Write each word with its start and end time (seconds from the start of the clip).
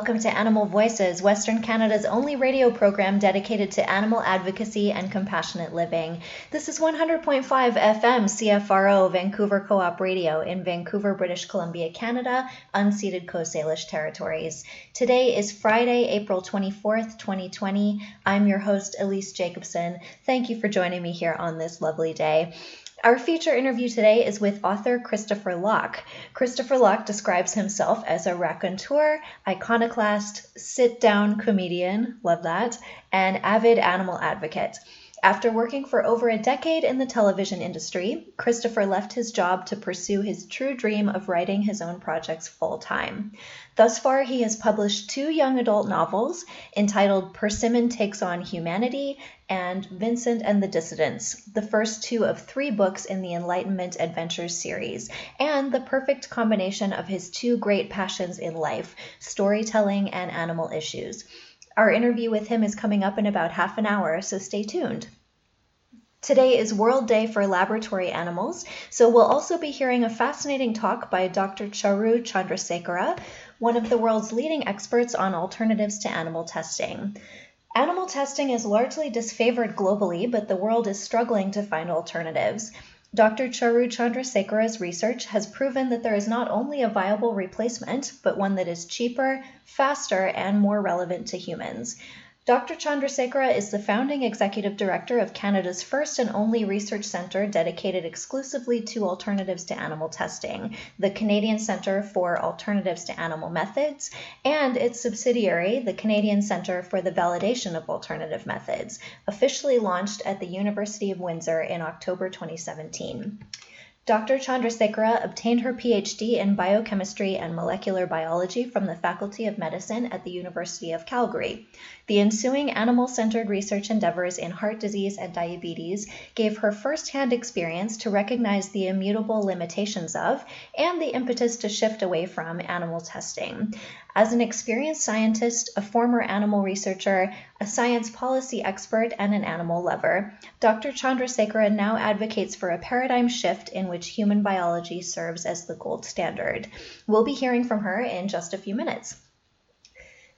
Welcome 0.00 0.20
to 0.20 0.34
Animal 0.34 0.64
Voices, 0.64 1.20
Western 1.20 1.60
Canada's 1.60 2.06
only 2.06 2.34
radio 2.34 2.70
program 2.70 3.18
dedicated 3.18 3.72
to 3.72 3.90
animal 3.90 4.22
advocacy 4.22 4.92
and 4.92 5.12
compassionate 5.12 5.74
living. 5.74 6.22
This 6.50 6.70
is 6.70 6.80
100.5 6.80 7.22
FM 7.22 8.24
CFRO 8.24 9.12
Vancouver 9.12 9.60
Co 9.68 9.78
op 9.78 10.00
Radio 10.00 10.40
in 10.40 10.64
Vancouver, 10.64 11.12
British 11.12 11.44
Columbia, 11.44 11.92
Canada, 11.92 12.48
unceded 12.74 13.28
Coast 13.28 13.54
Salish 13.54 13.88
territories. 13.88 14.64
Today 14.94 15.36
is 15.36 15.52
Friday, 15.52 16.08
April 16.08 16.40
24th, 16.40 17.18
2020. 17.18 18.00
I'm 18.24 18.46
your 18.46 18.58
host, 18.58 18.96
Elise 18.98 19.32
Jacobson. 19.32 19.98
Thank 20.24 20.48
you 20.48 20.58
for 20.58 20.68
joining 20.68 21.02
me 21.02 21.12
here 21.12 21.36
on 21.38 21.58
this 21.58 21.82
lovely 21.82 22.14
day. 22.14 22.54
Our 23.02 23.18
feature 23.18 23.54
interview 23.54 23.88
today 23.88 24.26
is 24.26 24.42
with 24.42 24.62
author 24.62 24.98
Christopher 24.98 25.56
Locke. 25.56 26.04
Christopher 26.34 26.76
Locke 26.76 27.06
describes 27.06 27.54
himself 27.54 28.04
as 28.06 28.26
a 28.26 28.36
raconteur, 28.36 29.22
iconoclast, 29.48 30.58
sit 30.58 31.00
down 31.00 31.38
comedian, 31.38 32.18
love 32.22 32.42
that, 32.42 32.76
and 33.10 33.38
avid 33.38 33.78
animal 33.78 34.18
advocate. 34.18 34.76
After 35.22 35.50
working 35.50 35.86
for 35.86 36.04
over 36.04 36.28
a 36.28 36.36
decade 36.36 36.84
in 36.84 36.98
the 36.98 37.06
television 37.06 37.62
industry, 37.62 38.34
Christopher 38.36 38.84
left 38.84 39.14
his 39.14 39.32
job 39.32 39.64
to 39.66 39.76
pursue 39.76 40.20
his 40.20 40.44
true 40.44 40.74
dream 40.74 41.08
of 41.08 41.30
writing 41.30 41.62
his 41.62 41.80
own 41.80 42.00
projects 42.00 42.48
full 42.48 42.76
time. 42.76 43.32
Thus 43.80 43.98
far, 43.98 44.24
he 44.24 44.42
has 44.42 44.56
published 44.56 45.08
two 45.08 45.30
young 45.30 45.58
adult 45.58 45.88
novels 45.88 46.44
entitled 46.76 47.32
Persimmon 47.32 47.88
Takes 47.88 48.20
on 48.20 48.42
Humanity 48.42 49.18
and 49.48 49.86
Vincent 49.86 50.42
and 50.44 50.62
the 50.62 50.68
Dissidents, 50.68 51.42
the 51.46 51.62
first 51.62 52.02
two 52.02 52.26
of 52.26 52.42
three 52.42 52.70
books 52.70 53.06
in 53.06 53.22
the 53.22 53.32
Enlightenment 53.32 53.96
Adventures 53.98 54.54
series, 54.54 55.08
and 55.38 55.72
the 55.72 55.80
perfect 55.80 56.28
combination 56.28 56.92
of 56.92 57.08
his 57.08 57.30
two 57.30 57.56
great 57.56 57.88
passions 57.88 58.38
in 58.38 58.54
life 58.54 58.94
storytelling 59.18 60.10
and 60.10 60.30
animal 60.30 60.68
issues. 60.68 61.24
Our 61.74 61.90
interview 61.90 62.30
with 62.30 62.48
him 62.48 62.62
is 62.62 62.74
coming 62.74 63.02
up 63.02 63.16
in 63.16 63.24
about 63.24 63.50
half 63.50 63.78
an 63.78 63.86
hour, 63.86 64.20
so 64.20 64.36
stay 64.36 64.62
tuned. 64.62 65.08
Today 66.20 66.58
is 66.58 66.74
World 66.74 67.08
Day 67.08 67.26
for 67.26 67.46
Laboratory 67.46 68.10
Animals, 68.10 68.66
so 68.90 69.08
we'll 69.08 69.22
also 69.22 69.56
be 69.56 69.70
hearing 69.70 70.04
a 70.04 70.10
fascinating 70.10 70.74
talk 70.74 71.10
by 71.10 71.28
Dr. 71.28 71.68
Charu 71.68 72.22
Chandrasekera, 72.22 73.18
one 73.60 73.76
of 73.76 73.90
the 73.90 73.98
world's 73.98 74.32
leading 74.32 74.66
experts 74.66 75.14
on 75.14 75.34
alternatives 75.34 75.98
to 75.98 76.10
animal 76.10 76.44
testing. 76.44 77.14
Animal 77.76 78.06
testing 78.06 78.48
is 78.50 78.64
largely 78.64 79.10
disfavored 79.10 79.74
globally, 79.74 80.28
but 80.28 80.48
the 80.48 80.56
world 80.56 80.88
is 80.88 80.98
struggling 81.00 81.50
to 81.50 81.62
find 81.62 81.90
alternatives. 81.90 82.72
Dr. 83.14 83.48
Charu 83.48 83.86
Chandrasekera's 83.86 84.80
research 84.80 85.26
has 85.26 85.46
proven 85.46 85.90
that 85.90 86.02
there 86.02 86.14
is 86.14 86.26
not 86.26 86.50
only 86.50 86.80
a 86.80 86.88
viable 86.88 87.34
replacement, 87.34 88.12
but 88.22 88.38
one 88.38 88.54
that 88.54 88.66
is 88.66 88.86
cheaper, 88.86 89.44
faster, 89.64 90.26
and 90.28 90.58
more 90.58 90.80
relevant 90.80 91.28
to 91.28 91.36
humans. 91.36 91.96
Dr. 92.46 92.74
Chandrasekera 92.74 93.54
is 93.54 93.70
the 93.70 93.78
founding 93.78 94.22
executive 94.22 94.78
director 94.78 95.18
of 95.18 95.34
Canada's 95.34 95.82
first 95.82 96.18
and 96.18 96.30
only 96.30 96.64
research 96.64 97.04
center 97.04 97.46
dedicated 97.46 98.06
exclusively 98.06 98.80
to 98.80 99.06
alternatives 99.06 99.64
to 99.64 99.78
animal 99.78 100.08
testing, 100.08 100.74
the 100.98 101.10
Canadian 101.10 101.58
Centre 101.58 102.02
for 102.02 102.40
Alternatives 102.42 103.04
to 103.04 103.20
Animal 103.20 103.50
Methods, 103.50 104.10
and 104.42 104.78
its 104.78 105.02
subsidiary, 105.02 105.80
the 105.80 105.92
Canadian 105.92 106.40
Centre 106.40 106.82
for 106.82 107.02
the 107.02 107.12
Validation 107.12 107.76
of 107.76 107.90
Alternative 107.90 108.46
Methods, 108.46 109.00
officially 109.26 109.78
launched 109.78 110.22
at 110.24 110.40
the 110.40 110.46
University 110.46 111.10
of 111.10 111.20
Windsor 111.20 111.60
in 111.60 111.82
October 111.82 112.30
2017. 112.30 113.38
Dr. 114.06 114.38
Chandrasekera 114.38 115.22
obtained 115.22 115.60
her 115.60 115.72
PhD 115.72 116.38
in 116.38 116.56
biochemistry 116.56 117.36
and 117.36 117.54
molecular 117.54 118.06
biology 118.06 118.64
from 118.64 118.86
the 118.86 118.96
Faculty 118.96 119.46
of 119.46 119.58
Medicine 119.58 120.06
at 120.06 120.24
the 120.24 120.32
University 120.32 120.90
of 120.90 121.06
Calgary. 121.06 121.68
The 122.10 122.18
ensuing 122.18 122.72
animal 122.72 123.06
centered 123.06 123.48
research 123.48 123.88
endeavors 123.88 124.36
in 124.36 124.50
heart 124.50 124.80
disease 124.80 125.16
and 125.16 125.32
diabetes 125.32 126.10
gave 126.34 126.58
her 126.58 126.72
first 126.72 127.10
hand 127.10 127.32
experience 127.32 127.98
to 127.98 128.10
recognize 128.10 128.70
the 128.70 128.88
immutable 128.88 129.44
limitations 129.44 130.16
of 130.16 130.44
and 130.76 131.00
the 131.00 131.14
impetus 131.14 131.58
to 131.58 131.68
shift 131.68 132.02
away 132.02 132.26
from 132.26 132.60
animal 132.62 133.00
testing. 133.00 133.74
As 134.12 134.32
an 134.32 134.40
experienced 134.40 135.02
scientist, 135.04 135.70
a 135.76 135.82
former 135.82 136.20
animal 136.20 136.62
researcher, 136.62 137.32
a 137.60 137.66
science 137.68 138.10
policy 138.10 138.60
expert, 138.60 139.12
and 139.16 139.32
an 139.32 139.44
animal 139.44 139.80
lover, 139.80 140.34
Dr. 140.58 140.90
Chandrasekera 140.90 141.70
now 141.70 141.96
advocates 141.96 142.56
for 142.56 142.70
a 142.70 142.78
paradigm 142.78 143.28
shift 143.28 143.68
in 143.68 143.86
which 143.86 144.08
human 144.08 144.42
biology 144.42 145.00
serves 145.00 145.46
as 145.46 145.66
the 145.66 145.76
gold 145.76 146.04
standard. 146.04 146.66
We'll 147.06 147.22
be 147.22 147.34
hearing 147.34 147.62
from 147.62 147.82
her 147.82 148.00
in 148.00 148.26
just 148.26 148.52
a 148.52 148.58
few 148.58 148.74
minutes. 148.74 149.14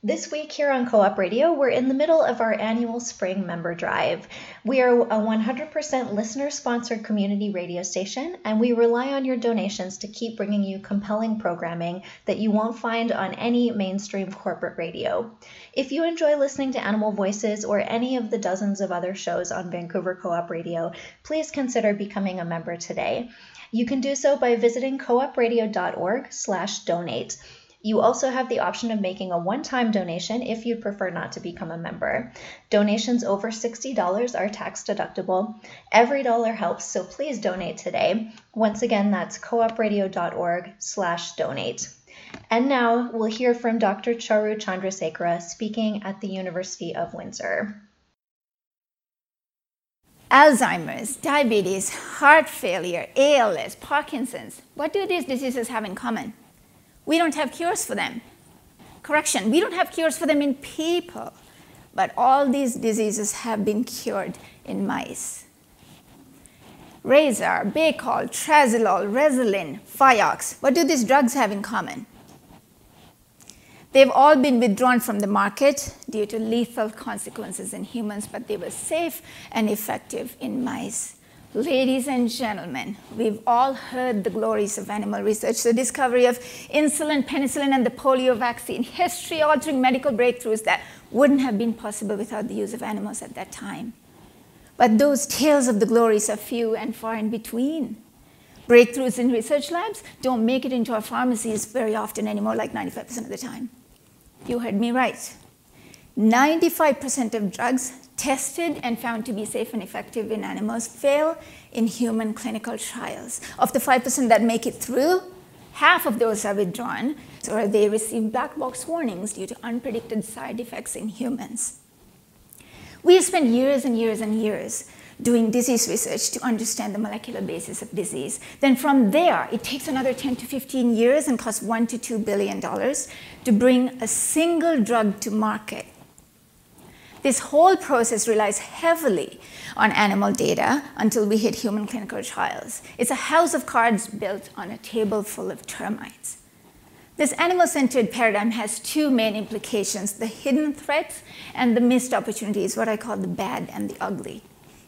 This 0.04 0.32
week 0.32 0.50
here 0.50 0.72
on 0.72 0.90
Co 0.90 1.00
op 1.00 1.16
Radio, 1.16 1.52
we're 1.52 1.68
in 1.68 1.86
the 1.86 1.94
middle 1.94 2.22
of 2.22 2.40
our 2.40 2.52
annual 2.52 2.98
spring 2.98 3.46
member 3.46 3.72
drive. 3.72 4.26
We 4.64 4.80
are 4.80 5.00
a 5.00 5.04
100% 5.04 6.12
listener 6.12 6.50
sponsored 6.50 7.04
community 7.04 7.50
radio 7.50 7.84
station, 7.84 8.36
and 8.44 8.58
we 8.58 8.72
rely 8.72 9.12
on 9.12 9.24
your 9.24 9.36
donations 9.36 9.98
to 9.98 10.08
keep 10.08 10.36
bringing 10.36 10.64
you 10.64 10.80
compelling 10.80 11.38
programming 11.38 12.02
that 12.24 12.38
you 12.38 12.50
won't 12.50 12.80
find 12.80 13.12
on 13.12 13.34
any 13.34 13.70
mainstream 13.70 14.32
corporate 14.32 14.76
radio. 14.76 15.30
If 15.72 15.92
you 15.92 16.02
enjoy 16.02 16.36
listening 16.36 16.72
to 16.72 16.84
Animal 16.84 17.12
Voices 17.12 17.64
or 17.64 17.78
any 17.78 18.16
of 18.16 18.28
the 18.28 18.38
dozens 18.38 18.80
of 18.80 18.90
other 18.90 19.14
shows 19.14 19.52
on 19.52 19.70
Vancouver 19.70 20.18
Co 20.20 20.32
op 20.32 20.50
Radio, 20.50 20.90
please 21.22 21.52
consider 21.52 21.94
becoming 21.94 22.40
a 22.40 22.44
member 22.44 22.76
today. 22.76 23.30
You 23.70 23.86
can 23.86 24.00
do 24.00 24.16
so 24.16 24.36
by 24.36 24.56
visiting 24.56 24.98
coopradio.org/donate. 24.98 27.36
You 27.84 28.00
also 28.00 28.30
have 28.30 28.48
the 28.48 28.60
option 28.60 28.92
of 28.92 29.00
making 29.00 29.32
a 29.32 29.38
one 29.38 29.62
time 29.62 29.90
donation 29.90 30.40
if 30.40 30.64
you'd 30.64 30.82
prefer 30.82 31.10
not 31.10 31.32
to 31.32 31.40
become 31.40 31.72
a 31.72 31.76
member. 31.76 32.32
Donations 32.70 33.24
over 33.24 33.50
$60 33.50 34.38
are 34.38 34.48
tax 34.48 34.84
deductible. 34.84 35.60
Every 35.90 36.22
dollar 36.22 36.52
helps, 36.52 36.84
so 36.84 37.02
please 37.02 37.40
donate 37.40 37.78
today. 37.78 38.30
Once 38.54 38.82
again, 38.82 39.10
that's 39.10 39.38
coopradio.org 39.38 40.70
slash 40.78 41.32
donate. 41.32 41.88
And 42.50 42.68
now 42.68 43.10
we'll 43.12 43.24
hear 43.24 43.52
from 43.52 43.80
Dr. 43.80 44.14
Charu 44.14 44.56
Chandrasekera 44.56 45.42
speaking 45.42 46.04
at 46.04 46.20
the 46.20 46.28
University 46.28 46.94
of 46.94 47.14
Windsor. 47.14 47.82
Alzheimer's, 50.30 51.16
diabetes, 51.16 51.90
heart 51.90 52.48
failure, 52.48 53.08
ALS, 53.16 53.74
Parkinson's. 53.74 54.62
What 54.74 54.92
do 54.92 55.06
these 55.06 55.26
diseases 55.26 55.68
have 55.68 55.84
in 55.84 55.94
common? 55.94 56.32
We 57.04 57.18
don't 57.18 57.34
have 57.34 57.52
cures 57.52 57.84
for 57.84 57.94
them. 57.94 58.20
Correction, 59.02 59.50
we 59.50 59.60
don't 59.60 59.74
have 59.74 59.90
cures 59.90 60.16
for 60.16 60.26
them 60.26 60.40
in 60.40 60.54
people, 60.54 61.32
but 61.94 62.12
all 62.16 62.48
these 62.48 62.76
diseases 62.76 63.32
have 63.32 63.64
been 63.64 63.84
cured 63.84 64.38
in 64.64 64.86
mice. 64.86 65.44
Raxar, 67.04 67.72
Baycol, 67.72 68.30
Trasylol, 68.30 69.12
Rezulin, 69.12 69.80
Vioxx, 69.96 70.62
what 70.62 70.74
do 70.74 70.84
these 70.84 71.02
drugs 71.02 71.34
have 71.34 71.50
in 71.50 71.60
common? 71.60 72.06
They've 73.92 74.10
all 74.10 74.36
been 74.36 74.60
withdrawn 74.60 75.00
from 75.00 75.18
the 75.18 75.26
market 75.26 75.94
due 76.08 76.24
to 76.26 76.38
lethal 76.38 76.90
consequences 76.90 77.74
in 77.74 77.84
humans, 77.84 78.26
but 78.30 78.46
they 78.46 78.56
were 78.56 78.70
safe 78.70 79.20
and 79.50 79.68
effective 79.68 80.36
in 80.40 80.64
mice. 80.64 81.16
Ladies 81.54 82.08
and 82.08 82.30
gentlemen, 82.30 82.96
we've 83.14 83.38
all 83.46 83.74
heard 83.74 84.24
the 84.24 84.30
glories 84.30 84.78
of 84.78 84.88
animal 84.88 85.20
research, 85.20 85.62
the 85.62 85.74
discovery 85.74 86.24
of 86.24 86.38
insulin, 86.72 87.26
penicillin, 87.26 87.74
and 87.74 87.84
the 87.84 87.90
polio 87.90 88.34
vaccine, 88.34 88.82
history 88.82 89.42
altering 89.42 89.78
medical 89.78 90.12
breakthroughs 90.12 90.64
that 90.64 90.80
wouldn't 91.10 91.40
have 91.40 91.58
been 91.58 91.74
possible 91.74 92.16
without 92.16 92.48
the 92.48 92.54
use 92.54 92.72
of 92.72 92.82
animals 92.82 93.20
at 93.20 93.34
that 93.34 93.52
time. 93.52 93.92
But 94.78 94.96
those 94.96 95.26
tales 95.26 95.68
of 95.68 95.78
the 95.78 95.84
glories 95.84 96.30
are 96.30 96.38
few 96.38 96.74
and 96.74 96.96
far 96.96 97.16
in 97.16 97.28
between. 97.28 98.02
Breakthroughs 98.66 99.18
in 99.18 99.30
research 99.30 99.70
labs 99.70 100.02
don't 100.22 100.46
make 100.46 100.64
it 100.64 100.72
into 100.72 100.94
our 100.94 101.02
pharmacies 101.02 101.66
very 101.66 101.94
often 101.94 102.26
anymore, 102.26 102.56
like 102.56 102.72
95% 102.72 103.18
of 103.18 103.28
the 103.28 103.36
time. 103.36 103.68
You 104.46 104.60
heard 104.60 104.80
me 104.80 104.90
right. 104.90 105.36
95% 106.16 107.34
of 107.34 107.52
drugs 107.52 108.01
tested 108.16 108.78
and 108.82 108.98
found 108.98 109.26
to 109.26 109.32
be 109.32 109.44
safe 109.44 109.72
and 109.72 109.82
effective 109.82 110.30
in 110.30 110.44
animals 110.44 110.86
fail 110.86 111.36
in 111.72 111.86
human 111.86 112.34
clinical 112.34 112.78
trials. 112.78 113.40
Of 113.58 113.72
the 113.72 113.78
5% 113.78 114.28
that 114.28 114.42
make 114.42 114.66
it 114.66 114.74
through, 114.74 115.22
Half 115.74 116.06
of 116.06 116.18
those 116.18 116.44
are 116.44 116.54
withdrawn, 116.54 117.16
or 117.50 117.66
they 117.66 117.88
receive 117.88 118.30
black 118.30 118.58
box 118.58 118.86
warnings 118.86 119.32
due 119.32 119.46
to 119.46 119.54
unpredicted 119.56 120.24
side 120.24 120.60
effects 120.60 120.94
in 120.94 121.08
humans. 121.08 121.78
We 123.02 123.14
have 123.14 123.24
spent 123.24 123.46
years 123.46 123.84
and 123.84 123.98
years 123.98 124.20
and 124.20 124.40
years 124.40 124.90
doing 125.20 125.50
disease 125.50 125.88
research 125.88 126.30
to 126.32 126.44
understand 126.44 126.94
the 126.94 126.98
molecular 126.98 127.40
basis 127.40 127.80
of 127.80 127.90
disease. 127.94 128.38
Then 128.60 128.76
from 128.76 129.12
there, 129.12 129.48
it 129.50 129.62
takes 129.62 129.88
another 129.88 130.12
10 130.12 130.36
to 130.36 130.46
15 130.46 130.94
years 130.94 131.26
and 131.26 131.38
costs 131.38 131.62
one 131.62 131.86
to 131.88 131.98
two 131.98 132.18
billion 132.18 132.60
dollars 132.60 133.08
to 133.44 133.52
bring 133.52 133.88
a 134.02 134.06
single 134.06 134.80
drug 134.80 135.20
to 135.20 135.30
market. 135.30 135.86
This 137.22 137.38
whole 137.38 137.76
process 137.76 138.26
relies 138.26 138.58
heavily 138.58 139.40
on 139.76 139.92
animal 139.92 140.32
data 140.32 140.82
until 140.96 141.26
we 141.26 141.36
hit 141.36 141.54
human 141.54 141.86
clinical 141.86 142.22
trials. 142.22 142.82
It's 142.98 143.12
a 143.12 143.30
house 143.30 143.54
of 143.54 143.64
cards 143.64 144.08
built 144.08 144.50
on 144.56 144.70
a 144.70 144.78
table 144.78 145.22
full 145.22 145.50
of 145.50 145.64
termites. 145.66 146.38
This 147.16 147.32
animal 147.34 147.68
centered 147.68 148.10
paradigm 148.10 148.50
has 148.52 148.80
two 148.80 149.08
main 149.08 149.36
implications 149.36 150.14
the 150.14 150.26
hidden 150.26 150.72
threats 150.72 151.22
and 151.54 151.76
the 151.76 151.80
missed 151.80 152.12
opportunities, 152.12 152.76
what 152.76 152.88
I 152.88 152.96
call 152.96 153.16
the 153.16 153.28
bad 153.28 153.68
and 153.72 153.90
the 153.90 153.96
ugly. 154.00 154.42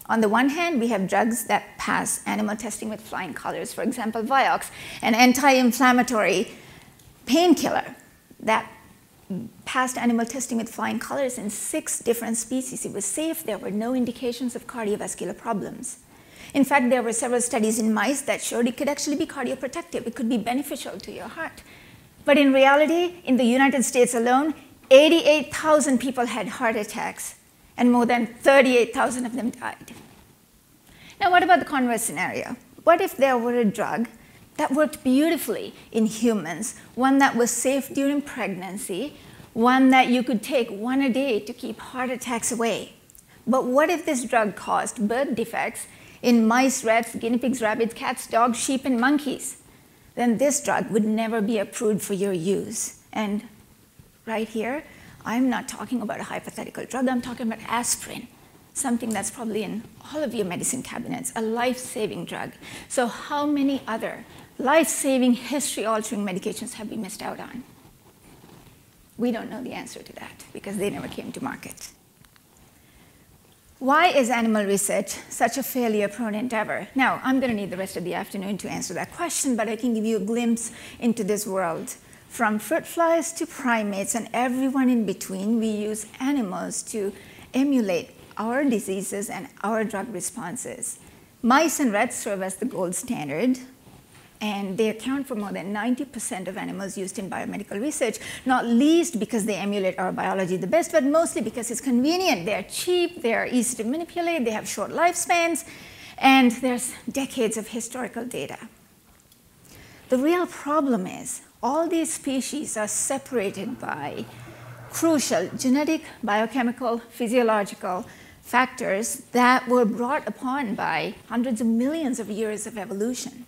On 0.06 0.20
the 0.20 0.28
one 0.28 0.50
hand, 0.50 0.80
we 0.80 0.88
have 0.88 1.08
drugs 1.08 1.44
that 1.46 1.78
pass 1.78 2.20
animal 2.26 2.56
testing 2.56 2.88
with 2.88 3.00
flying 3.00 3.32
colors. 3.32 3.72
For 3.72 3.82
example, 3.82 4.22
Vioxx, 4.22 4.70
an 5.02 5.14
anti 5.14 5.50
inflammatory 5.52 6.50
painkiller 7.26 7.94
that 8.40 8.70
passed 9.65 9.97
animal 9.97 10.26
testing 10.26 10.59
with 10.59 10.69
flying 10.69 10.99
colors 10.99 11.38
in 11.38 11.50
six 11.50 11.99
different 11.99 12.37
species. 12.37 12.85
It 12.85 12.93
was 12.93 13.05
safe, 13.05 13.44
there 13.44 13.59
were 13.59 13.71
no 13.71 13.94
indications 13.94 14.55
of 14.55 14.67
cardiovascular 14.67 15.37
problems. 15.37 15.99
In 16.53 16.65
fact, 16.65 16.91
there 16.91 17.03
were 17.03 17.12
several 17.12 17.41
studies 17.41 17.79
in 17.79 17.93
mice 17.93 18.21
that 18.23 18.41
showed 18.43 18.69
it 18.69 18.76
could 18.76 18.88
actually 18.88 19.17
be 19.17 19.26
cardioprotective, 19.26 20.06
it 20.06 20.15
could 20.15 20.29
be 20.29 20.38
beneficial 20.38 20.99
to 20.99 21.11
your 21.11 21.29
heart. 21.29 21.62
But 22.25 22.38
in 22.38 22.53
reality, 22.53 23.17
in 23.25 23.37
the 23.37 23.44
United 23.44 23.85
States 23.85 24.15
alone, 24.15 24.55
88,000 24.91 25.99
people 25.99 26.26
had 26.26 26.49
heart 26.49 26.76
attacks, 26.76 27.37
and 27.76 27.91
more 27.91 28.06
than 28.06 28.26
38,000 28.26 29.26
of 29.26 29.35
them 29.35 29.50
died. 29.50 29.93
Now, 31.21 31.31
what 31.31 31.43
about 31.43 31.59
the 31.59 31.65
converse 31.65 32.03
scenario? 32.03 32.56
What 32.85 33.00
if 33.00 33.17
there 33.17 33.38
were 33.38 33.55
a 33.55 33.65
drug 33.65 34.09
that 34.56 34.72
worked 34.72 35.02
beautifully 35.02 35.74
in 35.90 36.06
humans, 36.06 36.76
one 36.94 37.18
that 37.18 37.36
was 37.36 37.50
safe 37.50 37.92
during 37.92 38.22
pregnancy, 38.22 39.16
one 39.52 39.90
that 39.90 40.08
you 40.08 40.22
could 40.22 40.42
take 40.42 40.70
one 40.70 41.00
a 41.00 41.08
day 41.08 41.40
to 41.40 41.52
keep 41.52 41.78
heart 41.78 42.10
attacks 42.10 42.52
away? 42.52 42.94
But 43.46 43.66
what 43.66 43.90
if 43.90 44.06
this 44.06 44.24
drug 44.24 44.56
caused 44.56 45.06
birth 45.06 45.34
defects 45.34 45.86
in 46.22 46.46
mice, 46.46 46.82
rats, 46.84 47.14
guinea 47.14 47.38
pigs, 47.38 47.60
rabbits, 47.60 47.94
cats, 47.94 48.26
dogs, 48.26 48.58
sheep, 48.58 48.84
and 48.84 48.98
monkeys? 49.00 49.58
then 50.14 50.38
this 50.38 50.62
drug 50.62 50.90
would 50.90 51.04
never 51.04 51.40
be 51.40 51.58
approved 51.58 52.02
for 52.02 52.14
your 52.14 52.32
use. 52.32 53.00
And 53.12 53.46
right 54.26 54.48
here, 54.48 54.84
I'm 55.24 55.48
not 55.48 55.68
talking 55.68 56.02
about 56.02 56.20
a 56.20 56.24
hypothetical 56.24 56.84
drug, 56.84 57.08
I'm 57.08 57.22
talking 57.22 57.46
about 57.46 57.60
aspirin, 57.66 58.28
something 58.74 59.10
that's 59.10 59.30
probably 59.30 59.62
in 59.62 59.82
all 60.12 60.22
of 60.22 60.34
your 60.34 60.44
medicine 60.44 60.82
cabinets, 60.82 61.32
a 61.34 61.42
life 61.42 61.78
saving 61.78 62.26
drug. 62.26 62.52
So, 62.88 63.06
how 63.06 63.46
many 63.46 63.82
other 63.86 64.24
life 64.58 64.88
saving, 64.88 65.34
history 65.34 65.84
altering 65.84 66.24
medications 66.24 66.74
have 66.74 66.90
we 66.90 66.96
missed 66.96 67.22
out 67.22 67.40
on? 67.40 67.64
We 69.16 69.30
don't 69.30 69.50
know 69.50 69.62
the 69.62 69.72
answer 69.72 70.02
to 70.02 70.12
that 70.14 70.44
because 70.52 70.76
they 70.76 70.90
never 70.90 71.08
came 71.08 71.32
to 71.32 71.42
market. 71.42 71.90
Why 73.78 74.08
is 74.08 74.30
animal 74.30 74.64
research 74.64 75.10
such 75.28 75.58
a 75.58 75.62
failure 75.62 76.08
prone 76.08 76.34
endeavor? 76.34 76.88
Now, 76.94 77.20
I'm 77.22 77.38
going 77.38 77.50
to 77.50 77.56
need 77.56 77.70
the 77.70 77.76
rest 77.76 77.96
of 77.96 78.04
the 78.04 78.14
afternoon 78.14 78.56
to 78.58 78.68
answer 78.68 78.94
that 78.94 79.12
question, 79.12 79.56
but 79.56 79.68
I 79.68 79.76
can 79.76 79.94
give 79.94 80.04
you 80.04 80.16
a 80.16 80.20
glimpse 80.20 80.72
into 80.98 81.22
this 81.22 81.46
world. 81.46 81.94
From 82.28 82.58
fruit 82.58 82.86
flies 82.86 83.32
to 83.34 83.46
primates 83.46 84.14
and 84.14 84.28
everyone 84.32 84.88
in 84.88 85.04
between, 85.04 85.60
we 85.60 85.66
use 85.68 86.06
animals 86.18 86.82
to 86.84 87.12
emulate 87.52 88.10
our 88.36 88.64
diseases 88.64 89.28
and 89.28 89.48
our 89.62 89.84
drug 89.84 90.12
responses. 90.12 90.98
Mice 91.42 91.78
and 91.78 91.92
rats 91.92 92.16
serve 92.16 92.42
as 92.42 92.56
the 92.56 92.64
gold 92.64 92.94
standard 92.94 93.58
and 94.44 94.76
they 94.76 94.91
account 94.91 95.26
for 95.26 95.35
more 95.35 95.52
than 95.52 95.73
90% 95.73 96.49
of 96.49 96.58
animals 96.58 96.99
used 96.99 97.19
in 97.19 97.31
biomedical 97.31 97.81
research, 97.81 98.19
not 98.44 98.67
least 98.67 99.19
because 99.19 99.46
they 99.46 99.56
emulate 99.56 99.99
our 99.99 100.12
biology 100.12 100.58
the 100.58 100.67
best, 100.67 100.93
but 100.93 101.02
mostly 101.02 101.41
because 101.41 101.70
it's 101.70 101.81
convenient. 101.81 102.44
They're 102.44 102.67
cheap, 102.81 103.23
they're 103.23 103.46
easy 103.46 103.75
to 103.79 103.85
manipulate, 103.85 104.44
they 104.44 104.50
have 104.50 104.69
short 104.69 104.91
lifespans, 104.91 105.64
and 106.19 106.50
there's 106.64 106.93
decades 107.11 107.56
of 107.56 107.69
historical 107.69 108.26
data. 108.26 108.58
The 110.11 110.19
real 110.19 110.47
problem 110.47 111.06
is 111.06 111.40
all 111.62 111.88
these 111.88 112.12
species 112.12 112.76
are 112.76 112.88
separated 112.88 113.81
by 113.81 114.26
crucial 114.90 115.49
genetic, 115.56 116.02
biochemical, 116.23 116.99
physiological 116.99 118.05
factors 118.43 119.23
that 119.32 119.67
were 119.69 119.87
brought 119.87 120.29
upon 120.29 120.75
by 120.75 121.14
hundreds 121.31 121.62
of 121.62 121.67
millions 121.67 122.20
of 122.20 122.29
years 122.29 122.67
of 122.67 122.76
evolution. 122.76 123.47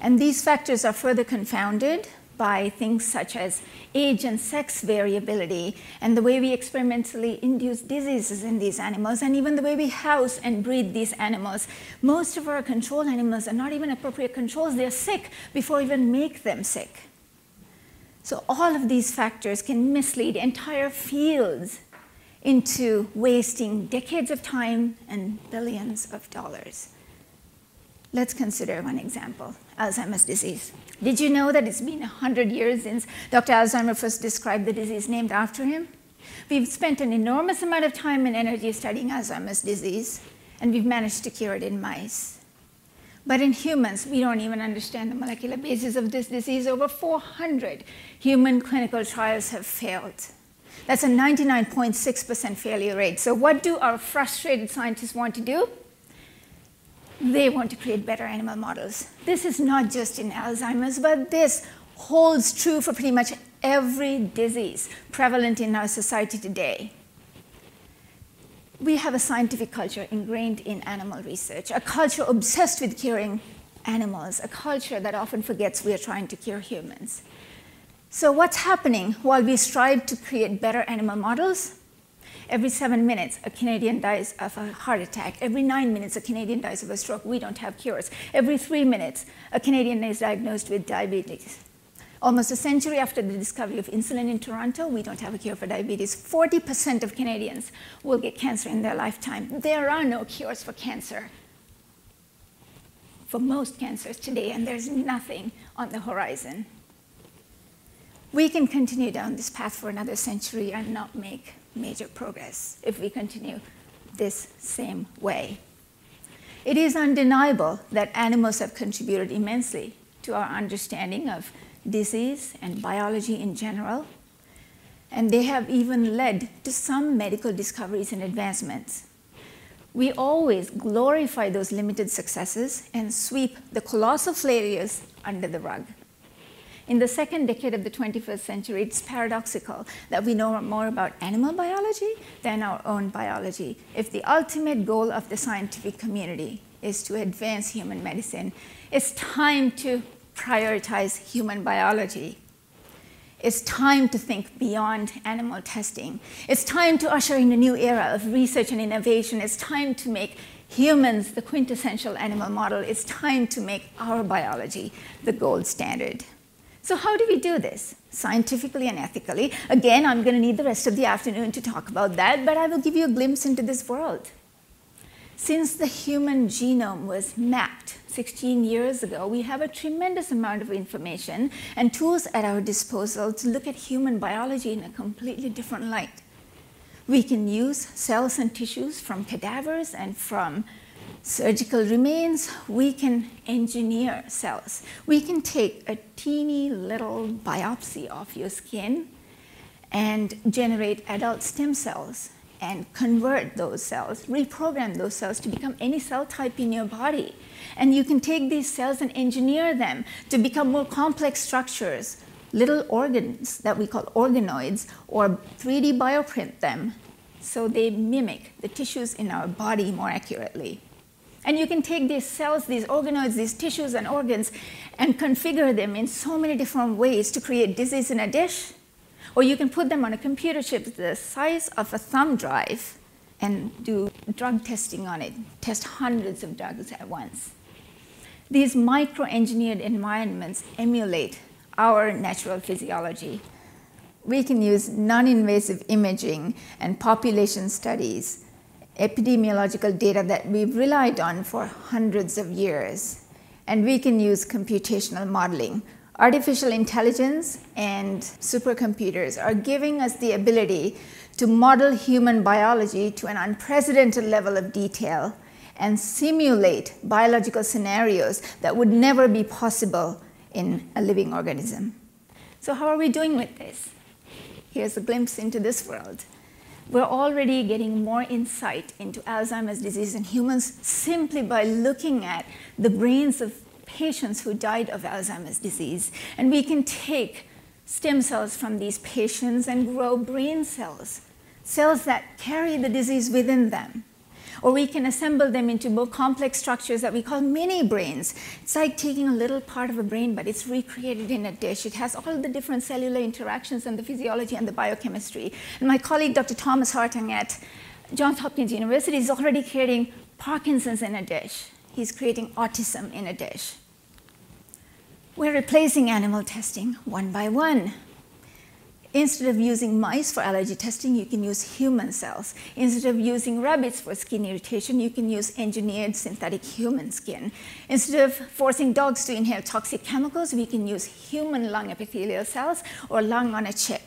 And 0.00 0.18
these 0.18 0.42
factors 0.42 0.84
are 0.84 0.92
further 0.92 1.24
confounded 1.24 2.08
by 2.40 2.70
things 2.70 3.04
such 3.04 3.36
as 3.36 3.60
age 3.94 4.24
and 4.24 4.40
sex 4.40 4.80
variability, 4.80 5.76
and 6.00 6.16
the 6.16 6.22
way 6.22 6.40
we 6.40 6.54
experimentally 6.54 7.38
induce 7.42 7.82
diseases 7.82 8.42
in 8.42 8.58
these 8.58 8.80
animals, 8.80 9.20
and 9.20 9.36
even 9.36 9.56
the 9.56 9.62
way 9.62 9.76
we 9.76 9.90
house 9.90 10.40
and 10.42 10.64
breed 10.64 10.94
these 10.94 11.12
animals. 11.14 11.68
Most 12.00 12.38
of 12.38 12.48
our 12.48 12.62
control 12.62 13.02
animals 13.02 13.46
are 13.46 13.52
not 13.52 13.74
even 13.74 13.90
appropriate 13.90 14.32
controls, 14.32 14.74
they're 14.74 14.90
sick 14.90 15.30
before 15.52 15.82
even 15.82 16.10
make 16.10 16.42
them 16.42 16.64
sick. 16.64 17.10
So, 18.22 18.42
all 18.48 18.74
of 18.74 18.88
these 18.88 19.12
factors 19.12 19.60
can 19.60 19.92
mislead 19.92 20.34
entire 20.34 20.88
fields 20.88 21.80
into 22.40 23.10
wasting 23.14 23.86
decades 23.86 24.30
of 24.30 24.42
time 24.42 24.96
and 25.08 25.38
billions 25.50 26.10
of 26.10 26.30
dollars. 26.30 26.88
Let's 28.14 28.32
consider 28.32 28.80
one 28.82 28.98
example 28.98 29.54
Alzheimer's 29.80 30.24
disease. 30.24 30.72
Did 31.02 31.18
you 31.18 31.30
know 31.30 31.50
that 31.50 31.66
it's 31.66 31.80
been 31.80 32.00
100 32.00 32.52
years 32.52 32.82
since 32.82 33.06
Dr. 33.30 33.54
Alzheimer 33.54 33.96
first 33.96 34.20
described 34.20 34.66
the 34.66 34.72
disease 34.72 35.08
named 35.08 35.32
after 35.32 35.64
him? 35.64 35.88
We've 36.50 36.68
spent 36.68 37.00
an 37.00 37.12
enormous 37.12 37.62
amount 37.62 37.86
of 37.86 37.94
time 37.94 38.26
and 38.26 38.36
energy 38.36 38.72
studying 38.72 39.08
Alzheimer's 39.08 39.62
disease, 39.62 40.20
and 40.60 40.72
we've 40.72 40.84
managed 40.84 41.24
to 41.24 41.30
cure 41.30 41.54
it 41.54 41.62
in 41.62 41.80
mice. 41.80 42.38
But 43.26 43.40
in 43.40 43.52
humans, 43.52 44.06
we 44.06 44.20
don't 44.20 44.40
even 44.40 44.60
understand 44.60 45.10
the 45.10 45.14
molecular 45.14 45.56
basis 45.56 45.96
of 45.96 46.10
this 46.10 46.28
disease. 46.28 46.66
Over 46.66 46.88
400 46.88 47.84
human 48.18 48.60
clinical 48.60 49.04
trials 49.04 49.50
have 49.50 49.64
failed. 49.64 50.26
That's 50.86 51.02
a 51.02 51.08
99.6% 51.08 52.56
failure 52.56 52.96
rate. 52.96 53.20
So, 53.20 53.34
what 53.34 53.62
do 53.62 53.78
our 53.78 53.98
frustrated 53.98 54.70
scientists 54.70 55.14
want 55.14 55.34
to 55.36 55.40
do? 55.40 55.68
They 57.20 57.48
want 57.48 57.70
to 57.70 57.76
create 57.76 58.06
better 58.06 58.24
animal 58.24 58.56
models. 58.56 59.08
This 59.24 59.44
is 59.44 59.60
not 59.60 59.90
just 59.90 60.18
in 60.18 60.30
Alzheimer's, 60.30 60.98
but 60.98 61.30
this 61.30 61.66
holds 61.96 62.52
true 62.52 62.80
for 62.80 62.92
pretty 62.92 63.10
much 63.10 63.32
every 63.62 64.30
disease 64.34 64.88
prevalent 65.12 65.60
in 65.60 65.76
our 65.76 65.88
society 65.88 66.38
today. 66.38 66.92
We 68.80 68.96
have 68.96 69.12
a 69.12 69.18
scientific 69.18 69.70
culture 69.70 70.08
ingrained 70.10 70.60
in 70.60 70.80
animal 70.82 71.22
research, 71.22 71.70
a 71.70 71.80
culture 71.80 72.24
obsessed 72.26 72.80
with 72.80 72.96
curing 72.96 73.40
animals, 73.84 74.40
a 74.42 74.48
culture 74.48 74.98
that 74.98 75.14
often 75.14 75.42
forgets 75.42 75.84
we 75.84 75.92
are 75.92 75.98
trying 75.98 76.26
to 76.28 76.36
cure 76.36 76.60
humans. 76.60 77.22
So, 78.08 78.32
what's 78.32 78.56
happening 78.56 79.12
while 79.22 79.42
we 79.42 79.56
strive 79.56 80.06
to 80.06 80.16
create 80.16 80.60
better 80.60 80.82
animal 80.88 81.16
models? 81.16 81.79
Every 82.50 82.68
seven 82.68 83.06
minutes, 83.06 83.38
a 83.44 83.50
Canadian 83.50 84.00
dies 84.00 84.34
of 84.40 84.58
a 84.58 84.72
heart 84.72 85.00
attack. 85.00 85.36
Every 85.40 85.62
nine 85.62 85.92
minutes, 85.92 86.16
a 86.16 86.20
Canadian 86.20 86.60
dies 86.60 86.82
of 86.82 86.90
a 86.90 86.96
stroke. 86.96 87.24
We 87.24 87.38
don't 87.38 87.58
have 87.58 87.78
cures. 87.78 88.10
Every 88.34 88.58
three 88.58 88.84
minutes, 88.84 89.26
a 89.52 89.60
Canadian 89.60 90.02
is 90.02 90.18
diagnosed 90.18 90.68
with 90.68 90.84
diabetes. 90.84 91.60
Almost 92.20 92.50
a 92.50 92.56
century 92.56 92.98
after 92.98 93.22
the 93.22 93.38
discovery 93.38 93.78
of 93.78 93.86
insulin 93.86 94.28
in 94.28 94.40
Toronto, 94.40 94.88
we 94.88 95.00
don't 95.00 95.20
have 95.20 95.32
a 95.32 95.38
cure 95.38 95.54
for 95.54 95.68
diabetes. 95.68 96.16
40% 96.16 97.04
of 97.04 97.14
Canadians 97.14 97.70
will 98.02 98.18
get 98.18 98.34
cancer 98.34 98.68
in 98.68 98.82
their 98.82 98.96
lifetime. 98.96 99.60
There 99.60 99.88
are 99.88 100.02
no 100.02 100.24
cures 100.24 100.60
for 100.60 100.72
cancer, 100.72 101.30
for 103.28 103.38
most 103.38 103.78
cancers 103.78 104.18
today, 104.18 104.50
and 104.50 104.66
there's 104.66 104.88
nothing 104.88 105.52
on 105.76 105.90
the 105.90 106.00
horizon. 106.00 106.66
We 108.32 108.48
can 108.48 108.66
continue 108.66 109.12
down 109.12 109.36
this 109.36 109.50
path 109.50 109.76
for 109.76 109.88
another 109.88 110.16
century 110.16 110.72
and 110.72 110.92
not 110.92 111.14
make 111.14 111.54
major 111.80 112.08
progress 112.08 112.78
if 112.82 113.00
we 113.00 113.10
continue 113.10 113.60
this 114.16 114.48
same 114.58 115.06
way. 115.20 115.58
It 116.64 116.76
is 116.76 116.94
undeniable 116.94 117.80
that 117.90 118.10
animals 118.14 118.58
have 118.58 118.74
contributed 118.74 119.32
immensely 119.32 119.94
to 120.22 120.34
our 120.34 120.48
understanding 120.48 121.28
of 121.28 121.52
disease 121.88 122.54
and 122.60 122.82
biology 122.82 123.40
in 123.40 123.54
general, 123.54 124.06
and 125.10 125.30
they 125.30 125.44
have 125.44 125.70
even 125.70 126.16
led 126.16 126.50
to 126.64 126.72
some 126.72 127.16
medical 127.16 127.52
discoveries 127.52 128.12
and 128.12 128.22
advancements. 128.22 129.04
We 129.94 130.12
always 130.12 130.70
glorify 130.70 131.50
those 131.50 131.72
limited 131.72 132.10
successes 132.10 132.88
and 132.94 133.12
sweep 133.12 133.56
the 133.72 133.80
colossal 133.80 134.34
failures 134.34 135.02
under 135.24 135.48
the 135.48 135.58
rug. 135.58 135.86
In 136.90 136.98
the 136.98 137.06
second 137.06 137.46
decade 137.46 137.72
of 137.72 137.84
the 137.84 137.90
21st 137.90 138.40
century, 138.40 138.82
it's 138.82 139.00
paradoxical 139.00 139.86
that 140.08 140.24
we 140.24 140.34
know 140.34 140.60
more 140.60 140.88
about 140.88 141.12
animal 141.20 141.52
biology 141.52 142.14
than 142.42 142.64
our 142.64 142.82
own 142.84 143.10
biology. 143.10 143.78
If 143.94 144.10
the 144.10 144.24
ultimate 144.24 144.84
goal 144.84 145.12
of 145.12 145.28
the 145.28 145.36
scientific 145.36 145.98
community 145.98 146.62
is 146.82 147.04
to 147.04 147.14
advance 147.14 147.70
human 147.70 148.02
medicine, 148.02 148.52
it's 148.90 149.12
time 149.12 149.70
to 149.82 150.02
prioritize 150.34 151.30
human 151.30 151.62
biology. 151.62 152.38
It's 153.38 153.62
time 153.62 154.08
to 154.08 154.18
think 154.18 154.58
beyond 154.58 155.12
animal 155.24 155.62
testing. 155.62 156.18
It's 156.48 156.64
time 156.64 156.98
to 156.98 157.14
usher 157.14 157.36
in 157.36 157.52
a 157.52 157.56
new 157.56 157.76
era 157.76 158.10
of 158.12 158.32
research 158.32 158.72
and 158.72 158.80
innovation. 158.80 159.40
It's 159.40 159.56
time 159.56 159.94
to 159.94 160.08
make 160.08 160.38
humans 160.66 161.34
the 161.34 161.42
quintessential 161.42 162.16
animal 162.16 162.50
model. 162.50 162.80
It's 162.80 163.04
time 163.04 163.46
to 163.46 163.60
make 163.60 163.92
our 164.00 164.24
biology 164.24 164.92
the 165.22 165.32
gold 165.32 165.68
standard. 165.68 166.24
So, 166.90 166.96
how 166.96 167.16
do 167.16 167.24
we 167.28 167.38
do 167.38 167.60
this? 167.60 167.94
Scientifically 168.10 168.88
and 168.88 168.98
ethically. 168.98 169.52
Again, 169.68 170.04
I'm 170.04 170.24
going 170.24 170.34
to 170.34 170.40
need 170.40 170.56
the 170.56 170.64
rest 170.64 170.88
of 170.88 170.96
the 170.96 171.04
afternoon 171.04 171.52
to 171.52 171.62
talk 171.62 171.88
about 171.88 172.16
that, 172.16 172.44
but 172.44 172.56
I 172.56 172.66
will 172.66 172.80
give 172.80 172.96
you 172.96 173.04
a 173.04 173.08
glimpse 173.08 173.46
into 173.46 173.62
this 173.62 173.88
world. 173.88 174.32
Since 175.36 175.74
the 175.74 175.86
human 175.86 176.48
genome 176.48 177.06
was 177.06 177.38
mapped 177.38 177.98
16 178.08 178.64
years 178.64 179.04
ago, 179.04 179.28
we 179.28 179.42
have 179.42 179.60
a 179.60 179.68
tremendous 179.68 180.32
amount 180.32 180.62
of 180.62 180.72
information 180.72 181.52
and 181.76 181.94
tools 181.94 182.26
at 182.34 182.44
our 182.44 182.60
disposal 182.60 183.32
to 183.34 183.46
look 183.46 183.68
at 183.68 183.76
human 183.76 184.18
biology 184.18 184.72
in 184.72 184.82
a 184.82 184.90
completely 184.90 185.48
different 185.48 185.84
light. 185.84 186.22
We 187.06 187.22
can 187.22 187.46
use 187.46 187.78
cells 187.78 188.36
and 188.36 188.52
tissues 188.52 188.98
from 188.98 189.24
cadavers 189.24 189.94
and 189.94 190.16
from 190.16 190.64
surgical 191.22 191.84
remains. 191.84 192.50
We 192.68 192.92
can 192.92 193.30
engineer 193.46 194.24
cells. 194.28 194.82
We 195.06 195.20
can 195.20 195.42
take 195.42 195.88
a 195.88 195.96
teeny 196.16 196.70
little 196.70 197.28
biopsy 197.28 198.06
of 198.06 198.34
your 198.36 198.50
skin 198.50 199.08
and 199.92 200.34
generate 200.48 201.04
adult 201.08 201.42
stem 201.42 201.74
cells 201.74 202.30
and 202.60 202.92
convert 202.92 203.56
those 203.56 203.82
cells, 203.82 204.26
reprogram 204.26 204.96
those 204.96 205.14
cells 205.14 205.40
to 205.40 205.48
become 205.48 205.76
any 205.80 205.98
cell 205.98 206.26
type 206.26 206.60
in 206.60 206.72
your 206.72 206.84
body. 206.84 207.34
And 207.76 207.94
you 207.94 208.04
can 208.04 208.20
take 208.20 208.50
these 208.50 208.72
cells 208.72 209.00
and 209.00 209.10
engineer 209.14 209.74
them 209.74 210.04
to 210.28 210.38
become 210.38 210.70
more 210.70 210.84
complex 210.84 211.40
structures, 211.40 212.18
little 212.52 212.84
organs 212.88 213.58
that 213.58 213.78
we 213.78 213.86
call 213.86 214.04
organoids, 214.14 214.86
or 215.08 215.38
3D 215.58 215.96
bioprint 215.98 216.60
them 216.60 216.94
so 217.40 217.66
they 217.66 217.88
mimic 217.88 218.52
the 218.60 218.68
tissues 218.68 219.14
in 219.14 219.30
our 219.30 219.48
body 219.48 219.90
more 219.90 220.10
accurately. 220.10 220.80
And 221.44 221.58
you 221.58 221.66
can 221.66 221.82
take 221.82 222.08
these 222.08 222.26
cells, 222.26 222.66
these 222.66 222.84
organoids, 222.84 223.34
these 223.34 223.54
tissues 223.54 223.94
and 223.94 224.06
organs, 224.06 224.52
and 224.98 225.18
configure 225.18 225.74
them 225.74 225.96
in 225.96 226.06
so 226.06 226.38
many 226.38 226.56
different 226.56 226.96
ways 226.96 227.30
to 227.32 227.40
create 227.40 227.76
disease 227.76 228.10
in 228.10 228.20
a 228.20 228.26
dish 228.26 228.74
or 229.34 229.42
you 229.42 229.56
can 229.56 229.68
put 229.68 229.88
them 229.88 230.04
on 230.04 230.12
a 230.12 230.18
computer 230.18 230.62
chip 230.62 230.96
the 230.96 231.14
size 231.14 231.68
of 231.76 231.92
a 231.94 231.98
thumb 231.98 232.36
drive 232.36 232.98
and 233.40 233.84
do 233.84 234.10
drug 234.36 234.64
testing 234.64 235.06
on 235.06 235.22
it, 235.22 235.32
test 235.60 235.84
hundreds 235.84 236.42
of 236.42 236.56
drugs 236.56 236.92
at 236.92 237.08
once. 237.08 237.52
These 238.50 238.74
micro 238.74 239.24
engineered 239.26 239.80
environments 239.80 240.64
emulate 240.76 241.38
our 241.78 242.12
natural 242.12 242.60
physiology. 242.60 243.40
We 244.24 244.42
can 244.42 244.60
use 244.60 244.88
non 244.88 245.26
invasive 245.26 245.84
imaging 245.88 246.54
and 246.78 247.00
population 247.00 247.68
studies, 247.70 248.44
epidemiological 249.00 249.98
data 249.98 250.22
that 250.22 250.46
we've 250.46 250.76
relied 250.76 251.18
on 251.18 251.42
for 251.42 251.66
hundreds 251.66 252.38
of 252.38 252.50
years. 252.50 253.24
And 253.66 253.84
we 253.84 253.98
can 253.98 254.20
use 254.20 254.44
computational 254.44 255.26
modeling 255.26 255.82
Artificial 256.20 256.70
intelligence 256.70 257.60
and 257.76 258.20
supercomputers 258.20 259.42
are 259.42 259.54
giving 259.54 260.02
us 260.02 260.16
the 260.16 260.32
ability 260.32 260.98
to 261.38 261.46
model 261.46 261.96
human 261.96 262.42
biology 262.42 263.10
to 263.12 263.26
an 263.26 263.38
unprecedented 263.38 264.24
level 264.24 264.58
of 264.58 264.70
detail 264.70 265.34
and 265.78 265.98
simulate 265.98 266.92
biological 267.02 267.64
scenarios 267.64 268.42
that 268.60 268.76
would 268.76 268.90
never 268.90 269.28
be 269.28 269.42
possible 269.42 270.20
in 270.52 270.90
a 270.94 271.00
living 271.00 271.32
organism. 271.32 271.94
So, 272.60 272.74
how 272.74 272.88
are 272.88 272.98
we 272.98 273.08
doing 273.08 273.38
with 273.38 273.56
this? 273.56 273.88
Here's 274.70 274.98
a 274.98 275.00
glimpse 275.00 275.38
into 275.38 275.58
this 275.58 275.88
world. 275.88 276.26
We're 276.90 277.02
already 277.02 277.62
getting 277.62 278.02
more 278.02 278.22
insight 278.22 278.94
into 278.98 279.20
Alzheimer's 279.20 279.80
disease 279.80 280.16
in 280.16 280.24
humans 280.24 280.76
simply 280.82 281.40
by 281.40 281.62
looking 281.62 282.24
at 282.24 282.44
the 282.76 282.90
brains 282.90 283.40
of 283.40 283.54
patients 283.86 284.42
who 284.42 284.54
died 284.54 284.90
of 284.90 285.02
Alzheimer's 285.02 285.60
disease. 285.60 286.10
And 286.36 286.50
we 286.50 286.64
can 286.64 286.82
take 286.82 287.46
stem 287.86 288.22
cells 288.22 288.56
from 288.56 288.80
these 288.80 288.98
patients 288.98 289.68
and 289.68 289.86
grow 289.86 290.16
brain 290.16 290.64
cells, 290.64 291.20
cells 291.62 292.04
that 292.06 292.24
carry 292.38 292.76
the 292.76 292.88
disease 292.88 293.30
within 293.30 293.70
them. 293.70 294.02
Or 294.62 294.72
we 294.72 294.86
can 294.86 295.06
assemble 295.06 295.50
them 295.50 295.70
into 295.70 295.88
more 295.88 296.06
complex 296.06 296.58
structures 296.58 297.00
that 297.00 297.12
we 297.12 297.22
call 297.22 297.40
mini 297.40 297.82
brains. 297.82 298.34
It's 298.62 298.76
like 298.76 298.96
taking 298.96 299.28
a 299.28 299.34
little 299.34 299.60
part 299.60 299.90
of 299.90 299.98
a 299.98 300.02
brain, 300.02 300.34
but 300.34 300.46
it's 300.46 300.66
recreated 300.66 301.30
in 301.30 301.46
a 301.46 301.52
dish. 301.52 301.86
It 301.86 301.94
has 301.94 302.14
all 302.14 302.36
the 302.36 302.48
different 302.48 302.82
cellular 302.82 303.20
interactions 303.20 303.86
and 303.86 303.98
the 303.98 304.02
physiology 304.02 304.56
and 304.56 304.68
the 304.68 304.72
biochemistry. 304.72 305.52
And 305.78 305.88
my 305.88 305.98
colleague, 305.98 306.34
Dr. 306.34 306.54
Thomas 306.54 306.92
Hartung 306.92 307.30
at 307.30 307.58
Johns 308.12 308.40
Hopkins 308.40 308.72
University, 308.72 309.16
is 309.16 309.30
already 309.30 309.62
creating 309.62 310.12
Parkinson's 310.38 311.02
in 311.02 311.14
a 311.14 311.22
dish. 311.22 311.68
He's 311.92 312.12
creating 312.12 312.50
autism 312.54 313.12
in 313.12 313.26
a 313.26 313.32
dish. 313.32 313.74
We're 315.36 315.54
replacing 315.54 316.10
animal 316.10 316.42
testing 316.44 316.94
one 317.04 317.32
by 317.32 317.48
one. 317.48 317.92
Instead 319.12 319.48
of 319.48 319.58
using 319.58 319.98
mice 319.98 320.30
for 320.30 320.40
allergy 320.40 320.76
testing, 320.76 321.16
you 321.16 321.26
can 321.26 321.42
use 321.42 321.76
human 321.78 322.12
cells. 322.12 322.54
Instead 322.76 323.10
of 323.10 323.18
using 323.18 323.60
rabbits 323.60 324.00
for 324.00 324.14
skin 324.14 324.44
irritation, 324.44 325.00
you 325.00 325.10
can 325.10 325.28
use 325.28 325.52
engineered 325.58 326.14
synthetic 326.14 326.64
human 326.64 327.10
skin. 327.10 327.50
Instead 327.88 328.20
of 328.20 328.34
forcing 328.34 328.92
dogs 328.92 329.24
to 329.24 329.34
inhale 329.34 329.62
toxic 329.62 330.04
chemicals, 330.04 330.54
we 330.54 330.64
can 330.64 330.86
use 330.86 331.04
human 331.04 331.72
lung 331.72 331.90
epithelial 331.90 332.44
cells 332.44 332.84
or 333.08 333.20
lung 333.20 333.52
on 333.52 333.66
a 333.66 333.72
chip. 333.72 334.02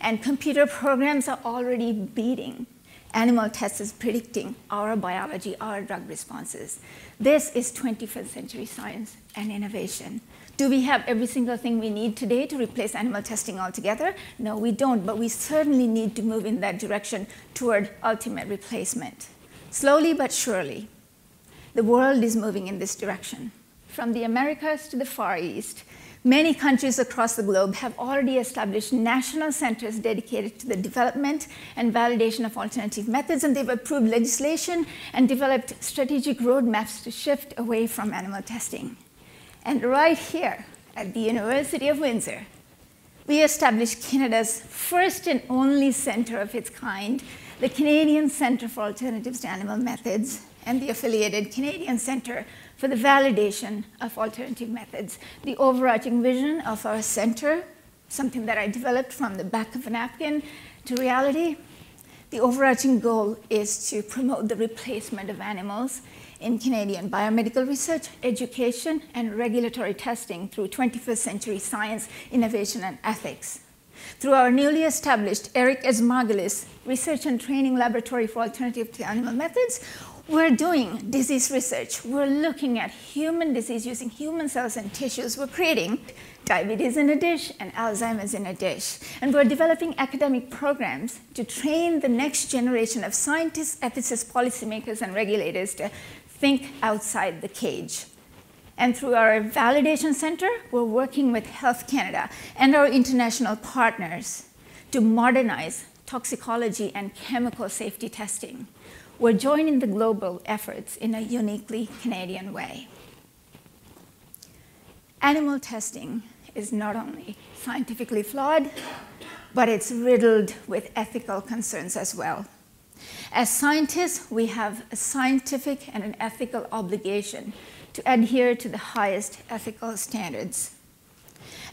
And 0.00 0.22
computer 0.22 0.66
programs 0.66 1.28
are 1.28 1.40
already 1.44 1.92
beating 1.92 2.66
animal 3.12 3.50
tests 3.50 3.92
predicting 3.92 4.54
our 4.70 4.96
biology, 4.96 5.54
our 5.60 5.82
drug 5.82 6.08
responses. 6.08 6.80
This 7.18 7.50
is 7.54 7.72
21st 7.72 8.26
century 8.28 8.66
science 8.66 9.16
and 9.34 9.50
innovation. 9.50 10.20
Do 10.58 10.68
we 10.68 10.82
have 10.82 11.04
every 11.06 11.28
single 11.28 11.56
thing 11.56 11.78
we 11.78 11.88
need 11.88 12.16
today 12.16 12.44
to 12.46 12.58
replace 12.58 12.96
animal 12.96 13.22
testing 13.22 13.60
altogether? 13.60 14.16
No, 14.40 14.58
we 14.58 14.72
don't, 14.72 15.06
but 15.06 15.16
we 15.16 15.28
certainly 15.28 15.86
need 15.86 16.16
to 16.16 16.22
move 16.22 16.44
in 16.44 16.58
that 16.62 16.80
direction 16.80 17.28
toward 17.54 17.90
ultimate 18.02 18.48
replacement. 18.48 19.28
Slowly 19.70 20.14
but 20.14 20.32
surely, 20.32 20.88
the 21.74 21.84
world 21.84 22.24
is 22.24 22.34
moving 22.34 22.66
in 22.66 22.80
this 22.80 22.96
direction. 22.96 23.52
From 23.86 24.12
the 24.12 24.24
Americas 24.24 24.88
to 24.88 24.96
the 24.96 25.06
Far 25.06 25.38
East, 25.38 25.84
Many 26.24 26.52
countries 26.52 26.98
across 26.98 27.36
the 27.36 27.44
globe 27.44 27.76
have 27.76 27.96
already 27.96 28.38
established 28.38 28.92
national 28.92 29.52
centers 29.52 30.00
dedicated 30.00 30.58
to 30.58 30.66
the 30.66 30.76
development 30.76 31.46
and 31.76 31.94
validation 31.94 32.44
of 32.44 32.58
alternative 32.58 33.06
methods, 33.06 33.44
and 33.44 33.54
they've 33.54 33.68
approved 33.68 34.08
legislation 34.08 34.84
and 35.12 35.28
developed 35.28 35.74
strategic 35.80 36.40
roadmaps 36.40 37.04
to 37.04 37.12
shift 37.12 37.54
away 37.56 37.86
from 37.86 38.12
animal 38.12 38.42
testing. 38.42 38.96
And 39.68 39.84
right 39.84 40.16
here 40.16 40.64
at 40.96 41.12
the 41.12 41.20
University 41.20 41.88
of 41.88 41.98
Windsor, 41.98 42.46
we 43.26 43.42
established 43.42 44.02
Canada's 44.02 44.62
first 44.62 45.26
and 45.26 45.42
only 45.50 45.92
center 45.92 46.40
of 46.40 46.54
its 46.54 46.70
kind, 46.70 47.22
the 47.60 47.68
Canadian 47.68 48.30
Centre 48.30 48.66
for 48.66 48.84
Alternatives 48.84 49.40
to 49.40 49.48
Animal 49.48 49.76
Methods, 49.76 50.40
and 50.64 50.80
the 50.80 50.88
affiliated 50.88 51.52
Canadian 51.52 51.98
Centre 51.98 52.46
for 52.78 52.88
the 52.88 52.96
validation 52.96 53.84
of 54.00 54.16
alternative 54.16 54.70
methods. 54.70 55.18
The 55.42 55.58
overarching 55.58 56.22
vision 56.22 56.62
of 56.62 56.86
our 56.86 57.02
center, 57.02 57.62
something 58.08 58.46
that 58.46 58.56
I 58.56 58.68
developed 58.68 59.12
from 59.12 59.34
the 59.34 59.44
back 59.44 59.74
of 59.74 59.86
a 59.86 59.90
napkin 59.90 60.44
to 60.86 60.94
reality, 60.94 61.58
the 62.30 62.40
overarching 62.40 63.00
goal 63.00 63.38
is 63.50 63.90
to 63.90 64.02
promote 64.02 64.48
the 64.48 64.56
replacement 64.56 65.28
of 65.28 65.42
animals 65.42 66.00
in 66.40 66.58
Canadian 66.58 67.10
biomedical 67.10 67.66
research, 67.66 68.08
education, 68.22 69.02
and 69.14 69.36
regulatory 69.36 69.94
testing 69.94 70.48
through 70.48 70.68
21st 70.68 71.18
century 71.18 71.58
science, 71.58 72.08
innovation, 72.30 72.82
and 72.84 72.98
ethics. 73.04 73.60
Through 74.20 74.34
our 74.34 74.50
newly 74.50 74.84
established 74.84 75.50
Eric 75.54 75.80
S. 75.82 76.00
Research 76.84 77.26
and 77.26 77.40
Training 77.40 77.76
Laboratory 77.76 78.26
for 78.26 78.42
Alternative 78.42 78.90
to 78.92 79.06
Animal 79.06 79.34
Methods, 79.34 79.84
we're 80.28 80.50
doing 80.50 81.10
disease 81.10 81.50
research. 81.50 82.04
We're 82.04 82.26
looking 82.26 82.78
at 82.78 82.90
human 82.90 83.54
disease 83.54 83.86
using 83.86 84.10
human 84.10 84.50
cells 84.50 84.76
and 84.76 84.92
tissues. 84.92 85.38
We're 85.38 85.46
creating 85.46 86.00
diabetes 86.44 86.98
in 86.98 87.08
a 87.08 87.16
dish 87.16 87.50
and 87.58 87.72
Alzheimer's 87.72 88.34
in 88.34 88.44
a 88.44 88.52
dish. 88.52 88.98
And 89.22 89.32
we're 89.32 89.44
developing 89.44 89.94
academic 89.96 90.50
programs 90.50 91.20
to 91.32 91.44
train 91.44 92.00
the 92.00 92.08
next 92.08 92.50
generation 92.50 93.04
of 93.04 93.14
scientists, 93.14 93.80
ethicists, 93.80 94.30
policymakers, 94.30 95.00
and 95.00 95.14
regulators 95.14 95.74
to 95.76 95.90
think 96.38 96.72
outside 96.82 97.42
the 97.42 97.48
cage. 97.48 98.06
And 98.76 98.96
through 98.96 99.14
our 99.14 99.40
validation 99.40 100.14
center, 100.14 100.48
we're 100.70 100.84
working 100.84 101.32
with 101.32 101.46
Health 101.46 101.88
Canada 101.88 102.30
and 102.56 102.76
our 102.76 102.86
international 102.86 103.56
partners 103.56 104.44
to 104.92 105.00
modernize 105.00 105.84
toxicology 106.06 106.92
and 106.94 107.14
chemical 107.14 107.68
safety 107.68 108.08
testing. 108.08 108.68
We're 109.18 109.32
joining 109.32 109.80
the 109.80 109.88
global 109.88 110.40
efforts 110.46 110.96
in 110.96 111.14
a 111.14 111.20
uniquely 111.20 111.88
Canadian 112.02 112.52
way. 112.52 112.86
Animal 115.20 115.58
testing 115.58 116.22
is 116.54 116.72
not 116.72 116.94
only 116.94 117.36
scientifically 117.56 118.22
flawed, 118.22 118.70
but 119.52 119.68
it's 119.68 119.90
riddled 119.90 120.54
with 120.68 120.92
ethical 120.94 121.40
concerns 121.40 121.96
as 121.96 122.14
well. 122.14 122.46
As 123.32 123.50
scientists, 123.50 124.30
we 124.30 124.46
have 124.46 124.84
a 124.90 124.96
scientific 124.96 125.94
and 125.94 126.02
an 126.02 126.16
ethical 126.18 126.66
obligation 126.72 127.52
to 127.92 128.02
adhere 128.06 128.54
to 128.56 128.68
the 128.68 128.78
highest 128.78 129.42
ethical 129.50 129.96
standards. 129.96 130.74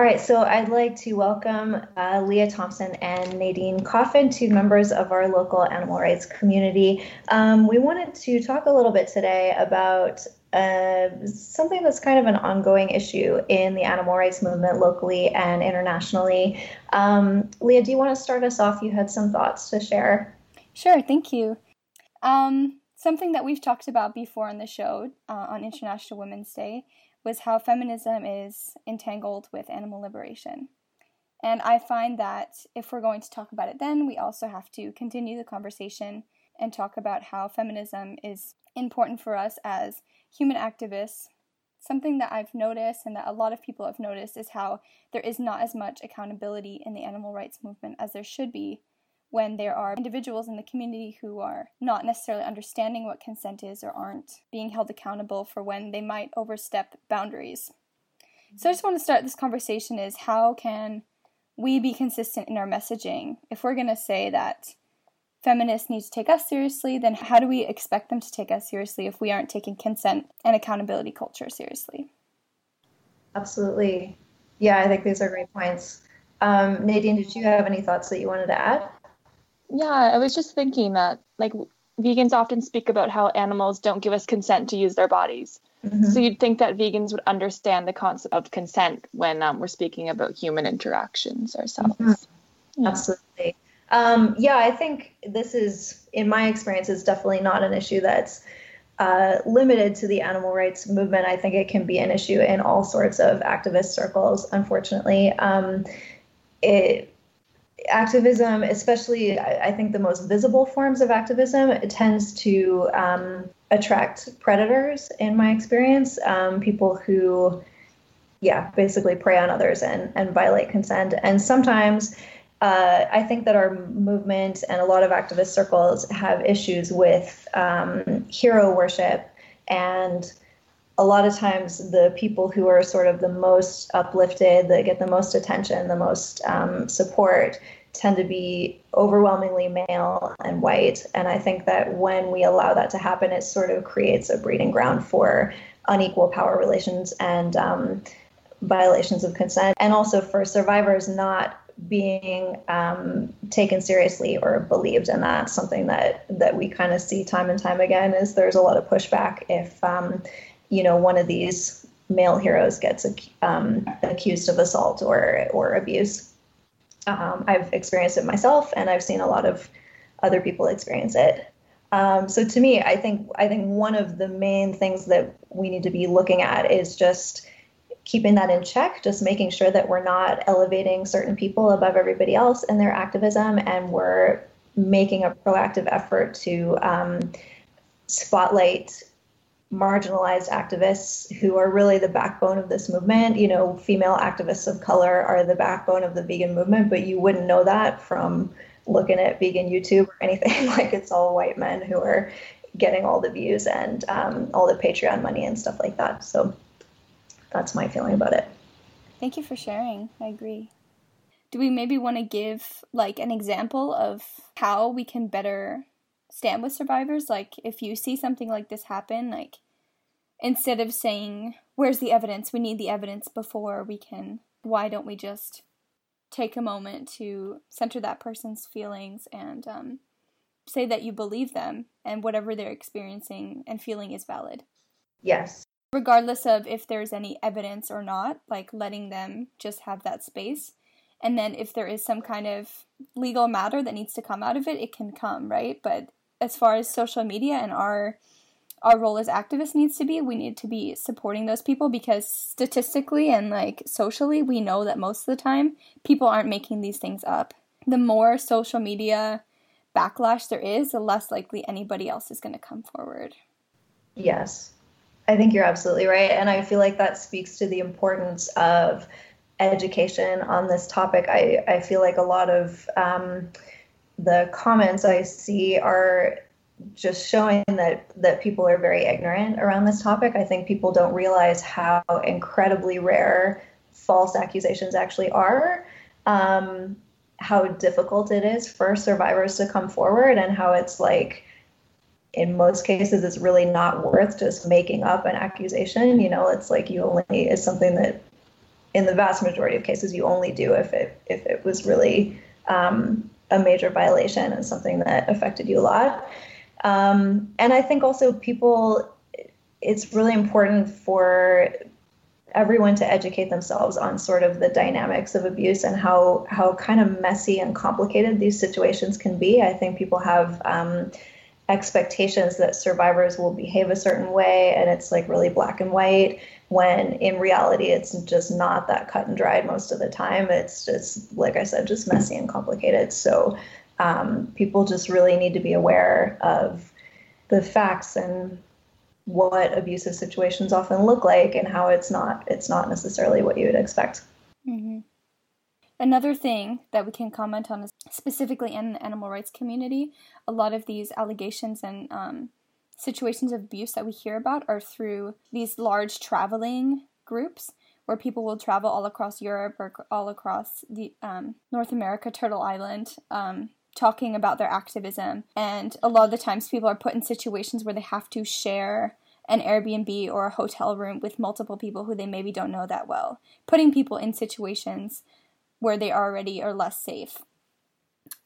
All 0.00 0.06
right, 0.06 0.18
so 0.18 0.44
I'd 0.44 0.70
like 0.70 0.96
to 1.00 1.12
welcome 1.12 1.76
uh, 1.94 2.22
Leah 2.26 2.50
Thompson 2.50 2.94
and 3.02 3.38
Nadine 3.38 3.84
Coffin, 3.84 4.30
two 4.30 4.48
members 4.48 4.92
of 4.92 5.12
our 5.12 5.28
local 5.28 5.62
animal 5.66 5.98
rights 5.98 6.24
community. 6.24 7.04
Um, 7.28 7.68
we 7.68 7.76
wanted 7.76 8.14
to 8.14 8.42
talk 8.42 8.64
a 8.64 8.72
little 8.72 8.92
bit 8.92 9.08
today 9.08 9.54
about 9.58 10.26
uh, 10.54 11.10
something 11.26 11.82
that's 11.82 12.00
kind 12.00 12.18
of 12.18 12.24
an 12.24 12.36
ongoing 12.36 12.88
issue 12.88 13.40
in 13.50 13.74
the 13.74 13.82
animal 13.82 14.16
rights 14.16 14.42
movement 14.42 14.78
locally 14.78 15.28
and 15.34 15.62
internationally. 15.62 16.58
Um, 16.94 17.50
Leah, 17.60 17.82
do 17.82 17.90
you 17.90 17.98
want 17.98 18.16
to 18.16 18.22
start 18.22 18.42
us 18.42 18.58
off? 18.58 18.80
You 18.80 18.92
had 18.92 19.10
some 19.10 19.30
thoughts 19.30 19.68
to 19.68 19.80
share. 19.80 20.34
Sure, 20.72 21.02
thank 21.02 21.30
you. 21.30 21.58
Um, 22.22 22.80
something 22.96 23.32
that 23.32 23.44
we've 23.44 23.60
talked 23.60 23.86
about 23.86 24.14
before 24.14 24.48
on 24.48 24.56
the 24.56 24.66
show 24.66 25.10
uh, 25.28 25.46
on 25.50 25.62
International 25.62 26.18
Women's 26.18 26.54
Day 26.54 26.84
was 27.24 27.40
how 27.40 27.58
feminism 27.58 28.24
is 28.24 28.72
entangled 28.86 29.48
with 29.52 29.70
animal 29.70 30.00
liberation. 30.00 30.68
And 31.42 31.62
I 31.62 31.78
find 31.78 32.18
that 32.18 32.56
if 32.74 32.92
we're 32.92 33.00
going 33.00 33.20
to 33.20 33.30
talk 33.30 33.52
about 33.52 33.68
it 33.68 33.78
then, 33.78 34.06
we 34.06 34.16
also 34.16 34.48
have 34.48 34.70
to 34.72 34.92
continue 34.92 35.38
the 35.38 35.44
conversation 35.44 36.24
and 36.58 36.72
talk 36.72 36.96
about 36.96 37.24
how 37.24 37.48
feminism 37.48 38.16
is 38.22 38.54
important 38.76 39.20
for 39.20 39.36
us 39.36 39.58
as 39.64 40.02
human 40.36 40.56
activists. 40.56 41.28
Something 41.80 42.18
that 42.18 42.30
I've 42.30 42.54
noticed 42.54 43.00
and 43.06 43.16
that 43.16 43.26
a 43.26 43.32
lot 43.32 43.54
of 43.54 43.62
people 43.62 43.86
have 43.86 43.98
noticed 43.98 44.36
is 44.36 44.50
how 44.50 44.80
there 45.14 45.22
is 45.22 45.38
not 45.38 45.62
as 45.62 45.74
much 45.74 46.00
accountability 46.04 46.82
in 46.84 46.92
the 46.92 47.04
animal 47.04 47.32
rights 47.32 47.60
movement 47.62 47.96
as 47.98 48.12
there 48.12 48.24
should 48.24 48.52
be 48.52 48.82
when 49.30 49.56
there 49.56 49.74
are 49.74 49.94
individuals 49.96 50.48
in 50.48 50.56
the 50.56 50.62
community 50.62 51.18
who 51.20 51.38
are 51.38 51.68
not 51.80 52.04
necessarily 52.04 52.44
understanding 52.44 53.04
what 53.04 53.20
consent 53.20 53.62
is 53.62 53.82
or 53.82 53.90
aren't 53.90 54.32
being 54.50 54.70
held 54.70 54.90
accountable 54.90 55.44
for 55.44 55.62
when 55.62 55.92
they 55.92 56.00
might 56.00 56.30
overstep 56.36 56.96
boundaries. 57.08 57.70
So 58.56 58.68
I 58.68 58.72
just 58.72 58.82
want 58.82 58.96
to 58.96 59.02
start 59.02 59.22
this 59.22 59.36
conversation 59.36 59.98
is 59.98 60.16
how 60.16 60.54
can 60.54 61.02
we 61.56 61.78
be 61.78 61.94
consistent 61.94 62.48
in 62.48 62.56
our 62.56 62.66
messaging? 62.66 63.36
If 63.50 63.62
we're 63.62 63.76
going 63.76 63.86
to 63.86 63.96
say 63.96 64.30
that 64.30 64.74
feminists 65.44 65.88
need 65.88 66.02
to 66.02 66.10
take 66.10 66.28
us 66.28 66.48
seriously, 66.48 66.98
then 66.98 67.14
how 67.14 67.38
do 67.38 67.46
we 67.46 67.64
expect 67.64 68.10
them 68.10 68.20
to 68.20 68.30
take 68.30 68.50
us 68.50 68.68
seriously 68.68 69.06
if 69.06 69.20
we 69.20 69.30
aren't 69.30 69.48
taking 69.48 69.76
consent 69.76 70.26
and 70.44 70.56
accountability 70.56 71.12
culture 71.12 71.48
seriously? 71.48 72.10
Absolutely. 73.36 74.18
Yeah, 74.58 74.78
I 74.78 74.88
think 74.88 75.04
these 75.04 75.22
are 75.22 75.28
great 75.28 75.52
points. 75.52 76.02
Um, 76.40 76.84
Nadine, 76.84 77.16
did 77.16 77.34
you 77.34 77.44
have 77.44 77.66
any 77.66 77.80
thoughts 77.80 78.08
that 78.08 78.20
you 78.20 78.26
wanted 78.26 78.46
to 78.46 78.58
add? 78.58 78.88
Yeah, 79.72 79.86
I 79.86 80.18
was 80.18 80.34
just 80.34 80.54
thinking 80.54 80.94
that 80.94 81.20
like 81.38 81.52
vegans 82.00 82.32
often 82.32 82.60
speak 82.62 82.88
about 82.88 83.10
how 83.10 83.28
animals 83.28 83.78
don't 83.78 84.02
give 84.02 84.12
us 84.12 84.26
consent 84.26 84.70
to 84.70 84.76
use 84.76 84.94
their 84.94 85.08
bodies. 85.08 85.60
Mm-hmm. 85.84 86.04
So 86.04 86.20
you'd 86.20 86.40
think 86.40 86.58
that 86.58 86.76
vegans 86.76 87.12
would 87.12 87.22
understand 87.26 87.88
the 87.88 87.92
concept 87.92 88.34
of 88.34 88.50
consent 88.50 89.06
when 89.12 89.42
um, 89.42 89.60
we're 89.60 89.68
speaking 89.68 90.08
about 90.08 90.36
human 90.36 90.66
interactions 90.66 91.56
ourselves. 91.56 91.96
Mm-hmm. 91.96 92.82
Yeah. 92.82 92.88
Absolutely. 92.88 93.56
Um, 93.90 94.34
yeah, 94.38 94.56
I 94.56 94.70
think 94.70 95.16
this 95.26 95.54
is, 95.54 96.06
in 96.12 96.28
my 96.28 96.48
experience, 96.48 96.88
is 96.88 97.02
definitely 97.02 97.40
not 97.40 97.62
an 97.62 97.72
issue 97.72 98.00
that's 98.00 98.44
uh, 98.98 99.38
limited 99.46 99.94
to 99.96 100.06
the 100.06 100.20
animal 100.20 100.52
rights 100.52 100.88
movement. 100.88 101.26
I 101.26 101.36
think 101.36 101.54
it 101.54 101.68
can 101.68 101.86
be 101.86 101.98
an 101.98 102.10
issue 102.10 102.40
in 102.40 102.60
all 102.60 102.84
sorts 102.84 103.18
of 103.18 103.40
activist 103.40 103.86
circles. 103.86 104.46
Unfortunately, 104.52 105.32
um, 105.32 105.84
it 106.62 107.12
activism, 107.88 108.62
especially 108.62 109.38
I 109.38 109.72
think 109.72 109.92
the 109.92 109.98
most 109.98 110.28
visible 110.28 110.66
forms 110.66 111.00
of 111.00 111.10
activism, 111.10 111.70
it 111.70 111.90
tends 111.90 112.34
to 112.34 112.88
um, 112.92 113.48
attract 113.70 114.38
predators. 114.40 115.10
In 115.18 115.36
my 115.36 115.50
experience, 115.50 116.18
um, 116.24 116.60
people 116.60 116.96
who, 116.96 117.62
yeah, 118.40 118.70
basically 118.70 119.16
prey 119.16 119.38
on 119.38 119.50
others 119.50 119.82
and 119.82 120.12
and 120.14 120.30
violate 120.30 120.68
consent. 120.70 121.14
And 121.22 121.40
sometimes, 121.40 122.16
uh, 122.60 123.06
I 123.10 123.22
think 123.22 123.44
that 123.46 123.56
our 123.56 123.74
movement 123.88 124.64
and 124.68 124.80
a 124.80 124.84
lot 124.84 125.02
of 125.02 125.10
activist 125.10 125.48
circles 125.48 126.08
have 126.10 126.44
issues 126.44 126.92
with 126.92 127.48
um, 127.54 128.26
hero 128.28 128.74
worship 128.74 129.28
and 129.68 130.30
a 131.00 131.04
lot 131.04 131.26
of 131.26 131.34
times 131.34 131.90
the 131.92 132.14
people 132.14 132.50
who 132.50 132.68
are 132.68 132.82
sort 132.82 133.06
of 133.06 133.20
the 133.20 133.28
most 133.30 133.90
uplifted, 133.94 134.68
that 134.68 134.84
get 134.84 134.98
the 134.98 135.06
most 135.06 135.34
attention, 135.34 135.88
the 135.88 135.96
most 135.96 136.42
um, 136.44 136.90
support, 136.90 137.58
tend 137.94 138.18
to 138.18 138.24
be 138.24 138.78
overwhelmingly 138.92 139.66
male 139.68 140.34
and 140.44 140.60
white. 140.60 141.06
And 141.14 141.26
I 141.26 141.38
think 141.38 141.64
that 141.64 141.96
when 141.96 142.30
we 142.30 142.44
allow 142.44 142.74
that 142.74 142.90
to 142.90 142.98
happen, 142.98 143.32
it 143.32 143.42
sort 143.42 143.70
of 143.70 143.82
creates 143.82 144.28
a 144.28 144.36
breeding 144.36 144.70
ground 144.70 145.02
for 145.06 145.54
unequal 145.88 146.28
power 146.28 146.58
relations 146.58 147.12
and 147.12 147.56
um, 147.56 148.02
violations 148.60 149.24
of 149.24 149.32
consent, 149.32 149.78
and 149.80 149.94
also 149.94 150.20
for 150.20 150.44
survivors 150.44 151.08
not 151.08 151.56
being 151.88 152.58
um, 152.68 153.32
taken 153.48 153.80
seriously 153.80 154.36
or 154.36 154.60
believed 154.60 155.08
and 155.08 155.22
that's 155.22 155.50
something 155.50 155.86
that 155.86 156.26
that 156.28 156.54
we 156.54 156.68
kind 156.68 156.92
of 156.92 157.00
see 157.00 157.24
time 157.24 157.48
and 157.48 157.58
time 157.58 157.80
again 157.80 158.12
is 158.12 158.34
there's 158.34 158.54
a 158.54 158.60
lot 158.60 158.76
of 158.76 158.86
pushback 158.86 159.44
if 159.48 159.82
um, 159.82 160.22
you 160.70 160.82
know 160.82 160.96
one 160.96 161.18
of 161.18 161.26
these 161.26 161.86
male 162.08 162.38
heroes 162.38 162.78
gets 162.78 163.06
um, 163.42 163.86
accused 164.02 164.48
of 164.48 164.58
assault 164.58 165.02
or 165.02 165.46
or 165.52 165.74
abuse. 165.74 166.32
Um, 167.06 167.44
I've 167.46 167.72
experienced 167.72 168.18
it 168.18 168.24
myself, 168.24 168.72
and 168.76 168.88
I've 168.90 169.02
seen 169.02 169.20
a 169.20 169.26
lot 169.26 169.44
of 169.44 169.68
other 170.22 170.40
people 170.40 170.66
experience 170.66 171.14
it. 171.14 171.46
Um, 171.92 172.28
so 172.28 172.46
to 172.46 172.60
me, 172.60 172.80
I 172.80 172.96
think 172.96 173.28
I 173.36 173.48
think 173.48 173.66
one 173.66 173.94
of 173.94 174.18
the 174.18 174.28
main 174.28 174.72
things 174.74 175.06
that 175.06 175.34
we 175.50 175.70
need 175.70 175.82
to 175.82 175.90
be 175.90 176.06
looking 176.06 176.42
at 176.42 176.70
is 176.70 176.96
just 176.96 177.46
keeping 178.04 178.34
that 178.36 178.50
in 178.50 178.64
check, 178.64 179.02
just 179.02 179.22
making 179.22 179.50
sure 179.50 179.70
that 179.70 179.88
we're 179.88 180.02
not 180.02 180.42
elevating 180.46 181.04
certain 181.04 181.36
people 181.36 181.70
above 181.70 181.96
everybody 181.96 182.34
else 182.34 182.62
in 182.64 182.78
their 182.78 182.92
activism, 182.92 183.58
and 183.58 183.90
we're 183.90 184.40
making 184.76 185.24
a 185.24 185.30
proactive 185.30 185.86
effort 185.90 186.34
to 186.34 186.78
um, 186.82 187.32
spotlight 188.06 189.02
marginalized 189.72 190.48
activists 190.48 191.32
who 191.36 191.56
are 191.56 191.70
really 191.70 191.98
the 191.98 192.08
backbone 192.08 192.58
of 192.58 192.68
this 192.68 192.88
movement. 192.88 193.36
You 193.36 193.48
know, 193.48 193.76
female 193.76 194.16
activists 194.16 194.66
of 194.66 194.80
color 194.80 195.22
are 195.22 195.44
the 195.44 195.54
backbone 195.54 196.02
of 196.02 196.14
the 196.14 196.22
vegan 196.22 196.54
movement, 196.54 196.90
but 196.90 197.06
you 197.06 197.20
wouldn't 197.20 197.46
know 197.46 197.62
that 197.64 198.00
from 198.00 198.52
looking 198.86 199.18
at 199.18 199.38
vegan 199.38 199.70
YouTube 199.70 200.08
or 200.08 200.16
anything. 200.20 200.66
like 200.66 200.92
it's 200.92 201.12
all 201.12 201.34
white 201.34 201.56
men 201.56 201.82
who 201.82 201.98
are 201.98 202.32
getting 202.76 203.04
all 203.04 203.20
the 203.20 203.30
views 203.30 203.66
and 203.66 204.04
um, 204.08 204.50
all 204.54 204.66
the 204.66 204.80
Patreon 204.80 205.22
money 205.22 205.44
and 205.44 205.58
stuff 205.58 205.78
like 205.80 205.96
that. 205.96 206.24
So 206.24 206.54
that's 207.52 207.74
my 207.74 207.88
feeling 207.88 208.14
about 208.14 208.32
it. 208.32 208.48
Thank 209.20 209.36
you 209.36 209.42
for 209.42 209.56
sharing. 209.56 210.08
I 210.20 210.26
agree. 210.26 210.70
Do 211.50 211.58
we 211.58 211.68
maybe 211.68 211.98
want 211.98 212.16
to 212.16 212.22
give 212.22 212.84
like 212.92 213.18
an 213.18 213.30
example 213.30 213.92
of 213.92 214.22
how 214.56 214.88
we 214.88 215.04
can 215.04 215.26
better 215.26 215.84
stand 216.30 216.62
with 216.62 216.72
survivors? 216.72 217.26
Like 217.28 217.54
if 217.64 217.82
you 217.82 217.96
see 217.96 218.16
something 218.16 218.48
like 218.48 218.68
this 218.68 218.84
happen, 218.84 219.30
like 219.30 219.58
instead 220.40 220.80
of 220.80 220.92
saying, 220.92 221.54
Where's 221.76 221.98
the 221.98 222.12
evidence? 222.12 222.52
We 222.52 222.60
need 222.60 222.78
the 222.78 222.90
evidence 222.90 223.28
before 223.28 223.82
we 223.84 223.96
can 223.96 224.40
why 224.62 224.88
don't 224.88 225.06
we 225.06 225.16
just 225.16 225.62
take 226.30 226.56
a 226.56 226.62
moment 226.62 227.10
to 227.12 227.60
center 227.68 228.00
that 228.00 228.20
person's 228.20 228.66
feelings 228.66 229.26
and 229.32 229.66
um, 229.66 229.98
say 230.68 230.86
that 230.86 231.02
you 231.02 231.12
believe 231.12 231.52
them 231.52 231.86
and 232.04 232.22
whatever 232.22 232.54
they're 232.54 232.70
experiencing 232.70 233.64
and 233.66 233.82
feeling 233.82 234.12
is 234.12 234.24
valid. 234.24 234.62
Yes. 235.22 235.64
Regardless 235.92 236.46
of 236.46 236.66
if 236.66 236.86
there's 236.86 237.12
any 237.12 237.36
evidence 237.42 237.90
or 237.90 238.02
not, 238.02 238.40
like 238.48 238.70
letting 238.72 239.10
them 239.10 239.48
just 239.58 239.80
have 239.80 240.04
that 240.04 240.22
space. 240.22 240.72
And 241.22 241.36
then 241.36 241.54
if 241.54 241.72
there 241.72 241.88
is 241.88 242.04
some 242.04 242.22
kind 242.22 242.46
of 242.46 242.86
legal 243.16 243.48
matter 243.48 243.82
that 243.82 243.92
needs 243.92 244.14
to 244.14 244.22
come 244.22 244.42
out 244.42 244.56
of 244.56 244.68
it, 244.68 244.80
it 244.80 244.94
can 244.94 245.12
come, 245.12 245.50
right? 245.50 245.80
But 245.82 246.10
as 246.40 246.56
far 246.56 246.76
as 246.76 246.88
social 246.88 247.24
media 247.24 247.54
and 247.54 247.72
our 247.72 248.18
our 248.82 248.98
role 248.98 249.18
as 249.18 249.28
activists 249.28 249.74
needs 249.74 249.98
to 249.98 250.06
be 250.06 250.20
we 250.20 250.36
need 250.36 250.56
to 250.56 250.66
be 250.66 250.94
supporting 250.94 251.46
those 251.46 251.60
people 251.60 251.88
because 251.88 252.26
statistically 252.26 253.30
and 253.30 253.50
like 253.50 253.82
socially 253.86 254.42
we 254.42 254.60
know 254.60 254.84
that 254.84 254.98
most 254.98 255.20
of 255.20 255.36
the 255.36 255.42
time 255.42 255.76
people 256.04 256.26
aren't 256.26 256.48
making 256.48 256.80
these 256.80 256.96
things 256.96 257.22
up. 257.26 257.52
The 257.86 257.98
more 257.98 258.38
social 258.38 258.80
media 258.80 259.42
backlash 259.94 260.48
there 260.48 260.60
is 260.60 260.92
the 260.92 261.00
less 261.00 261.30
likely 261.30 261.66
anybody 261.68 262.08
else 262.08 262.30
is 262.30 262.40
going 262.40 262.54
to 262.54 262.58
come 262.58 262.82
forward. 262.82 263.34
Yes. 264.14 264.72
I 265.28 265.36
think 265.36 265.52
you're 265.52 265.64
absolutely 265.64 266.06
right 266.06 266.30
and 266.30 266.50
i 266.50 266.62
feel 266.62 266.80
like 266.80 266.98
that 266.98 267.16
speaks 267.16 267.58
to 267.58 267.68
the 267.68 267.78
importance 267.78 268.48
of 268.56 269.06
education 269.60 270.40
on 270.40 270.66
this 270.66 270.86
topic. 270.86 271.26
I, 271.28 271.62
I 271.68 271.80
feel 271.80 272.00
like 272.00 272.16
a 272.16 272.22
lot 272.22 272.50
of 272.50 272.88
um, 272.96 273.50
the 274.24 274.48
comments 274.52 275.04
i 275.04 275.22
see 275.22 275.78
are 275.78 276.38
just 276.94 277.28
showing 277.28 277.64
that 277.68 278.10
that 278.16 278.40
people 278.40 278.66
are 278.66 278.78
very 278.78 279.04
ignorant 279.04 279.58
around 279.58 279.84
this 279.84 280.02
topic. 280.02 280.34
I 280.34 280.44
think 280.44 280.66
people 280.66 280.92
don't 280.92 281.14
realize 281.14 281.60
how 281.60 282.02
incredibly 282.24 282.98
rare 282.98 283.62
false 283.92 284.36
accusations 284.36 284.94
actually 284.94 285.30
are. 285.30 285.86
Um, 286.26 286.96
how 287.38 287.66
difficult 287.66 288.30
it 288.30 288.44
is 288.44 288.70
for 288.70 288.94
survivors 288.94 289.56
to 289.56 289.66
come 289.66 289.88
forward, 289.88 290.38
and 290.38 290.54
how 290.54 290.72
it's 290.72 291.00
like, 291.00 291.44
in 292.34 292.56
most 292.56 292.86
cases, 292.86 293.24
it's 293.24 293.38
really 293.38 293.64
not 293.64 294.04
worth 294.04 294.38
just 294.38 294.68
making 294.68 295.02
up 295.02 295.24
an 295.24 295.34
accusation. 295.34 296.20
You 296.20 296.28
know, 296.28 296.48
it's 296.48 296.70
like 296.70 296.90
you 296.90 297.02
only 297.02 297.24
it's 297.30 297.64
something 297.64 297.94
that, 297.96 298.22
in 298.94 299.06
the 299.06 299.14
vast 299.14 299.42
majority 299.42 299.76
of 299.76 299.84
cases, 299.84 300.14
you 300.14 300.24
only 300.24 300.52
do 300.52 300.72
if 300.74 300.92
it 300.92 301.20
if 301.26 301.44
it 301.46 301.64
was 301.64 301.86
really 301.86 302.38
um, 302.68 303.30
a 303.50 303.58
major 303.58 303.90
violation 303.90 304.52
and 304.52 304.64
something 304.64 305.00
that 305.00 305.28
affected 305.28 305.68
you 305.68 305.78
a 305.78 305.82
lot. 305.82 306.28
Um, 306.84 307.52
and 307.58 307.72
I 307.72 307.82
think 307.82 308.02
also 308.02 308.32
people, 308.32 309.12
it's 309.82 310.12
really 310.12 310.32
important 310.32 310.88
for 310.88 311.68
everyone 312.54 312.94
to 312.96 313.06
educate 313.06 313.50
themselves 313.50 313.96
on 313.96 314.18
sort 314.18 314.42
of 314.42 314.60
the 314.60 314.68
dynamics 314.68 315.34
of 315.34 315.44
abuse 315.44 315.84
and 315.84 315.96
how 315.96 316.44
how 316.48 316.74
kind 316.74 317.00
of 317.00 317.20
messy 317.20 317.60
and 317.60 317.74
complicated 317.74 318.40
these 318.40 318.58
situations 318.58 319.16
can 319.16 319.38
be. 319.38 319.62
I 319.62 319.72
think 319.72 319.98
people 319.98 320.18
have 320.18 320.60
um, 320.64 321.10
expectations 321.68 322.56
that 322.56 322.74
survivors 322.74 323.38
will 323.38 323.52
behave 323.52 323.90
a 323.90 323.96
certain 323.96 324.32
way, 324.32 324.74
and 324.74 324.90
it's 324.90 325.12
like 325.12 325.28
really 325.28 325.48
black 325.48 325.80
and 325.80 325.92
white. 325.92 326.40
When 326.70 327.14
in 327.14 327.38
reality, 327.40 327.86
it's 327.86 328.14
just 328.22 328.50
not 328.50 328.86
that 328.88 329.08
cut 329.08 329.26
and 329.26 329.36
dried 329.36 329.66
most 329.66 329.90
of 329.90 329.98
the 329.98 330.08
time. 330.08 330.50
It's 330.50 330.84
just 330.84 331.36
like 331.36 331.56
I 331.56 331.64
said, 331.64 331.86
just 331.86 332.10
messy 332.10 332.36
and 332.36 332.48
complicated. 332.48 333.12
So 333.12 333.58
um, 333.98 334.52
people 334.54 334.84
just 334.84 335.08
really 335.08 335.36
need 335.36 335.52
to 335.54 335.60
be 335.60 335.72
aware 335.72 336.38
of 336.40 336.92
the 337.48 337.60
facts 337.60 338.16
and 338.16 338.56
what 339.24 339.76
abusive 339.76 340.14
situations 340.14 340.72
often 340.72 341.04
look 341.04 341.24
like 341.24 341.54
and 341.54 341.68
how 341.68 341.88
it's 341.88 342.10
not 342.10 342.44
it's 342.46 342.68
not 342.68 342.88
necessarily 342.88 343.42
what 343.42 343.58
you 343.58 343.66
would 343.66 343.74
expect. 343.74 344.22
Mm-hmm. 344.66 345.00
Another 345.98 346.34
thing 346.34 346.78
that 346.92 347.04
we 347.04 347.12
can 347.12 347.30
comment 347.30 347.70
on 347.70 347.82
is 347.82 347.90
specifically 348.10 348.74
in 348.74 348.94
the 348.94 349.04
animal 349.04 349.28
rights 349.28 349.50
community, 349.50 350.12
a 350.48 350.52
lot 350.52 350.72
of 350.72 350.86
these 350.86 351.12
allegations 351.16 351.82
and 351.82 352.10
um, 352.10 352.48
situations 353.00 353.50
of 353.50 353.60
abuse 353.60 353.92
that 353.92 354.04
we 354.04 354.12
hear 354.12 354.36
about 354.36 354.64
are 354.68 354.80
through 354.80 355.34
these 355.52 355.78
large 355.78 356.20
traveling 356.20 357.06
groups 357.24 357.72
where 358.04 358.16
people 358.16 358.44
will 358.44 358.58
travel 358.58 358.90
all 358.90 359.06
across 359.06 359.40
Europe 359.40 359.76
or 359.78 359.92
all 360.10 360.28
across 360.28 360.84
the 360.90 361.14
um, 361.22 361.54
North 361.72 361.92
America, 361.92 362.30
Turtle 362.30 362.60
Island, 362.60 363.16
um, 363.30 363.70
talking 363.94 364.34
about 364.34 364.58
their 364.58 364.68
activism. 364.68 365.44
And 365.56 365.96
a 366.02 366.08
lot 366.08 366.24
of 366.24 366.30
the 366.30 366.38
times 366.38 366.68
people 366.68 366.88
are 366.88 366.94
put 366.94 367.14
in 367.14 367.22
situations 367.22 367.84
where 367.84 367.94
they 367.94 368.00
have 368.00 368.28
to 368.30 368.44
share 368.44 369.16
an 369.48 369.60
Airbnb 369.60 370.28
or 370.28 370.46
a 370.46 370.50
hotel 370.50 370.96
room 370.96 371.20
with 371.20 371.38
multiple 371.38 371.76
people 371.76 372.04
who 372.04 372.14
they 372.14 372.26
maybe 372.26 372.52
don't 372.52 372.70
know 372.70 372.86
that 372.86 373.08
well, 373.08 373.40
putting 373.66 373.92
people 373.92 374.16
in 374.16 374.32
situations 374.32 375.22
where 375.78 375.96
they 375.96 376.12
already 376.12 376.62
are 376.62 376.74
less 376.74 377.02
safe 377.02 377.38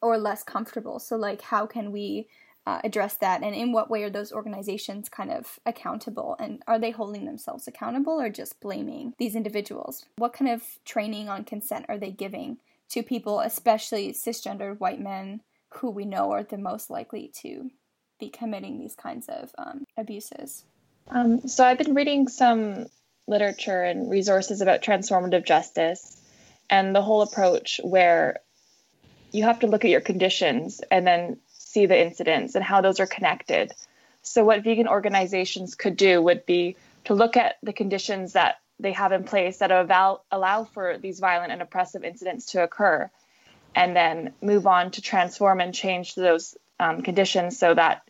or 0.01 0.17
less 0.17 0.43
comfortable. 0.43 0.99
So, 0.99 1.15
like, 1.15 1.41
how 1.41 1.65
can 1.65 1.91
we 1.91 2.27
uh, 2.65 2.79
address 2.83 3.17
that? 3.17 3.43
And 3.43 3.55
in 3.55 3.71
what 3.71 3.89
way 3.89 4.03
are 4.03 4.09
those 4.09 4.31
organizations 4.31 5.09
kind 5.09 5.31
of 5.31 5.59
accountable? 5.65 6.35
And 6.39 6.61
are 6.67 6.79
they 6.79 6.91
holding 6.91 7.25
themselves 7.25 7.67
accountable 7.67 8.19
or 8.19 8.29
just 8.29 8.59
blaming 8.59 9.13
these 9.17 9.35
individuals? 9.35 10.05
What 10.17 10.33
kind 10.33 10.51
of 10.51 10.63
training 10.85 11.29
on 11.29 11.43
consent 11.43 11.85
are 11.89 11.97
they 11.97 12.11
giving 12.11 12.57
to 12.89 13.03
people, 13.03 13.39
especially 13.39 14.13
cisgendered 14.13 14.79
white 14.79 15.01
men 15.01 15.41
who 15.69 15.89
we 15.89 16.05
know 16.05 16.31
are 16.31 16.43
the 16.43 16.57
most 16.57 16.89
likely 16.89 17.31
to 17.41 17.69
be 18.19 18.29
committing 18.29 18.79
these 18.79 18.95
kinds 18.95 19.27
of 19.27 19.51
um, 19.57 19.85
abuses. 19.97 20.63
Um, 21.09 21.47
so 21.47 21.65
I've 21.65 21.77
been 21.77 21.93
reading 21.93 22.27
some 22.27 22.87
literature 23.27 23.83
and 23.83 24.09
resources 24.09 24.61
about 24.61 24.81
transformative 24.81 25.45
justice 25.45 26.21
and 26.69 26.95
the 26.95 27.01
whole 27.01 27.21
approach 27.21 27.79
where 27.83 28.39
you 29.31 29.43
have 29.43 29.59
to 29.59 29.67
look 29.67 29.83
at 29.83 29.91
your 29.91 30.01
conditions 30.01 30.81
and 30.89 31.05
then 31.05 31.37
see 31.75 31.85
the 31.85 32.01
incidents 32.01 32.55
and 32.55 32.63
how 32.63 32.79
those 32.81 33.01
are 33.01 33.05
connected. 33.05 33.71
So, 34.21 34.43
what 34.45 34.63
vegan 34.63 34.87
organizations 34.87 35.75
could 35.75 35.97
do 35.97 36.21
would 36.21 36.45
be 36.45 36.77
to 37.03 37.13
look 37.13 37.35
at 37.37 37.57
the 37.61 37.73
conditions 37.73 38.33
that 38.33 38.55
they 38.79 38.93
have 38.93 39.11
in 39.11 39.23
place 39.25 39.57
that 39.57 39.71
allow, 39.71 40.21
allow 40.31 40.63
for 40.63 40.97
these 40.97 41.19
violent 41.19 41.51
and 41.51 41.61
oppressive 41.61 42.03
incidents 42.03 42.45
to 42.53 42.63
occur, 42.63 43.11
and 43.75 43.95
then 43.95 44.33
move 44.41 44.65
on 44.65 44.91
to 44.91 45.01
transform 45.01 45.59
and 45.59 45.73
change 45.73 46.15
those 46.15 46.57
um, 46.79 47.01
conditions 47.01 47.59
so 47.59 47.73
that 47.73 48.01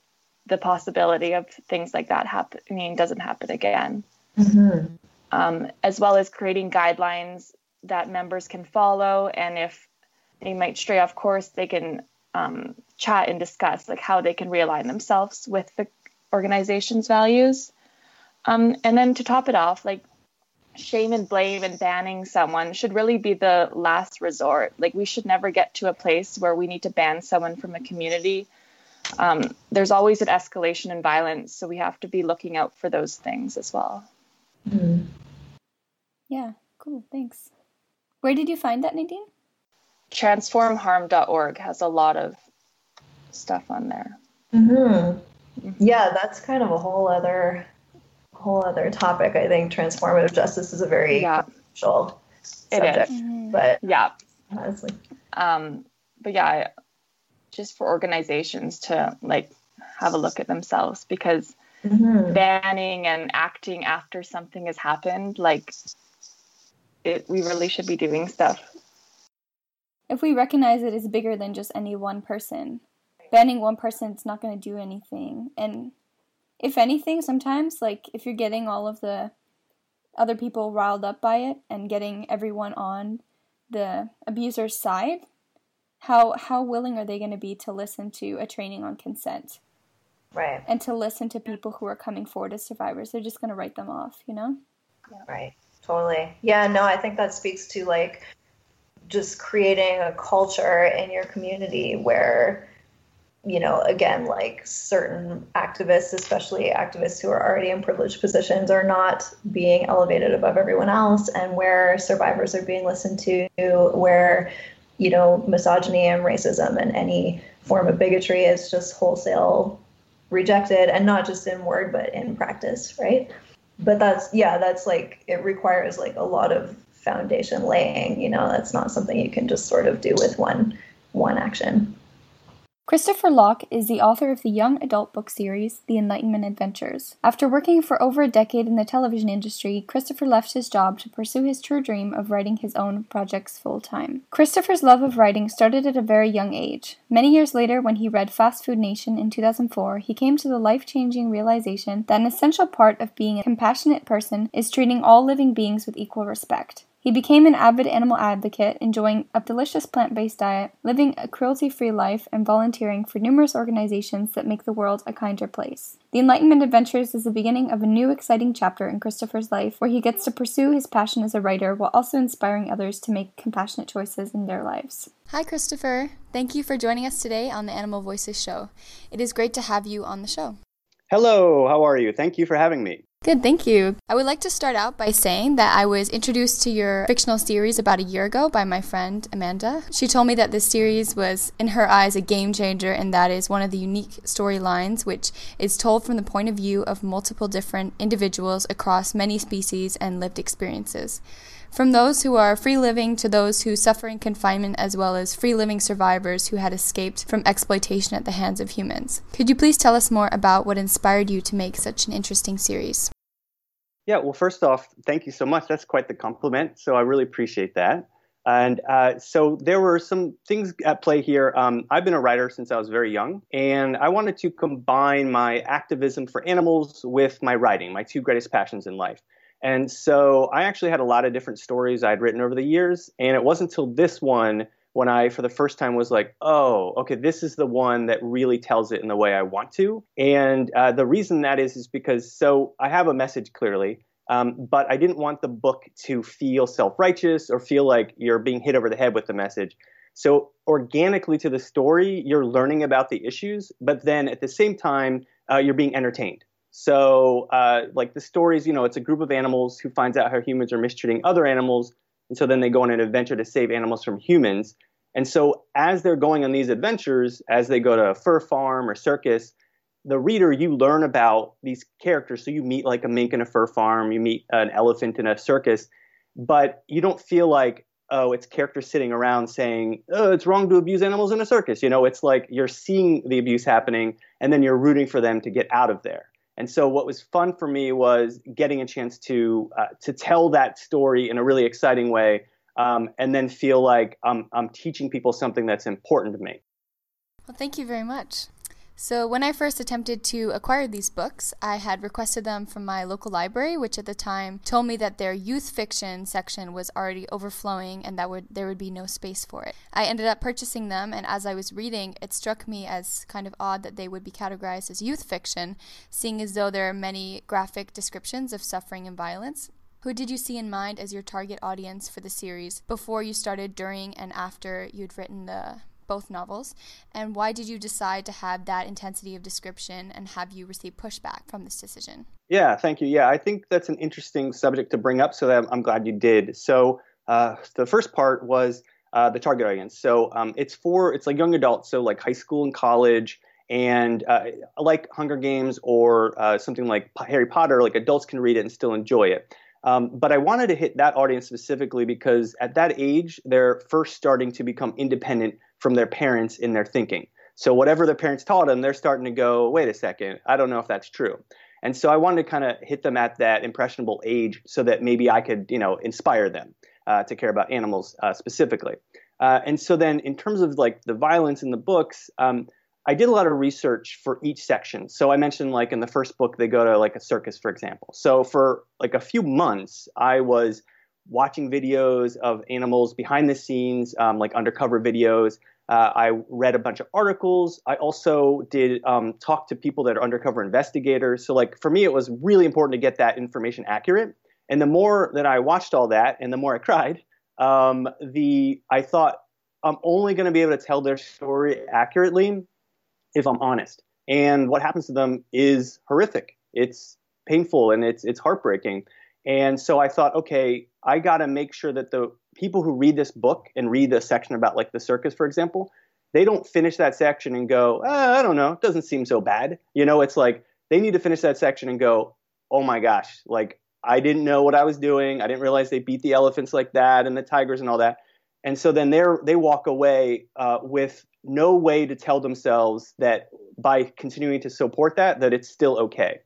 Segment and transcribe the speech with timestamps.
[0.45, 4.03] the possibility of things like that happening doesn't happen again.
[4.37, 4.95] Mm-hmm.
[5.31, 7.51] Um, as well as creating guidelines
[7.83, 9.87] that members can follow, and if
[10.39, 12.03] they might stray off course, they can
[12.35, 15.87] um, chat and discuss like how they can realign themselves with the
[16.33, 17.71] organization's values.
[18.43, 20.03] Um, and then to top it off, like
[20.75, 24.73] shame and blame and banning someone should really be the last resort.
[24.77, 27.75] Like, we should never get to a place where we need to ban someone from
[27.75, 28.47] a community.
[29.17, 32.89] Um, there's always an escalation in violence, so we have to be looking out for
[32.89, 34.03] those things as well.
[34.69, 35.05] Mm.
[36.27, 37.03] Yeah, cool.
[37.11, 37.49] Thanks.
[38.21, 39.25] Where did you find that, Nadine?
[40.15, 42.35] Transformharm.org has a lot of
[43.31, 44.17] stuff on there.
[44.53, 45.19] Mm-hmm.
[45.77, 47.65] Yeah, that's kind of a whole other
[48.33, 49.35] whole other topic.
[49.35, 51.41] I think transformative justice is a very yeah.
[51.41, 53.11] controversial subject.
[53.11, 53.51] Mm-hmm.
[53.51, 54.11] But yeah,
[54.55, 54.91] honestly,
[55.33, 55.83] um,
[56.21, 56.69] but yeah,
[57.51, 59.51] just for organizations to like
[59.99, 62.31] have a look at themselves because mm-hmm.
[62.31, 65.73] banning and acting after something has happened, like
[67.03, 68.61] it, we really should be doing stuff
[70.09, 72.81] if we recognize it as bigger than just any one person,
[73.31, 75.51] banning one person is not going to do anything.
[75.57, 75.91] And
[76.59, 79.31] if anything, sometimes like if you're getting all of the
[80.17, 83.21] other people riled up by it and getting everyone on
[83.69, 85.19] the abuser's side,
[85.99, 89.59] how how willing are they going to be to listen to a training on consent?
[90.33, 90.63] Right.
[90.67, 93.11] And to listen to people who are coming forward as survivors.
[93.11, 94.57] They're just going to write them off, you know?
[95.09, 95.17] Yeah.
[95.27, 95.53] Right.
[95.81, 96.35] Totally.
[96.41, 98.23] Yeah, no, I think that speaks to like
[99.07, 102.67] just creating a culture in your community where
[103.45, 108.83] you know, again, like certain activists, especially activists who are already in privileged positions, are
[108.83, 113.47] not being elevated above everyone else, and where survivors are being listened to,
[113.93, 114.51] where,
[114.97, 119.79] you know, misogyny and racism and any form of bigotry is just wholesale
[120.31, 123.29] rejected, and not just in word, but in practice, right?
[123.77, 128.49] But that's, yeah, that's like, it requires like a lot of foundation laying, you know,
[128.49, 130.77] that's not something you can just sort of do with one
[131.13, 131.95] one action.
[132.87, 137.15] Christopher Locke is the author of the young adult book series, The Enlightenment Adventures.
[137.23, 141.09] After working for over a decade in the television industry, Christopher left his job to
[141.09, 144.21] pursue his true dream of writing his own projects full time.
[144.29, 146.97] Christopher's love of writing started at a very young age.
[147.09, 150.59] Many years later, when he read Fast Food Nation in 2004, he came to the
[150.59, 155.25] life changing realization that an essential part of being a compassionate person is treating all
[155.25, 156.84] living beings with equal respect.
[157.05, 161.69] He became an avid animal advocate, enjoying a delicious plant based diet, living a cruelty
[161.69, 165.99] free life, and volunteering for numerous organizations that make the world a kinder place.
[166.11, 169.91] The Enlightenment Adventures is the beginning of a new exciting chapter in Christopher's life where
[169.91, 173.35] he gets to pursue his passion as a writer while also inspiring others to make
[173.35, 175.11] compassionate choices in their lives.
[175.27, 176.09] Hi, Christopher.
[176.33, 178.69] Thank you for joining us today on the Animal Voices show.
[179.11, 180.57] It is great to have you on the show.
[181.11, 182.11] Hello, how are you?
[182.11, 183.03] Thank you for having me.
[183.25, 183.95] Good, thank you.
[184.07, 187.39] I would like to start out by saying that I was introduced to your fictional
[187.39, 189.81] series about a year ago by my friend Amanda.
[189.91, 193.31] She told me that this series was, in her eyes, a game changer and that
[193.31, 197.01] is one of the unique storylines which is told from the point of view of
[197.01, 201.19] multiple different individuals across many species and lived experiences.
[201.71, 205.35] From those who are free living to those who suffer in confinement, as well as
[205.35, 209.23] free living survivors who had escaped from exploitation at the hands of humans.
[209.33, 212.59] Could you please tell us more about what inspired you to make such an interesting
[212.59, 213.09] series?
[214.05, 215.67] Yeah, well, first off, thank you so much.
[215.67, 216.79] That's quite the compliment.
[216.79, 218.07] So I really appreciate that.
[218.45, 221.51] And uh, so there were some things at play here.
[221.57, 225.31] Um, I've been a writer since I was very young, and I wanted to combine
[225.31, 229.19] my activism for animals with my writing, my two greatest passions in life.
[229.63, 233.09] And so I actually had a lot of different stories I'd written over the years,
[233.17, 236.93] and it wasn't until this one when I, for the first time, was like, oh,
[236.95, 240.01] okay, this is the one that really tells it in the way I want to.
[240.17, 244.55] And uh, the reason that is, is because so I have a message clearly, um,
[244.71, 248.61] but I didn't want the book to feel self righteous or feel like you're being
[248.61, 249.75] hit over the head with the message.
[250.13, 254.77] So, organically to the story, you're learning about the issues, but then at the same
[254.77, 256.45] time, uh, you're being entertained.
[256.71, 260.31] So, uh, like the stories, you know, it's a group of animals who finds out
[260.31, 261.93] how humans are mistreating other animals
[262.29, 264.75] and so then they go on an adventure to save animals from humans.
[265.15, 268.89] And so as they're going on these adventures, as they go to a fur farm
[268.89, 269.53] or circus,
[270.03, 272.45] the reader, you learn about these characters.
[272.45, 275.25] So you meet like a mink in a fur farm, you meet an elephant in
[275.25, 275.87] a circus,
[276.35, 280.75] but you don't feel like, oh, it's characters sitting around saying, oh, it's wrong to
[280.75, 281.81] abuse animals in a circus.
[281.81, 285.41] You know, it's like you're seeing the abuse happening and then you're rooting for them
[285.41, 286.25] to get out of there.
[286.57, 290.49] And so what was fun for me was getting a chance to uh, to tell
[290.51, 292.45] that story in a really exciting way,
[292.77, 296.61] um, and then feel like I'm I'm teaching people something that's important to me.
[297.47, 298.47] Well, thank you very much.
[298.97, 303.03] So, when I first attempted to acquire these books, I had requested them from my
[303.03, 307.27] local library, which at the time told me that their youth fiction section was already
[307.29, 309.75] overflowing and that would, there would be no space for it.
[309.91, 313.45] I ended up purchasing them, and as I was reading, it struck me as kind
[313.45, 315.75] of odd that they would be categorized as youth fiction,
[316.09, 319.71] seeing as though there are many graphic descriptions of suffering and violence.
[320.05, 323.33] Who did you see in mind as your target audience for the series before you
[323.33, 326.75] started, during, and after you'd written the both novels,
[327.11, 330.95] and why did you decide to have that intensity of description and have you receive
[330.95, 332.27] pushback from this decision?
[332.49, 333.07] Yeah, thank you.
[333.07, 336.13] Yeah, I think that's an interesting subject to bring up, so that I'm glad you
[336.13, 336.55] did.
[336.55, 339.97] So uh, the first part was uh, the target audience.
[339.97, 343.41] So um, it's for it's like young adults, so like high school and college.
[343.67, 344.43] And uh,
[344.77, 348.71] like Hunger Games or uh, something like Harry Potter, like adults can read it and
[348.71, 349.55] still enjoy it.
[349.85, 354.15] Um, but I wanted to hit that audience specifically because at that age, they're first
[354.15, 357.27] starting to become independent from their parents in their thinking.
[357.53, 360.69] So whatever their parents taught them, they're starting to go, wait a second, I don't
[360.69, 361.37] know if that's true.
[361.83, 365.03] And so I wanted to kind of hit them at that impressionable age so that
[365.03, 366.73] maybe I could, you know, inspire them
[367.05, 368.95] uh, to care about animals uh, specifically.
[369.39, 372.67] Uh, and so then, in terms of like the violence in the books, um,
[373.07, 375.09] I did a lot of research for each section.
[375.09, 377.69] So I mentioned like in the first book they go to like a circus, for
[377.69, 378.09] example.
[378.13, 380.81] So for like a few months, I was
[381.29, 385.59] watching videos of animals behind the scenes, um, like undercover videos.
[385.87, 387.79] Uh, I read a bunch of articles.
[387.85, 391.45] I also did um, talk to people that are undercover investigators.
[391.45, 394.35] So like for me, it was really important to get that information accurate.
[394.67, 397.21] And the more that I watched all that, and the more I cried,
[397.59, 399.37] um, the I thought
[399.83, 402.65] I'm only going to be able to tell their story accurately
[403.35, 404.01] if I'm honest.
[404.27, 406.57] And what happens to them is horrific.
[406.73, 407.17] It's
[407.47, 409.03] painful and it's it's heartbreaking.
[409.45, 413.15] And so I thought, okay, I got to make sure that the people who read
[413.15, 415.91] this book and read the section about like the circus, for example,
[416.33, 419.39] they don't finish that section and go, oh, I don't know, it doesn't seem so
[419.39, 419.77] bad.
[419.93, 422.35] You know, it's like they need to finish that section and go,
[422.71, 425.41] oh my gosh, like I didn't know what I was doing.
[425.41, 428.17] I didn't realize they beat the elephants like that and the tigers and all that.
[428.63, 433.49] And so then they they walk away uh, with no way to tell themselves that
[433.77, 436.39] by continuing to support that that it's still okay.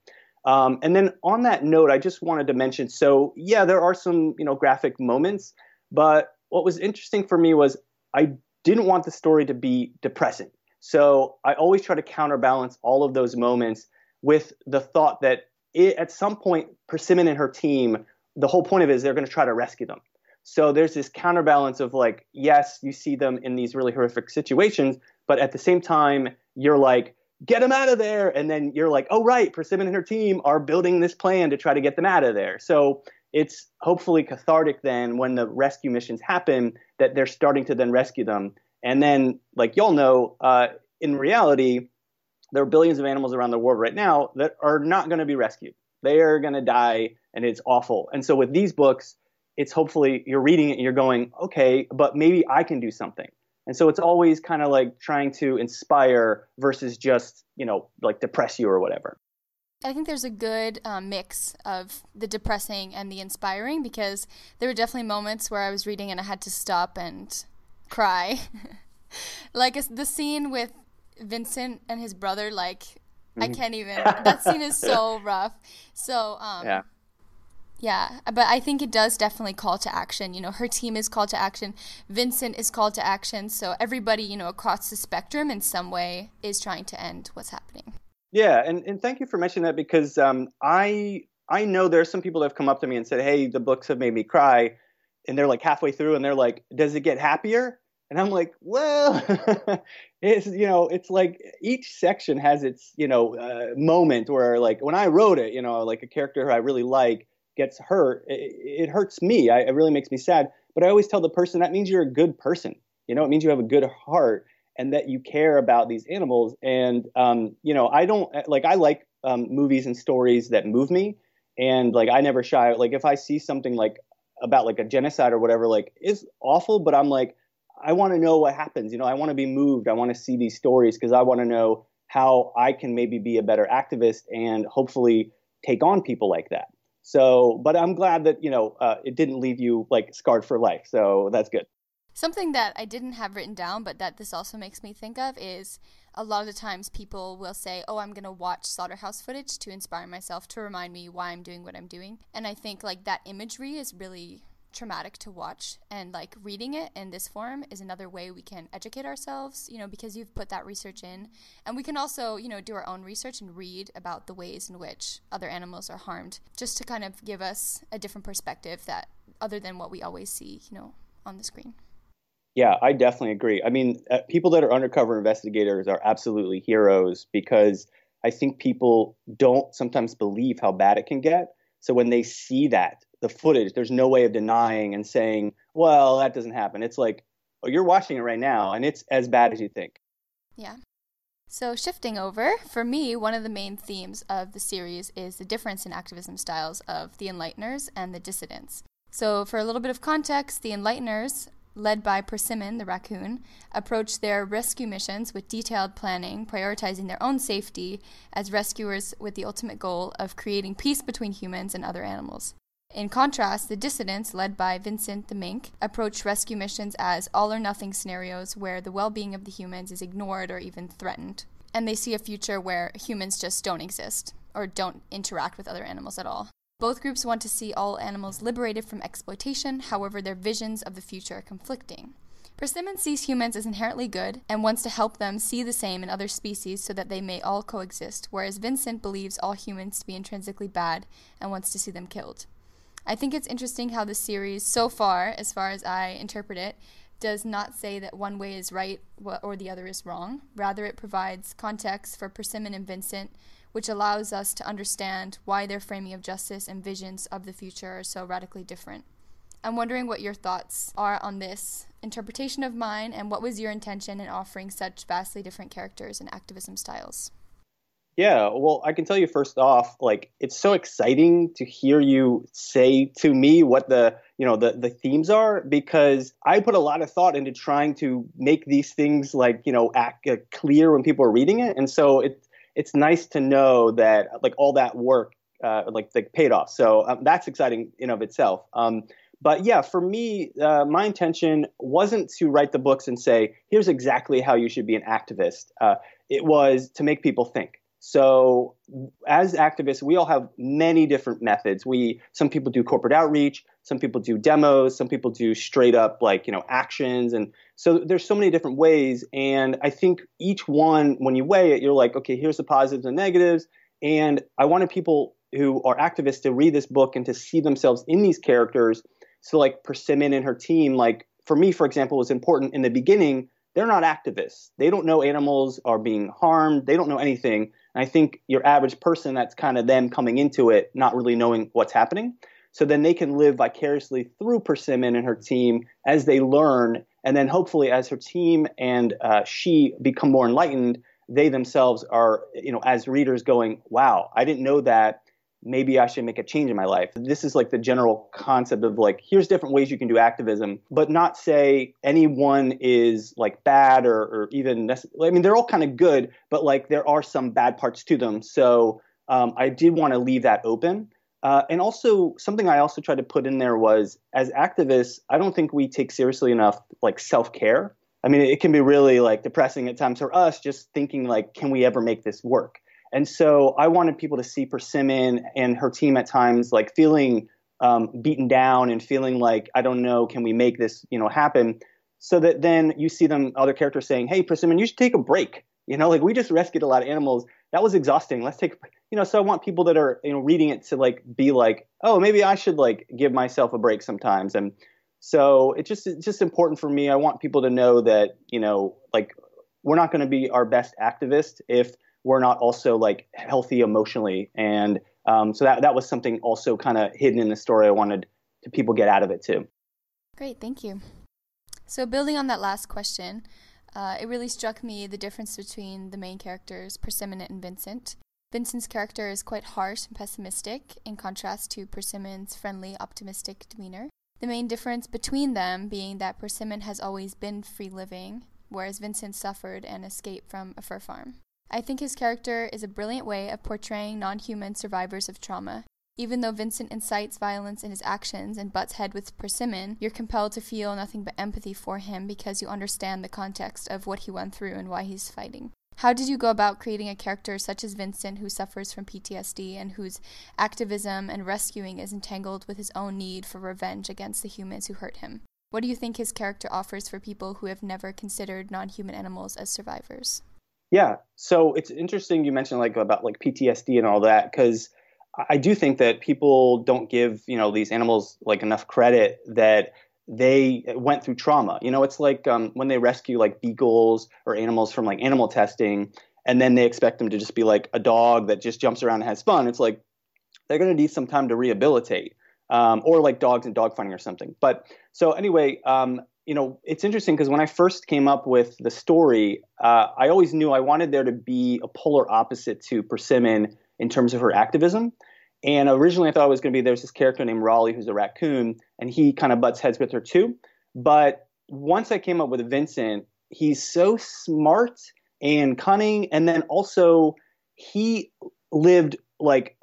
[0.45, 2.89] Um, and then on that note, I just wanted to mention.
[2.89, 5.53] So yeah, there are some you know graphic moments,
[5.91, 7.77] but what was interesting for me was
[8.13, 8.31] I
[8.63, 10.49] didn't want the story to be depressing.
[10.79, 13.87] So I always try to counterbalance all of those moments
[14.21, 15.43] with the thought that
[15.73, 19.13] it, at some point, Persimmon and her team, the whole point of it is they're
[19.13, 19.99] going to try to rescue them.
[20.43, 24.97] So there's this counterbalance of like, yes, you see them in these really horrific situations,
[25.27, 27.15] but at the same time, you're like,
[27.45, 28.29] get them out of there.
[28.35, 31.57] And then you're like, oh, right, Persimmon and her team are building this plan to
[31.57, 32.57] try to get them out of there.
[32.59, 37.91] So it's hopefully cathartic then when the rescue missions happen that they're starting to then
[37.91, 38.55] rescue them.
[38.83, 40.67] And then, like y'all know, uh,
[41.01, 41.89] in reality,
[42.51, 45.25] there are billions of animals around the world right now that are not going to
[45.25, 45.75] be rescued.
[46.01, 48.09] They are going to die, and it's awful.
[48.13, 49.15] And so with these books,
[49.59, 53.27] it's hopefully you're reading it and you're going, okay, but maybe I can do something.
[53.67, 58.21] And so it's always kind of like trying to inspire versus just, you know, like
[58.21, 59.17] depress you or whatever.
[59.83, 64.27] I think there's a good um, mix of the depressing and the inspiring because
[64.59, 67.43] there were definitely moments where I was reading and I had to stop and
[67.89, 68.39] cry.
[69.53, 70.71] like the scene with
[71.19, 73.43] Vincent and his brother, like, mm-hmm.
[73.43, 73.95] I can't even.
[74.05, 75.51] that scene is so rough.
[75.93, 76.81] So, um, yeah.
[77.79, 80.33] Yeah, but I think it does definitely call to action.
[80.33, 81.73] You know, her team is called to action.
[82.09, 83.47] Vincent is called to action.
[83.49, 87.51] So everybody, you know, across the spectrum in some way is trying to end what's
[87.51, 87.93] happening.
[88.31, 92.21] Yeah, and, and thank you for mentioning that because um, I I know there's some
[92.21, 94.23] people that have come up to me and said, "Hey, the books have made me
[94.23, 94.75] cry,"
[95.27, 97.79] and they're like halfway through and they're like, "Does it get happier?"
[98.11, 99.23] And I'm like, "Well,
[100.21, 104.79] it's you know, it's like each section has its you know uh, moment where like
[104.81, 107.25] when I wrote it, you know, like a character I really like."
[107.59, 109.49] Gets hurt, it, it hurts me.
[109.49, 110.47] I, it really makes me sad.
[110.73, 112.75] But I always tell the person that means you're a good person.
[113.07, 114.45] You know, it means you have a good heart
[114.77, 116.55] and that you care about these animals.
[116.63, 120.89] And um, you know, I don't like I like um, movies and stories that move
[120.89, 121.17] me.
[121.57, 122.73] And like I never shy.
[122.73, 123.97] Like if I see something like
[124.41, 127.35] about like a genocide or whatever, like it's awful, but I'm like,
[127.83, 128.93] I want to know what happens.
[128.93, 129.89] You know, I want to be moved.
[129.89, 133.19] I want to see these stories because I want to know how I can maybe
[133.19, 135.31] be a better activist and hopefully
[135.65, 136.67] take on people like that.
[137.09, 140.59] So, but I'm glad that you know uh, it didn't leave you like scarred for
[140.59, 140.83] life.
[140.85, 141.65] So that's good.
[142.13, 145.35] Something that I didn't have written down, but that this also makes me think of
[145.35, 145.79] is
[146.13, 149.57] a lot of the times people will say, "Oh, I'm going to watch slaughterhouse footage
[149.57, 152.83] to inspire myself to remind me why I'm doing what I'm doing." And I think
[152.83, 157.63] like that imagery is really traumatic to watch and like reading it in this form
[157.69, 161.27] is another way we can educate ourselves you know because you've put that research in.
[161.65, 164.69] And we can also you know do our own research and read about the ways
[164.69, 168.85] in which other animals are harmed just to kind of give us a different perspective
[168.85, 169.09] that
[169.41, 170.93] other than what we always see you know
[171.25, 171.73] on the screen.
[172.55, 173.61] Yeah i definitely agree.
[173.65, 177.87] I mean uh, people that are undercover investigators are absolutely heroes because
[178.23, 181.49] i think people don't sometimes believe how bad it can get.
[181.81, 186.19] So when they see that the footage, there's no way of denying and saying, well,
[186.19, 186.83] that doesn't happen.
[186.83, 187.23] It's like,
[187.63, 189.99] oh, you're watching it right now, and it's as bad as you think.
[190.55, 190.75] Yeah.
[191.47, 195.45] So, shifting over, for me, one of the main themes of the series is the
[195.45, 198.83] difference in activism styles of the Enlighteners and the dissidents.
[199.09, 204.19] So, for a little bit of context, the Enlighteners, led by Persimmon the raccoon, approach
[204.19, 207.99] their rescue missions with detailed planning, prioritizing their own safety
[208.31, 212.53] as rescuers with the ultimate goal of creating peace between humans and other animals.
[212.95, 217.59] In contrast, the dissidents, led by Vincent the mink, approach rescue missions as all or
[217.59, 221.45] nothing scenarios where the well being of the humans is ignored or even threatened.
[221.71, 225.83] And they see a future where humans just don't exist or don't interact with other
[225.83, 226.49] animals at all.
[226.79, 231.01] Both groups want to see all animals liberated from exploitation, however, their visions of the
[231.01, 232.15] future are conflicting.
[232.57, 236.09] Persimmon sees humans as inherently good and wants to help them see the same in
[236.09, 240.15] other species so that they may all coexist, whereas Vincent believes all humans to be
[240.15, 241.05] intrinsically bad
[241.39, 242.47] and wants to see them killed.
[243.05, 246.75] I think it's interesting how the series, so far, as far as I interpret it,
[247.19, 250.41] does not say that one way is right or the other is wrong.
[250.55, 253.31] Rather, it provides context for Persimmon and Vincent,
[253.71, 257.99] which allows us to understand why their framing of justice and visions of the future
[257.99, 259.03] are so radically different.
[259.63, 263.71] I'm wondering what your thoughts are on this interpretation of mine and what was your
[263.71, 267.31] intention in offering such vastly different characters and activism styles?
[268.19, 272.45] Yeah, well, I can tell you first off, like it's so exciting to hear you
[272.51, 276.79] say to me what the you know the the themes are because I put a
[276.79, 280.91] lot of thought into trying to make these things like you know act uh, clear
[280.91, 284.73] when people are reading it, and so it's it's nice to know that like all
[284.73, 285.31] that work
[285.63, 286.69] uh, like like paid off.
[286.69, 288.65] So um, that's exciting in of itself.
[288.73, 289.03] Um,
[289.41, 293.87] but yeah, for me, uh, my intention wasn't to write the books and say, here's
[293.87, 295.67] exactly how you should be an activist.
[295.79, 295.95] Uh,
[296.29, 297.79] it was to make people think.
[297.99, 298.75] So
[299.27, 301.85] as activists, we all have many different methods.
[301.85, 306.19] We some people do corporate outreach, some people do demos, some people do straight up
[306.21, 309.25] like you know actions, and so there's so many different ways.
[309.33, 313.05] And I think each one, when you weigh it, you're like, okay, here's the positives
[313.05, 313.67] and negatives.
[314.01, 318.05] And I wanted people who are activists to read this book and to see themselves
[318.07, 319.03] in these characters
[319.41, 322.89] so like Persimmon and her team, like for me, for example, was important in the
[322.89, 323.49] beginning.
[323.75, 324.69] They're not activists.
[324.77, 326.85] They don't know animals are being harmed.
[326.85, 327.71] They don't know anything.
[327.95, 331.35] And I think your average person, that's kind of them coming into it, not really
[331.35, 332.35] knowing what's happening.
[332.71, 337.03] So then they can live vicariously through Persimmon and her team as they learn.
[337.23, 342.43] And then hopefully, as her team and uh, she become more enlightened, they themselves are,
[342.53, 345.21] you know, as readers going, wow, I didn't know that
[345.63, 347.09] maybe I should make a change in my life.
[347.15, 350.79] This is like the general concept of like, here's different ways you can do activism,
[350.89, 355.83] but not say anyone is like bad or, or even, I mean, they're all kind
[355.83, 358.41] of good, but like there are some bad parts to them.
[358.41, 361.09] So um, I did want to leave that open.
[361.41, 365.37] Uh, and also, something I also tried to put in there was as activists, I
[365.37, 367.95] don't think we take seriously enough like self care.
[368.23, 371.53] I mean, it can be really like depressing at times for us just thinking like,
[371.53, 372.81] can we ever make this work?
[373.11, 377.47] And so I wanted people to see Persimmon and her team at times like feeling
[377.81, 381.29] um, beaten down and feeling like, I don't know, can we make this, you know,
[381.29, 381.79] happen?
[382.19, 385.19] So that then you see them, other characters saying, hey, Persimmon, you should take a
[385.19, 385.65] break.
[385.87, 387.45] You know, like we just rescued a lot of animals.
[387.71, 388.43] That was exhausting.
[388.43, 388.75] Let's take,
[389.09, 391.51] you know, so I want people that are, you know, reading it to like be
[391.51, 394.53] like, oh, maybe I should like give myself a break sometimes.
[394.53, 394.73] And
[395.19, 397.09] so it's just, it's just important for me.
[397.09, 399.33] I want people to know that, you know, like
[399.81, 404.51] we're not going to be our best activist if we're not also like healthy emotionally.
[404.55, 407.87] And um, so that that was something also kind of hidden in the story.
[407.87, 408.25] I wanted
[408.63, 409.67] to people get out of it too.
[410.37, 411.01] Great, thank you.
[411.85, 413.43] So building on that last question,
[413.95, 418.15] uh, it really struck me the difference between the main characters, Persimmon and Vincent.
[418.51, 424.09] Vincent's character is quite harsh and pessimistic, in contrast to Persimmon's friendly, optimistic demeanor.
[424.39, 429.35] The main difference between them being that Persimmon has always been free living, whereas Vincent
[429.35, 431.35] suffered and escaped from a fur farm.
[431.71, 435.85] I think his character is a brilliant way of portraying non human survivors of trauma.
[436.17, 440.51] Even though Vincent incites violence in his actions and butts head with Persimmon, you're compelled
[440.53, 444.31] to feel nothing but empathy for him because you understand the context of what he
[444.31, 445.71] went through and why he's fighting.
[445.97, 449.75] How did you go about creating a character such as Vincent who suffers from PTSD
[449.75, 450.19] and whose
[450.57, 454.95] activism and rescuing is entangled with his own need for revenge against the humans who
[454.95, 455.41] hurt him?
[455.69, 459.13] What do you think his character offers for people who have never considered non human
[459.13, 460.41] animals as survivors?
[460.91, 461.17] Yeah.
[461.35, 464.89] So it's interesting you mentioned like about like PTSD and all that because
[465.49, 469.93] I do think that people don't give you know these animals like enough credit that
[470.27, 471.79] they went through trauma.
[471.81, 475.47] You know, it's like um, when they rescue like beagles or animals from like animal
[475.47, 476.13] testing,
[476.45, 479.21] and then they expect them to just be like a dog that just jumps around
[479.21, 479.67] and has fun.
[479.67, 480.01] It's like
[480.67, 482.35] they're going to need some time to rehabilitate,
[482.69, 484.55] um, or like dogs and dogfighting or something.
[484.59, 488.75] But so anyway, um, you know, it's interesting because when I first came up with
[488.79, 493.03] the story, uh, I always knew I wanted there to be a polar opposite to
[493.03, 495.13] Persimmon in terms of her activism.
[495.63, 498.07] And originally, I thought it was going to be there's this character named Raleigh who's
[498.07, 500.55] a raccoon, and he kind of butts heads with her too.
[500.95, 504.99] But once I came up with Vincent, he's so smart
[505.43, 507.35] and cunning, and then also
[507.75, 508.31] he
[508.71, 509.77] lived like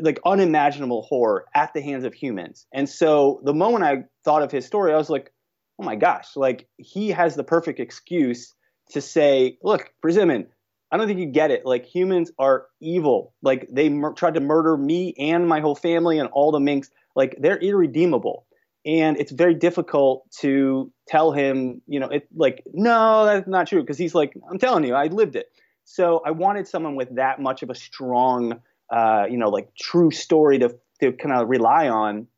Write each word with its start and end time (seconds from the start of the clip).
like 0.00 0.20
unimaginable 0.24 1.02
horror 1.02 1.46
at 1.52 1.74
the 1.74 1.82
hands 1.82 2.04
of 2.04 2.14
humans. 2.14 2.64
And 2.72 2.88
so 2.88 3.40
the 3.42 3.52
moment 3.52 3.82
I 3.82 4.04
thought 4.24 4.42
of 4.42 4.52
his 4.52 4.64
story, 4.64 4.94
I 4.94 4.96
was 4.96 5.10
like, 5.10 5.32
oh 5.78 5.84
my 5.84 5.96
gosh, 5.96 6.36
like 6.36 6.68
he 6.76 7.10
has 7.10 7.34
the 7.36 7.44
perfect 7.44 7.80
excuse 7.80 8.54
to 8.92 9.00
say, 9.00 9.58
look, 9.62 9.92
Persimmon, 10.02 10.46
I 10.92 10.96
don't 10.96 11.06
think 11.06 11.18
you 11.18 11.26
get 11.26 11.50
it. 11.50 11.66
Like 11.66 11.84
humans 11.86 12.30
are 12.38 12.66
evil. 12.80 13.34
Like 13.42 13.68
they 13.70 13.88
mur- 13.88 14.12
tried 14.14 14.34
to 14.34 14.40
murder 14.40 14.76
me 14.76 15.14
and 15.18 15.48
my 15.48 15.60
whole 15.60 15.74
family 15.74 16.18
and 16.18 16.28
all 16.32 16.52
the 16.52 16.60
minks. 16.60 16.90
Like 17.14 17.36
they're 17.40 17.58
irredeemable. 17.58 18.46
and 18.86 19.18
it's 19.18 19.32
very 19.32 19.54
difficult 19.54 20.30
to 20.40 20.92
tell 21.08 21.32
him, 21.32 21.82
you 21.88 21.98
know, 21.98 22.06
it 22.06 22.28
like 22.34 22.62
no, 22.72 23.24
that's 23.24 23.48
not 23.48 23.66
true 23.66 23.80
because 23.80 23.98
he's 23.98 24.14
like, 24.14 24.32
I'm 24.48 24.58
telling 24.58 24.84
you, 24.84 24.94
I 24.94 25.06
lived 25.08 25.34
it. 25.36 25.46
So 25.84 26.22
I 26.24 26.30
wanted 26.30 26.68
someone 26.68 26.94
with 26.96 27.16
that 27.16 27.40
much 27.40 27.62
of 27.62 27.70
a 27.70 27.74
strong, 27.74 28.60
uh, 28.90 29.24
you 29.28 29.36
know, 29.38 29.48
like 29.50 29.74
true 29.74 30.10
story 30.12 30.58
to 30.60 30.76
to 31.00 31.12
kind 31.12 31.34
of 31.34 31.48
rely 31.48 31.88
on, 31.88 32.28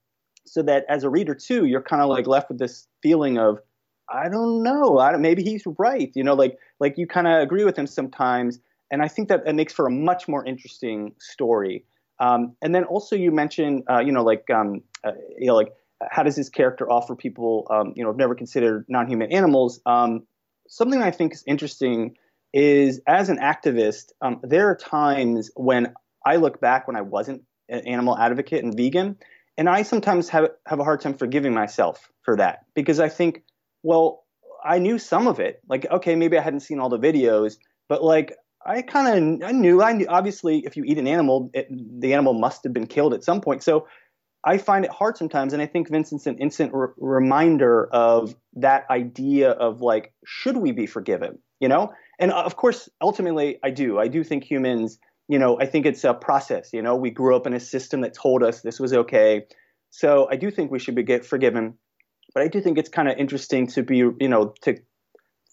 so 0.53 0.63
that 0.63 0.85
as 0.89 1.05
a 1.05 1.11
reader 1.11 1.35
too, 1.35 1.65
you're 1.67 1.83
kind 1.83 2.03
of 2.03 2.09
like 2.09 2.27
left 2.27 2.49
with 2.49 2.59
this 2.59 2.87
feeling 3.03 3.39
of, 3.39 3.61
I 4.09 4.29
don't 4.29 4.63
know, 4.63 4.99
I 4.99 5.13
don't, 5.13 5.21
maybe 5.21 5.43
he's 5.43 5.65
right, 5.79 6.11
you 6.15 6.25
know, 6.25 6.35
like 6.35 6.59
like 6.81 6.99
you 6.99 7.07
kind 7.07 7.27
of 7.27 7.43
agree 7.43 7.65
with 7.65 7.77
him 7.77 7.87
sometimes, 7.87 8.59
and 8.91 9.03
I 9.03 9.09
think 9.09 9.29
that 9.29 9.43
it 9.47 9.55
makes 9.55 9.73
for 9.73 9.87
a 9.87 9.91
much 9.91 10.29
more 10.29 10.45
interesting 10.45 11.15
story. 11.19 11.85
Um, 12.21 12.57
and 12.63 12.75
then 12.75 12.85
also 12.85 13.17
you 13.17 13.31
mentioned, 13.31 13.85
uh, 13.91 14.01
you 14.01 14.13
know, 14.13 14.25
like 14.25 14.49
um, 14.51 14.83
uh, 15.05 15.13
you 15.39 15.47
know, 15.47 15.55
like 15.55 15.73
how 16.11 16.23
does 16.23 16.37
this 16.37 16.49
character 16.49 16.91
offer 16.91 17.15
people, 17.15 17.67
um, 17.71 17.93
you 17.97 18.03
know, 18.03 18.11
have 18.11 18.17
never 18.17 18.35
considered 18.35 18.85
non-human 18.89 19.33
animals? 19.33 19.81
Um, 19.85 20.27
something 20.69 21.03
I 21.03 21.11
think 21.11 21.33
is 21.35 21.45
interesting 21.47 22.17
is 22.53 23.01
as 23.07 23.29
an 23.29 23.39
activist, 23.39 24.13
um, 24.23 24.41
there 24.43 24.69
are 24.71 24.77
times 24.77 25.51
when 25.55 25.95
I 26.25 26.37
look 26.37 26.61
back 26.61 26.87
when 26.87 26.97
I 26.97 27.03
wasn't 27.03 27.43
an 27.69 27.87
animal 27.87 28.17
advocate 28.17 28.65
and 28.65 28.77
vegan, 28.77 29.17
and 29.59 29.69
I 29.69 29.83
sometimes 29.83 30.29
have 30.31 30.49
have 30.67 30.79
a 30.79 30.85
hard 30.85 31.01
time 31.01 31.15
forgiving 31.15 31.53
myself 31.53 32.11
for 32.23 32.37
that 32.37 32.61
because 32.75 33.01
I 33.01 33.09
think, 33.09 33.43
well, 33.83 34.25
I 34.65 34.79
knew 34.79 34.99
some 34.99 35.27
of 35.27 35.41
it. 35.41 35.61
Like, 35.69 35.85
okay, 35.91 36.15
maybe 36.15 36.39
I 36.39 36.43
hadn't 36.43 36.61
seen 36.61 36.79
all 36.79 36.89
the 36.89 36.99
videos, 36.99 37.57
but 37.89 38.03
like 38.03 38.35
I 38.65 38.83
kind 38.83 39.43
of 39.43 39.49
I 39.49 39.53
knew 39.53 39.83
I 39.83 39.93
knew 39.93 40.07
obviously 40.09 40.61
if 40.65 40.77
you 40.77 40.85
eat 40.85 40.97
an 40.97 41.09
animal, 41.09 41.51
it, 41.53 41.67
the 41.71 42.15
animal 42.15 42.35
must 42.35 42.63
have 42.65 42.73
been 42.73 42.87
killed 42.87 43.13
at 43.13 43.25
some 43.25 43.41
point. 43.41 43.63
So 43.63 43.89
I 44.45 44.59
find 44.59 44.85
it 44.85 44.93
hard 44.93 45.17
sometimes, 45.17 45.53
and 45.53 45.61
I 45.61 45.67
think 45.67 45.91
Vincent's 45.91 46.27
an 46.27 46.39
instant 46.39 46.73
re- 46.73 46.89
reminder 46.97 47.89
of 47.93 48.37
that 48.55 48.89
idea 48.89 49.51
of 49.51 49.81
like, 49.81 50.13
should 50.25 50.57
we 50.57 50.71
be 50.71 50.87
forgiven? 50.87 51.39
You 51.59 51.67
know, 51.67 51.93
and 52.21 52.31
uh, 52.31 52.43
of 52.43 52.55
course, 52.55 52.89
ultimately, 53.01 53.59
I 53.65 53.71
do. 53.71 53.99
I 53.99 54.07
do 54.07 54.23
think 54.23 54.45
humans, 54.45 55.01
you 55.29 55.39
know, 55.39 55.61
I 55.61 55.67
think 55.67 55.87
it's 55.87 56.05
a 56.05 56.15
process. 56.15 56.73
You 56.73 56.83
know, 56.83 56.97
we 56.97 57.11
grew 57.11 57.37
up 57.37 57.47
in 57.47 57.53
a 57.53 57.61
system 57.61 58.01
that 58.01 58.15
told 58.15 58.43
us 58.43 58.63
this 58.63 58.81
was 58.81 58.93
okay. 58.93 59.45
So 59.91 60.27
I 60.31 60.37
do 60.37 60.51
think 60.51 60.71
we 60.71 60.79
should 60.79 60.95
be 60.95 61.03
get 61.03 61.25
forgiven. 61.25 61.75
But 62.35 62.43
I 62.43 62.49
do 62.49 62.61
think 62.61 62.79
it's 62.79 62.89
kind 62.89 63.09
of 63.09 63.17
interesting 63.19 63.67
to 63.69 63.83
be, 63.83 63.97
you 63.97 64.29
know, 64.29 64.55
to 64.63 64.77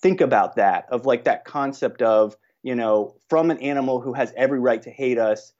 think 0.01 0.21
about 0.21 0.55
that 0.55 0.85
of 0.89 1.05
like 1.05 1.25
that 1.25 1.45
concept 1.45 2.01
of, 2.01 2.35
you 2.63 2.75
know, 2.75 3.15
from 3.29 3.51
an 3.51 3.59
animal 3.59 4.01
who 4.01 4.13
has 4.13 4.33
every 4.35 4.59
right 4.59 4.81
to 4.81 4.89
hate 4.89 5.17
us, 5.17 5.53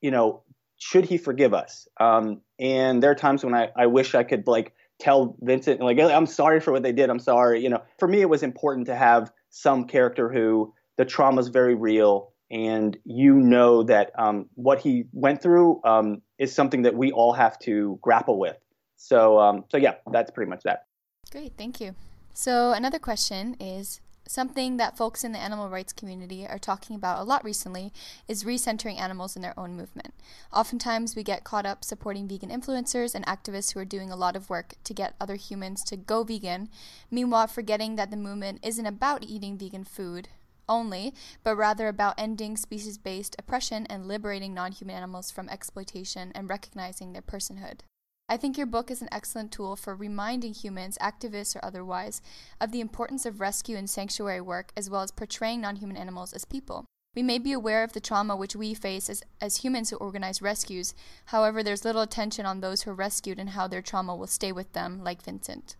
you 0.00 0.10
know, 0.10 0.42
should 0.78 1.04
he 1.04 1.16
forgive 1.16 1.54
us? 1.54 1.86
Um, 2.00 2.40
and 2.58 3.02
there 3.02 3.10
are 3.12 3.16
times 3.16 3.44
when 3.44 3.54
I, 3.54 3.70
I 3.76 3.86
wish 3.86 4.14
I 4.14 4.24
could 4.24 4.46
like 4.46 4.72
tell 4.98 5.36
Vincent 5.40 5.80
like 5.80 5.98
I'm 5.98 6.26
sorry 6.26 6.60
for 6.60 6.72
what 6.72 6.82
they 6.82 6.92
did. 6.92 7.10
I'm 7.10 7.20
sorry. 7.20 7.62
You 7.62 7.70
know, 7.70 7.82
for 7.98 8.08
me 8.08 8.20
it 8.20 8.28
was 8.28 8.42
important 8.42 8.86
to 8.86 8.96
have 8.96 9.32
some 9.50 9.84
character 9.84 10.28
who 10.28 10.74
the 10.96 11.04
trauma 11.04 11.40
is 11.40 11.48
very 11.48 11.74
real 11.74 12.31
and 12.52 12.98
you 13.04 13.34
know 13.34 13.82
that 13.82 14.12
um, 14.16 14.48
what 14.54 14.78
he 14.78 15.06
went 15.12 15.42
through 15.42 15.80
um, 15.84 16.20
is 16.38 16.54
something 16.54 16.82
that 16.82 16.94
we 16.94 17.10
all 17.10 17.32
have 17.32 17.58
to 17.60 17.98
grapple 18.02 18.38
with. 18.38 18.58
So, 18.96 19.38
um, 19.40 19.64
so 19.70 19.78
yeah, 19.78 19.94
that's 20.12 20.30
pretty 20.30 20.50
much 20.50 20.62
that. 20.64 20.84
Great, 21.30 21.54
thank 21.56 21.80
you. 21.80 21.94
So 22.34 22.72
another 22.72 22.98
question 22.98 23.56
is 23.58 24.00
something 24.28 24.76
that 24.76 24.96
folks 24.96 25.24
in 25.24 25.32
the 25.32 25.38
animal 25.38 25.68
rights 25.68 25.92
community 25.92 26.46
are 26.46 26.58
talking 26.58 26.94
about 26.94 27.18
a 27.18 27.24
lot 27.24 27.42
recently 27.44 27.92
is 28.28 28.44
recentering 28.44 29.00
animals 29.00 29.34
in 29.34 29.42
their 29.42 29.58
own 29.58 29.74
movement. 29.76 30.14
Oftentimes, 30.52 31.16
we 31.16 31.22
get 31.22 31.44
caught 31.44 31.66
up 31.66 31.84
supporting 31.84 32.28
vegan 32.28 32.50
influencers 32.50 33.14
and 33.14 33.26
activists 33.26 33.72
who 33.72 33.80
are 33.80 33.84
doing 33.84 34.10
a 34.10 34.16
lot 34.16 34.36
of 34.36 34.50
work 34.50 34.74
to 34.84 34.94
get 34.94 35.14
other 35.18 35.36
humans 35.36 35.82
to 35.84 35.96
go 35.96 36.22
vegan, 36.22 36.68
meanwhile, 37.10 37.46
forgetting 37.46 37.96
that 37.96 38.10
the 38.10 38.16
movement 38.16 38.60
isn't 38.62 38.86
about 38.86 39.24
eating 39.24 39.56
vegan 39.56 39.84
food 39.84 40.28
only, 40.68 41.14
but 41.42 41.56
rather 41.56 41.88
about 41.88 42.14
ending 42.18 42.56
species 42.56 42.98
based 42.98 43.36
oppression 43.38 43.86
and 43.86 44.06
liberating 44.06 44.54
non 44.54 44.72
human 44.72 44.96
animals 44.96 45.30
from 45.30 45.48
exploitation 45.48 46.32
and 46.34 46.48
recognizing 46.48 47.12
their 47.12 47.22
personhood. 47.22 47.80
I 48.28 48.36
think 48.36 48.56
your 48.56 48.66
book 48.66 48.90
is 48.90 49.02
an 49.02 49.08
excellent 49.12 49.52
tool 49.52 49.76
for 49.76 49.94
reminding 49.94 50.54
humans, 50.54 50.96
activists 51.02 51.54
or 51.54 51.64
otherwise, 51.64 52.22
of 52.60 52.72
the 52.72 52.80
importance 52.80 53.26
of 53.26 53.40
rescue 53.40 53.76
and 53.76 53.90
sanctuary 53.90 54.40
work, 54.40 54.72
as 54.76 54.88
well 54.88 55.02
as 55.02 55.10
portraying 55.10 55.60
non 55.60 55.76
human 55.76 55.96
animals 55.96 56.32
as 56.32 56.44
people. 56.44 56.86
We 57.14 57.22
may 57.22 57.38
be 57.38 57.52
aware 57.52 57.84
of 57.84 57.92
the 57.92 58.00
trauma 58.00 58.34
which 58.34 58.56
we 58.56 58.72
face 58.72 59.10
as, 59.10 59.22
as 59.38 59.58
humans 59.58 59.90
who 59.90 59.96
organize 59.96 60.40
rescues, 60.40 60.94
however, 61.26 61.62
there's 61.62 61.84
little 61.84 62.00
attention 62.00 62.46
on 62.46 62.60
those 62.60 62.82
who 62.82 62.92
are 62.92 62.94
rescued 62.94 63.38
and 63.38 63.50
how 63.50 63.68
their 63.68 63.82
trauma 63.82 64.16
will 64.16 64.26
stay 64.26 64.50
with 64.50 64.72
them, 64.72 65.04
like 65.04 65.20
Vincent. 65.20 65.76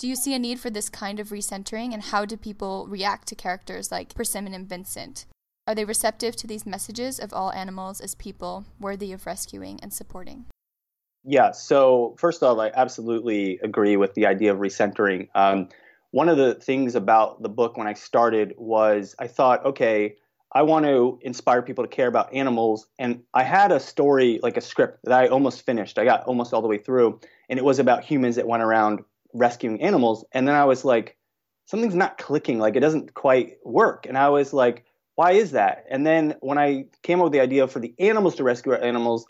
Do 0.00 0.08
you 0.08 0.16
see 0.16 0.32
a 0.32 0.38
need 0.38 0.58
for 0.58 0.70
this 0.70 0.88
kind 0.88 1.20
of 1.20 1.28
recentering, 1.28 1.92
and 1.92 2.02
how 2.02 2.24
do 2.24 2.38
people 2.38 2.86
react 2.88 3.28
to 3.28 3.34
characters 3.34 3.92
like 3.92 4.14
Persimmon 4.14 4.54
and 4.54 4.66
Vincent? 4.66 5.26
Are 5.66 5.74
they 5.74 5.84
receptive 5.84 6.36
to 6.36 6.46
these 6.46 6.64
messages 6.64 7.20
of 7.20 7.34
all 7.34 7.52
animals 7.52 8.00
as 8.00 8.14
people 8.14 8.64
worthy 8.80 9.12
of 9.12 9.26
rescuing 9.26 9.78
and 9.82 9.92
supporting? 9.92 10.46
Yeah. 11.22 11.50
So 11.50 12.16
first 12.18 12.42
off, 12.42 12.58
I 12.58 12.70
absolutely 12.74 13.58
agree 13.62 13.98
with 13.98 14.14
the 14.14 14.24
idea 14.24 14.54
of 14.54 14.58
recentering. 14.58 15.28
Um, 15.34 15.68
one 16.12 16.30
of 16.30 16.38
the 16.38 16.54
things 16.54 16.94
about 16.94 17.42
the 17.42 17.50
book 17.50 17.76
when 17.76 17.86
I 17.86 17.92
started 17.92 18.54
was 18.56 19.14
I 19.18 19.26
thought, 19.26 19.66
okay, 19.66 20.16
I 20.50 20.62
want 20.62 20.86
to 20.86 21.18
inspire 21.20 21.60
people 21.60 21.84
to 21.84 21.88
care 21.88 22.08
about 22.08 22.32
animals, 22.32 22.86
and 22.98 23.22
I 23.34 23.42
had 23.42 23.70
a 23.70 23.78
story, 23.78 24.40
like 24.42 24.56
a 24.56 24.62
script 24.62 25.00
that 25.04 25.12
I 25.12 25.28
almost 25.28 25.66
finished. 25.66 25.98
I 25.98 26.06
got 26.06 26.24
almost 26.24 26.54
all 26.54 26.62
the 26.62 26.68
way 26.68 26.78
through, 26.78 27.20
and 27.50 27.58
it 27.58 27.64
was 27.66 27.78
about 27.78 28.02
humans 28.02 28.36
that 28.36 28.46
went 28.46 28.62
around 28.62 29.04
rescuing 29.34 29.82
animals. 29.82 30.24
And 30.32 30.46
then 30.46 30.54
I 30.54 30.64
was 30.64 30.84
like, 30.84 31.16
something's 31.66 31.94
not 31.94 32.18
clicking. 32.18 32.58
Like 32.58 32.76
it 32.76 32.80
doesn't 32.80 33.14
quite 33.14 33.56
work. 33.64 34.06
And 34.06 34.18
I 34.18 34.28
was 34.28 34.52
like, 34.52 34.84
why 35.14 35.32
is 35.32 35.52
that? 35.52 35.84
And 35.90 36.06
then 36.06 36.36
when 36.40 36.58
I 36.58 36.86
came 37.02 37.20
up 37.20 37.24
with 37.24 37.32
the 37.32 37.40
idea 37.40 37.68
for 37.68 37.80
the 37.80 37.94
animals 37.98 38.36
to 38.36 38.44
rescue 38.44 38.72
animals, 38.72 39.26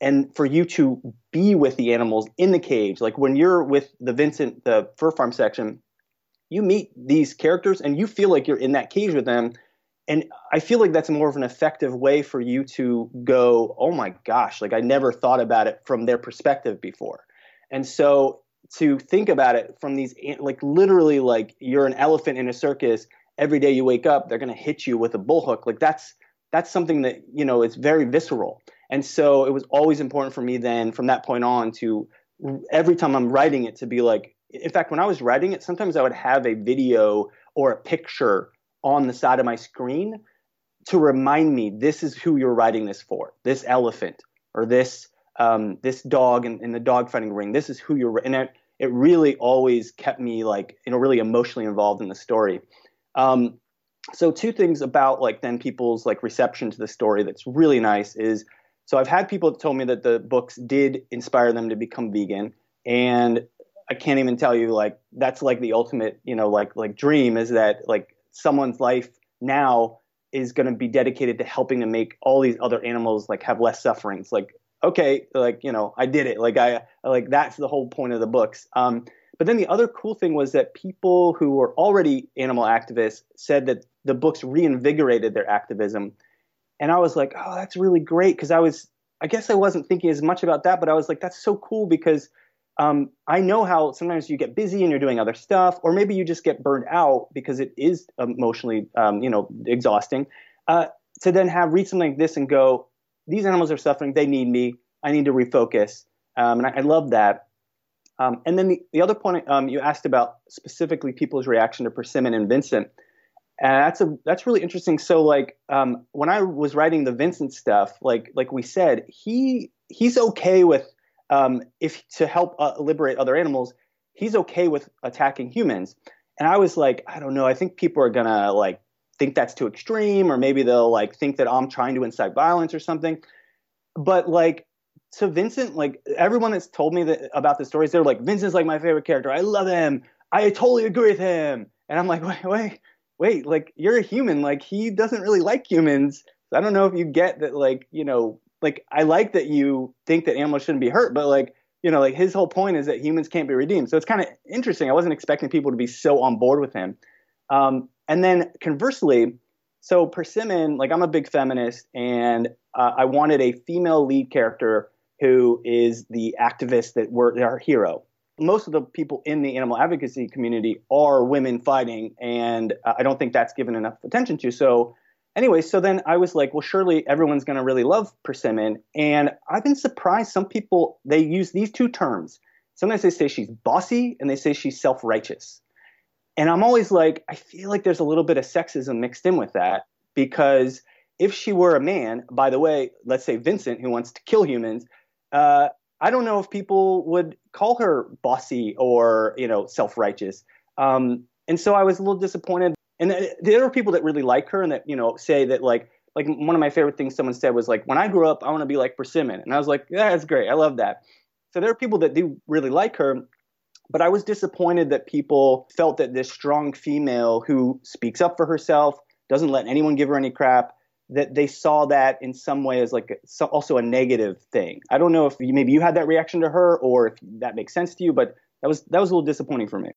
and 0.00 0.34
for 0.34 0.46
you 0.46 0.64
to 0.64 1.14
be 1.32 1.54
with 1.54 1.76
the 1.76 1.92
animals 1.92 2.28
in 2.36 2.52
the 2.52 2.58
cage 2.58 3.00
like 3.00 3.18
when 3.18 3.36
you're 3.36 3.62
with 3.62 3.92
the 4.00 4.12
vincent 4.12 4.64
the 4.64 4.88
fur 4.96 5.10
farm 5.10 5.32
section 5.32 5.80
you 6.50 6.62
meet 6.62 6.90
these 6.96 7.34
characters 7.34 7.80
and 7.80 7.98
you 7.98 8.06
feel 8.06 8.30
like 8.30 8.46
you're 8.46 8.56
in 8.56 8.72
that 8.72 8.90
cage 8.90 9.12
with 9.12 9.24
them 9.24 9.52
and 10.06 10.24
i 10.52 10.60
feel 10.60 10.78
like 10.78 10.92
that's 10.92 11.10
more 11.10 11.28
of 11.28 11.36
an 11.36 11.42
effective 11.42 11.94
way 11.94 12.22
for 12.22 12.40
you 12.40 12.64
to 12.64 13.10
go 13.24 13.74
oh 13.78 13.92
my 13.92 14.14
gosh 14.24 14.62
like 14.62 14.72
i 14.72 14.80
never 14.80 15.12
thought 15.12 15.40
about 15.40 15.66
it 15.66 15.80
from 15.84 16.06
their 16.06 16.18
perspective 16.18 16.80
before 16.80 17.24
and 17.70 17.86
so 17.86 18.40
to 18.76 18.98
think 18.98 19.28
about 19.28 19.56
it 19.56 19.76
from 19.80 19.94
these 19.94 20.14
like 20.38 20.62
literally 20.62 21.20
like 21.20 21.54
you're 21.58 21.86
an 21.86 21.94
elephant 21.94 22.38
in 22.38 22.48
a 22.48 22.52
circus. 22.52 23.06
Every 23.38 23.58
day 23.58 23.72
you 23.72 23.84
wake 23.84 24.06
up 24.06 24.28
they're 24.28 24.38
going 24.38 24.54
to 24.54 24.54
hit 24.54 24.86
you 24.86 24.98
with 24.98 25.14
a 25.14 25.18
bullhook. 25.18 25.66
Like 25.66 25.78
that's 25.78 26.14
that's 26.52 26.70
something 26.70 27.02
that 27.02 27.22
you 27.32 27.44
know 27.44 27.62
it's 27.62 27.76
very 27.76 28.04
visceral. 28.04 28.62
And 28.90 29.04
so 29.04 29.44
it 29.44 29.52
was 29.52 29.64
always 29.70 30.00
important 30.00 30.34
for 30.34 30.42
me 30.42 30.56
then 30.56 30.92
from 30.92 31.06
that 31.06 31.24
point 31.24 31.44
on 31.44 31.72
to 31.72 32.08
every 32.70 32.96
time 32.96 33.14
I'm 33.16 33.30
writing 33.30 33.64
it 33.64 33.76
to 33.76 33.86
be 33.86 34.00
like, 34.00 34.34
in 34.50 34.70
fact, 34.70 34.90
when 34.90 35.00
I 35.00 35.06
was 35.06 35.20
writing 35.20 35.52
it, 35.52 35.62
sometimes 35.62 35.96
I 35.96 36.02
would 36.02 36.12
have 36.12 36.46
a 36.46 36.54
video 36.54 37.30
or 37.54 37.72
a 37.72 37.76
picture 37.76 38.50
on 38.82 39.06
the 39.06 39.12
side 39.12 39.40
of 39.40 39.46
my 39.46 39.56
screen 39.56 40.20
to 40.86 40.98
remind 40.98 41.54
me 41.54 41.70
this 41.70 42.02
is 42.02 42.16
who 42.16 42.36
you're 42.36 42.54
writing 42.54 42.86
this 42.86 43.02
for, 43.02 43.34
this 43.44 43.64
elephant 43.66 44.22
or 44.54 44.64
this 44.64 45.08
um, 45.38 45.78
this 45.82 46.02
dog 46.02 46.44
in, 46.46 46.62
in 46.62 46.72
the 46.72 46.80
dog 46.80 47.10
fighting 47.10 47.32
ring. 47.32 47.52
This 47.52 47.70
is 47.70 47.78
who 47.78 47.94
you're, 47.94 48.18
and 48.18 48.34
it, 48.34 48.50
it 48.78 48.92
really 48.92 49.36
always 49.36 49.90
kept 49.90 50.20
me 50.20 50.44
like 50.44 50.76
you 50.86 50.92
know 50.92 50.98
really 50.98 51.18
emotionally 51.18 51.66
involved 51.66 52.02
in 52.02 52.08
the 52.08 52.14
story. 52.14 52.60
Um, 53.14 53.58
so 54.14 54.30
two 54.30 54.52
things 54.52 54.80
about 54.80 55.20
like 55.20 55.42
then 55.42 55.58
people's 55.58 56.06
like 56.06 56.22
reception 56.22 56.70
to 56.70 56.78
the 56.78 56.88
story 56.88 57.24
that's 57.24 57.46
really 57.46 57.80
nice 57.80 58.16
is 58.16 58.44
so 58.86 58.96
I've 58.96 59.08
had 59.08 59.28
people 59.28 59.54
tell 59.54 59.74
me 59.74 59.84
that 59.84 60.02
the 60.02 60.18
books 60.18 60.56
did 60.56 61.02
inspire 61.10 61.52
them 61.52 61.68
to 61.68 61.76
become 61.76 62.10
vegan, 62.10 62.54
and 62.86 63.46
I 63.90 63.94
can't 63.94 64.18
even 64.18 64.36
tell 64.36 64.54
you 64.54 64.72
like 64.72 64.98
that's 65.12 65.42
like 65.42 65.60
the 65.60 65.74
ultimate, 65.74 66.20
you 66.24 66.34
know, 66.34 66.48
like 66.48 66.74
like 66.76 66.96
dream 66.96 67.36
is 67.36 67.50
that 67.50 67.80
like 67.86 68.14
someone's 68.32 68.80
life 68.80 69.08
now 69.40 69.98
is 70.32 70.52
going 70.52 70.66
to 70.66 70.72
be 70.72 70.88
dedicated 70.88 71.38
to 71.38 71.44
helping 71.44 71.80
to 71.80 71.86
make 71.86 72.16
all 72.22 72.40
these 72.40 72.56
other 72.60 72.82
animals 72.84 73.28
like 73.28 73.42
have 73.42 73.60
less 73.60 73.82
sufferings. 73.82 74.30
Like 74.32 74.54
okay, 74.82 75.26
like 75.34 75.60
you 75.62 75.72
know, 75.72 75.94
I 75.96 76.06
did 76.06 76.26
it. 76.26 76.38
Like 76.38 76.56
I 76.56 76.82
like 77.04 77.30
that's 77.30 77.56
the 77.56 77.68
whole 77.68 77.88
point 77.88 78.12
of 78.12 78.20
the 78.20 78.26
books. 78.26 78.66
Um, 78.74 79.04
but 79.38 79.46
then 79.46 79.56
the 79.56 79.68
other 79.68 79.86
cool 79.86 80.14
thing 80.14 80.34
was 80.34 80.52
that 80.52 80.74
people 80.74 81.34
who 81.34 81.50
were 81.50 81.72
already 81.74 82.28
animal 82.36 82.64
activists 82.64 83.22
said 83.36 83.66
that 83.66 83.84
the 84.04 84.14
books 84.14 84.42
reinvigorated 84.42 85.34
their 85.34 85.48
activism 85.48 86.12
and 86.80 86.92
I 86.92 86.98
was 86.98 87.16
like, 87.16 87.34
oh, 87.36 87.54
that's 87.54 87.76
really 87.76 88.00
great 88.00 88.36
because 88.36 88.50
I 88.50 88.60
was, 88.60 88.88
I 89.20 89.26
guess 89.26 89.50
I 89.50 89.54
wasn't 89.54 89.86
thinking 89.86 90.10
as 90.10 90.22
much 90.22 90.42
about 90.42 90.62
that, 90.64 90.80
but 90.80 90.88
I 90.88 90.94
was 90.94 91.08
like, 91.08 91.20
that's 91.20 91.42
so 91.42 91.56
cool 91.56 91.86
because 91.86 92.28
um, 92.78 93.10
I 93.26 93.40
know 93.40 93.64
how 93.64 93.92
sometimes 93.92 94.30
you 94.30 94.36
get 94.36 94.54
busy 94.54 94.82
and 94.82 94.90
you're 94.90 95.00
doing 95.00 95.18
other 95.18 95.34
stuff, 95.34 95.80
or 95.82 95.92
maybe 95.92 96.14
you 96.14 96.24
just 96.24 96.44
get 96.44 96.62
burned 96.62 96.84
out 96.88 97.28
because 97.32 97.58
it 97.58 97.72
is 97.76 98.06
emotionally, 98.18 98.86
um, 98.96 99.22
you 99.22 99.30
know, 99.30 99.48
exhausting. 99.66 100.26
Uh, 100.68 100.86
to 101.22 101.32
then 101.32 101.48
have 101.48 101.72
read 101.72 101.88
something 101.88 102.10
like 102.10 102.18
this 102.18 102.36
and 102.36 102.48
go, 102.48 102.86
these 103.28 103.46
animals 103.46 103.70
are 103.70 103.76
suffering, 103.76 104.14
they 104.14 104.26
need 104.26 104.48
me, 104.48 104.74
I 105.02 105.12
need 105.12 105.26
to 105.26 105.32
refocus, 105.32 106.04
um, 106.36 106.58
and 106.58 106.66
I, 106.66 106.78
I 106.78 106.80
love 106.80 107.10
that. 107.10 107.46
Um, 108.18 108.42
and 108.46 108.58
then 108.58 108.68
the, 108.68 108.80
the 108.92 109.02
other 109.02 109.14
point 109.14 109.48
um, 109.48 109.68
you 109.68 109.80
asked 109.80 110.06
about 110.06 110.36
specifically 110.48 111.12
people's 111.12 111.46
reaction 111.46 111.84
to 111.84 111.90
Persimmon 111.90 112.34
and 112.34 112.48
Vincent. 112.48 112.88
And 113.60 113.72
that's 113.72 114.00
a 114.00 114.16
that's 114.24 114.46
really 114.46 114.62
interesting. 114.62 114.98
So 114.98 115.22
like 115.22 115.56
um, 115.68 116.06
when 116.12 116.28
I 116.28 116.42
was 116.42 116.74
writing 116.74 117.04
the 117.04 117.12
Vincent 117.12 117.52
stuff, 117.52 117.96
like 118.00 118.30
like 118.34 118.52
we 118.52 118.62
said, 118.62 119.04
he 119.08 119.72
he's 119.88 120.16
okay 120.16 120.64
with 120.64 120.86
um, 121.30 121.62
if 121.80 122.06
to 122.16 122.26
help 122.26 122.56
uh, 122.58 122.74
liberate 122.78 123.18
other 123.18 123.36
animals, 123.36 123.74
he's 124.12 124.34
okay 124.36 124.68
with 124.68 124.88
attacking 125.02 125.50
humans. 125.50 125.96
And 126.38 126.48
I 126.48 126.58
was 126.58 126.76
like, 126.76 127.04
I 127.06 127.18
don't 127.18 127.34
know. 127.34 127.46
I 127.46 127.54
think 127.54 127.76
people 127.76 128.02
are 128.02 128.10
gonna 128.10 128.52
like 128.52 128.80
think 129.18 129.34
that's 129.34 129.54
too 129.54 129.66
extreme, 129.66 130.30
or 130.30 130.36
maybe 130.36 130.62
they'll 130.62 130.90
like 130.90 131.14
think 131.16 131.36
that 131.36 131.50
I'm 131.50 131.68
trying 131.68 131.94
to 131.96 132.04
incite 132.04 132.34
violence 132.34 132.74
or 132.74 132.80
something. 132.80 133.22
But 133.94 134.28
like 134.28 134.66
to 135.12 135.28
Vincent, 135.28 135.74
like 135.74 136.00
everyone 136.16 136.52
that's 136.52 136.68
told 136.68 136.94
me 136.94 137.04
that 137.04 137.30
about 137.34 137.58
the 137.58 137.64
stories, 137.64 137.92
they're 137.92 138.04
like, 138.04 138.20
Vincent's 138.20 138.54
like 138.54 138.66
my 138.66 138.78
favorite 138.78 139.04
character. 139.04 139.30
I 139.30 139.40
love 139.40 139.66
him. 139.66 140.02
I 140.32 140.50
totally 140.50 140.84
agree 140.84 141.10
with 141.10 141.18
him. 141.18 141.66
And 141.88 141.98
I'm 141.98 142.06
like, 142.06 142.22
wait, 142.44 142.44
wait, 142.44 142.80
wait. 143.18 143.46
Like 143.46 143.72
you're 143.76 143.98
a 143.98 144.02
human. 144.02 144.42
Like 144.42 144.62
he 144.62 144.90
doesn't 144.90 145.22
really 145.22 145.40
like 145.40 145.70
humans. 145.70 146.24
So 146.50 146.58
I 146.58 146.60
don't 146.60 146.72
know 146.72 146.86
if 146.86 146.94
you 146.94 147.04
get 147.04 147.40
that. 147.40 147.54
Like 147.54 147.86
you 147.90 148.04
know, 148.04 148.40
like 148.62 148.84
I 148.90 149.02
like 149.02 149.32
that 149.32 149.46
you 149.46 149.94
think 150.06 150.24
that 150.26 150.36
animals 150.36 150.62
shouldn't 150.62 150.80
be 150.80 150.90
hurt, 150.90 151.14
but 151.14 151.26
like 151.26 151.54
you 151.82 151.90
know, 151.90 152.00
like 152.00 152.14
his 152.14 152.34
whole 152.34 152.48
point 152.48 152.76
is 152.76 152.86
that 152.86 153.04
humans 153.04 153.28
can't 153.28 153.48
be 153.48 153.54
redeemed. 153.54 153.88
So 153.88 153.96
it's 153.96 154.06
kind 154.06 154.20
of 154.20 154.26
interesting. 154.50 154.90
I 154.90 154.92
wasn't 154.92 155.12
expecting 155.12 155.48
people 155.48 155.70
to 155.70 155.76
be 155.76 155.86
so 155.86 156.22
on 156.22 156.38
board 156.38 156.60
with 156.60 156.72
him. 156.72 156.96
Um, 157.50 157.88
and 158.08 158.24
then 158.24 158.50
conversely, 158.60 159.34
so 159.80 160.06
Persimmon, 160.06 160.76
like 160.76 160.90
I'm 160.90 161.02
a 161.02 161.08
big 161.08 161.30
feminist, 161.30 161.86
and 161.94 162.48
uh, 162.74 162.92
I 162.96 163.04
wanted 163.04 163.40
a 163.40 163.52
female 163.52 164.04
lead 164.04 164.30
character 164.30 164.90
who 165.20 165.60
is 165.64 166.06
the 166.10 166.36
activist 166.40 166.94
that 166.94 167.10
were 167.10 167.40
our 167.42 167.58
hero. 167.58 168.02
Most 168.40 168.66
of 168.66 168.72
the 168.72 168.82
people 168.82 169.22
in 169.24 169.42
the 169.42 169.56
animal 169.56 169.76
advocacy 169.76 170.28
community 170.28 170.82
are 170.90 171.24
women 171.24 171.60
fighting, 171.60 172.14
and 172.20 172.72
uh, 172.84 172.94
I 172.98 173.02
don't 173.02 173.18
think 173.18 173.32
that's 173.32 173.52
given 173.52 173.74
enough 173.74 173.94
attention 174.04 174.38
to. 174.38 174.50
So, 174.52 174.94
anyway, 175.34 175.60
so 175.60 175.80
then 175.80 176.02
I 176.06 176.18
was 176.18 176.34
like, 176.34 176.54
well, 176.54 176.60
surely 176.60 177.06
everyone's 177.06 177.44
going 177.44 177.56
to 177.56 177.64
really 177.64 177.82
love 177.82 178.12
Persimmon. 178.22 178.82
And 178.94 179.30
I've 179.50 179.64
been 179.64 179.74
surprised. 179.74 180.30
Some 180.32 180.46
people 180.46 181.00
they 181.04 181.18
use 181.18 181.50
these 181.50 181.72
two 181.72 181.88
terms. 181.88 182.38
Sometimes 182.76 183.02
they 183.02 183.10
say 183.10 183.26
she's 183.26 183.48
bossy, 183.48 184.16
and 184.20 184.30
they 184.30 184.36
say 184.36 184.52
she's 184.52 184.80
self-righteous. 184.80 185.60
And 186.38 186.48
I'm 186.48 186.62
always 186.62 186.92
like, 186.92 187.24
I 187.28 187.34
feel 187.34 187.68
like 187.68 187.82
there's 187.82 187.98
a 187.98 188.04
little 188.04 188.22
bit 188.22 188.38
of 188.38 188.44
sexism 188.44 189.00
mixed 189.00 189.26
in 189.26 189.36
with 189.36 189.54
that 189.54 189.82
because 190.14 190.82
if 191.18 191.34
she 191.34 191.52
were 191.52 191.74
a 191.74 191.80
man, 191.80 192.24
by 192.30 192.48
the 192.48 192.60
way, 192.60 192.92
let's 193.04 193.24
say 193.24 193.36
Vincent, 193.36 193.80
who 193.80 193.90
wants 193.90 194.12
to 194.12 194.22
kill 194.22 194.44
humans, 194.44 194.86
uh, 195.32 195.68
I 196.00 196.12
don't 196.12 196.24
know 196.24 196.38
if 196.38 196.48
people 196.48 197.04
would 197.06 197.36
call 197.52 197.76
her 197.80 198.08
bossy 198.22 198.76
or 198.78 199.34
you 199.36 199.48
know 199.48 199.66
self-righteous. 199.66 200.44
Um, 200.76 201.24
and 201.48 201.58
so 201.58 201.74
I 201.74 201.82
was 201.82 201.98
a 201.98 202.02
little 202.02 202.20
disappointed. 202.20 202.76
And 203.00 203.10
there 203.40 203.64
are 203.64 203.70
people 203.70 203.92
that 203.94 204.04
really 204.04 204.22
like 204.22 204.48
her 204.50 204.62
and 204.62 204.70
that 204.70 204.84
you 204.86 204.94
know 204.94 205.16
say 205.16 205.44
that 205.46 205.60
like 205.60 205.90
like 206.14 206.26
one 206.28 206.54
of 206.54 206.60
my 206.60 206.70
favorite 206.70 206.96
things 206.96 207.16
someone 207.16 207.34
said 207.34 207.52
was 207.52 207.66
like 207.66 207.84
when 207.86 207.98
I 207.98 208.06
grew 208.06 208.28
up 208.28 208.44
I 208.44 208.50
want 208.52 208.62
to 208.62 208.66
be 208.66 208.76
like 208.76 208.96
Persimmon, 208.96 209.40
and 209.40 209.52
I 209.52 209.58
was 209.58 209.66
like 209.66 209.86
yeah 209.90 210.10
that's 210.10 210.24
great 210.24 210.48
I 210.48 210.54
love 210.54 210.76
that. 210.76 211.02
So 211.52 211.58
there 211.58 211.70
are 211.70 211.74
people 211.74 211.98
that 211.98 212.14
do 212.14 212.40
really 212.46 212.70
like 212.70 212.96
her, 212.96 213.26
but 213.90 214.02
I 214.02 214.08
was 214.08 214.24
disappointed 214.24 214.90
that 214.90 215.06
people 215.06 215.68
felt 215.76 215.96
that 215.98 216.14
this 216.14 216.30
strong 216.30 216.72
female 216.72 217.40
who 217.46 217.80
speaks 217.82 218.20
up 218.20 218.36
for 218.36 218.46
herself, 218.46 218.98
doesn't 219.28 219.48
let 219.48 219.66
anyone 219.66 219.94
give 219.94 220.08
her 220.08 220.16
any 220.16 220.30
crap, 220.30 220.72
that 221.10 221.34
they 221.34 221.46
saw 221.46 221.86
that 221.86 222.18
in 222.20 222.34
some 222.34 222.64
way 222.64 222.80
as 222.80 222.92
like 222.92 223.10
a, 223.10 223.44
also 223.46 223.78
a 223.78 223.82
negative 223.82 224.42
thing. 224.52 224.80
I 224.90 224.98
don't 224.98 225.12
know 225.12 225.26
if 225.26 225.36
you, 225.40 225.54
maybe 225.54 225.72
you 225.72 225.80
had 225.80 225.96
that 225.96 226.06
reaction 226.06 226.42
to 226.42 226.50
her 226.50 226.78
or 226.78 227.08
if 227.08 227.14
that 227.40 227.54
makes 227.54 227.72
sense 227.72 227.94
to 227.96 228.04
you, 228.04 228.12
but 228.12 228.34
that 228.62 228.68
was 228.68 228.82
that 228.84 229.00
was 229.00 229.10
a 229.10 229.14
little 229.14 229.26
disappointing 229.26 229.68
for 229.68 229.78
me. 229.78 229.90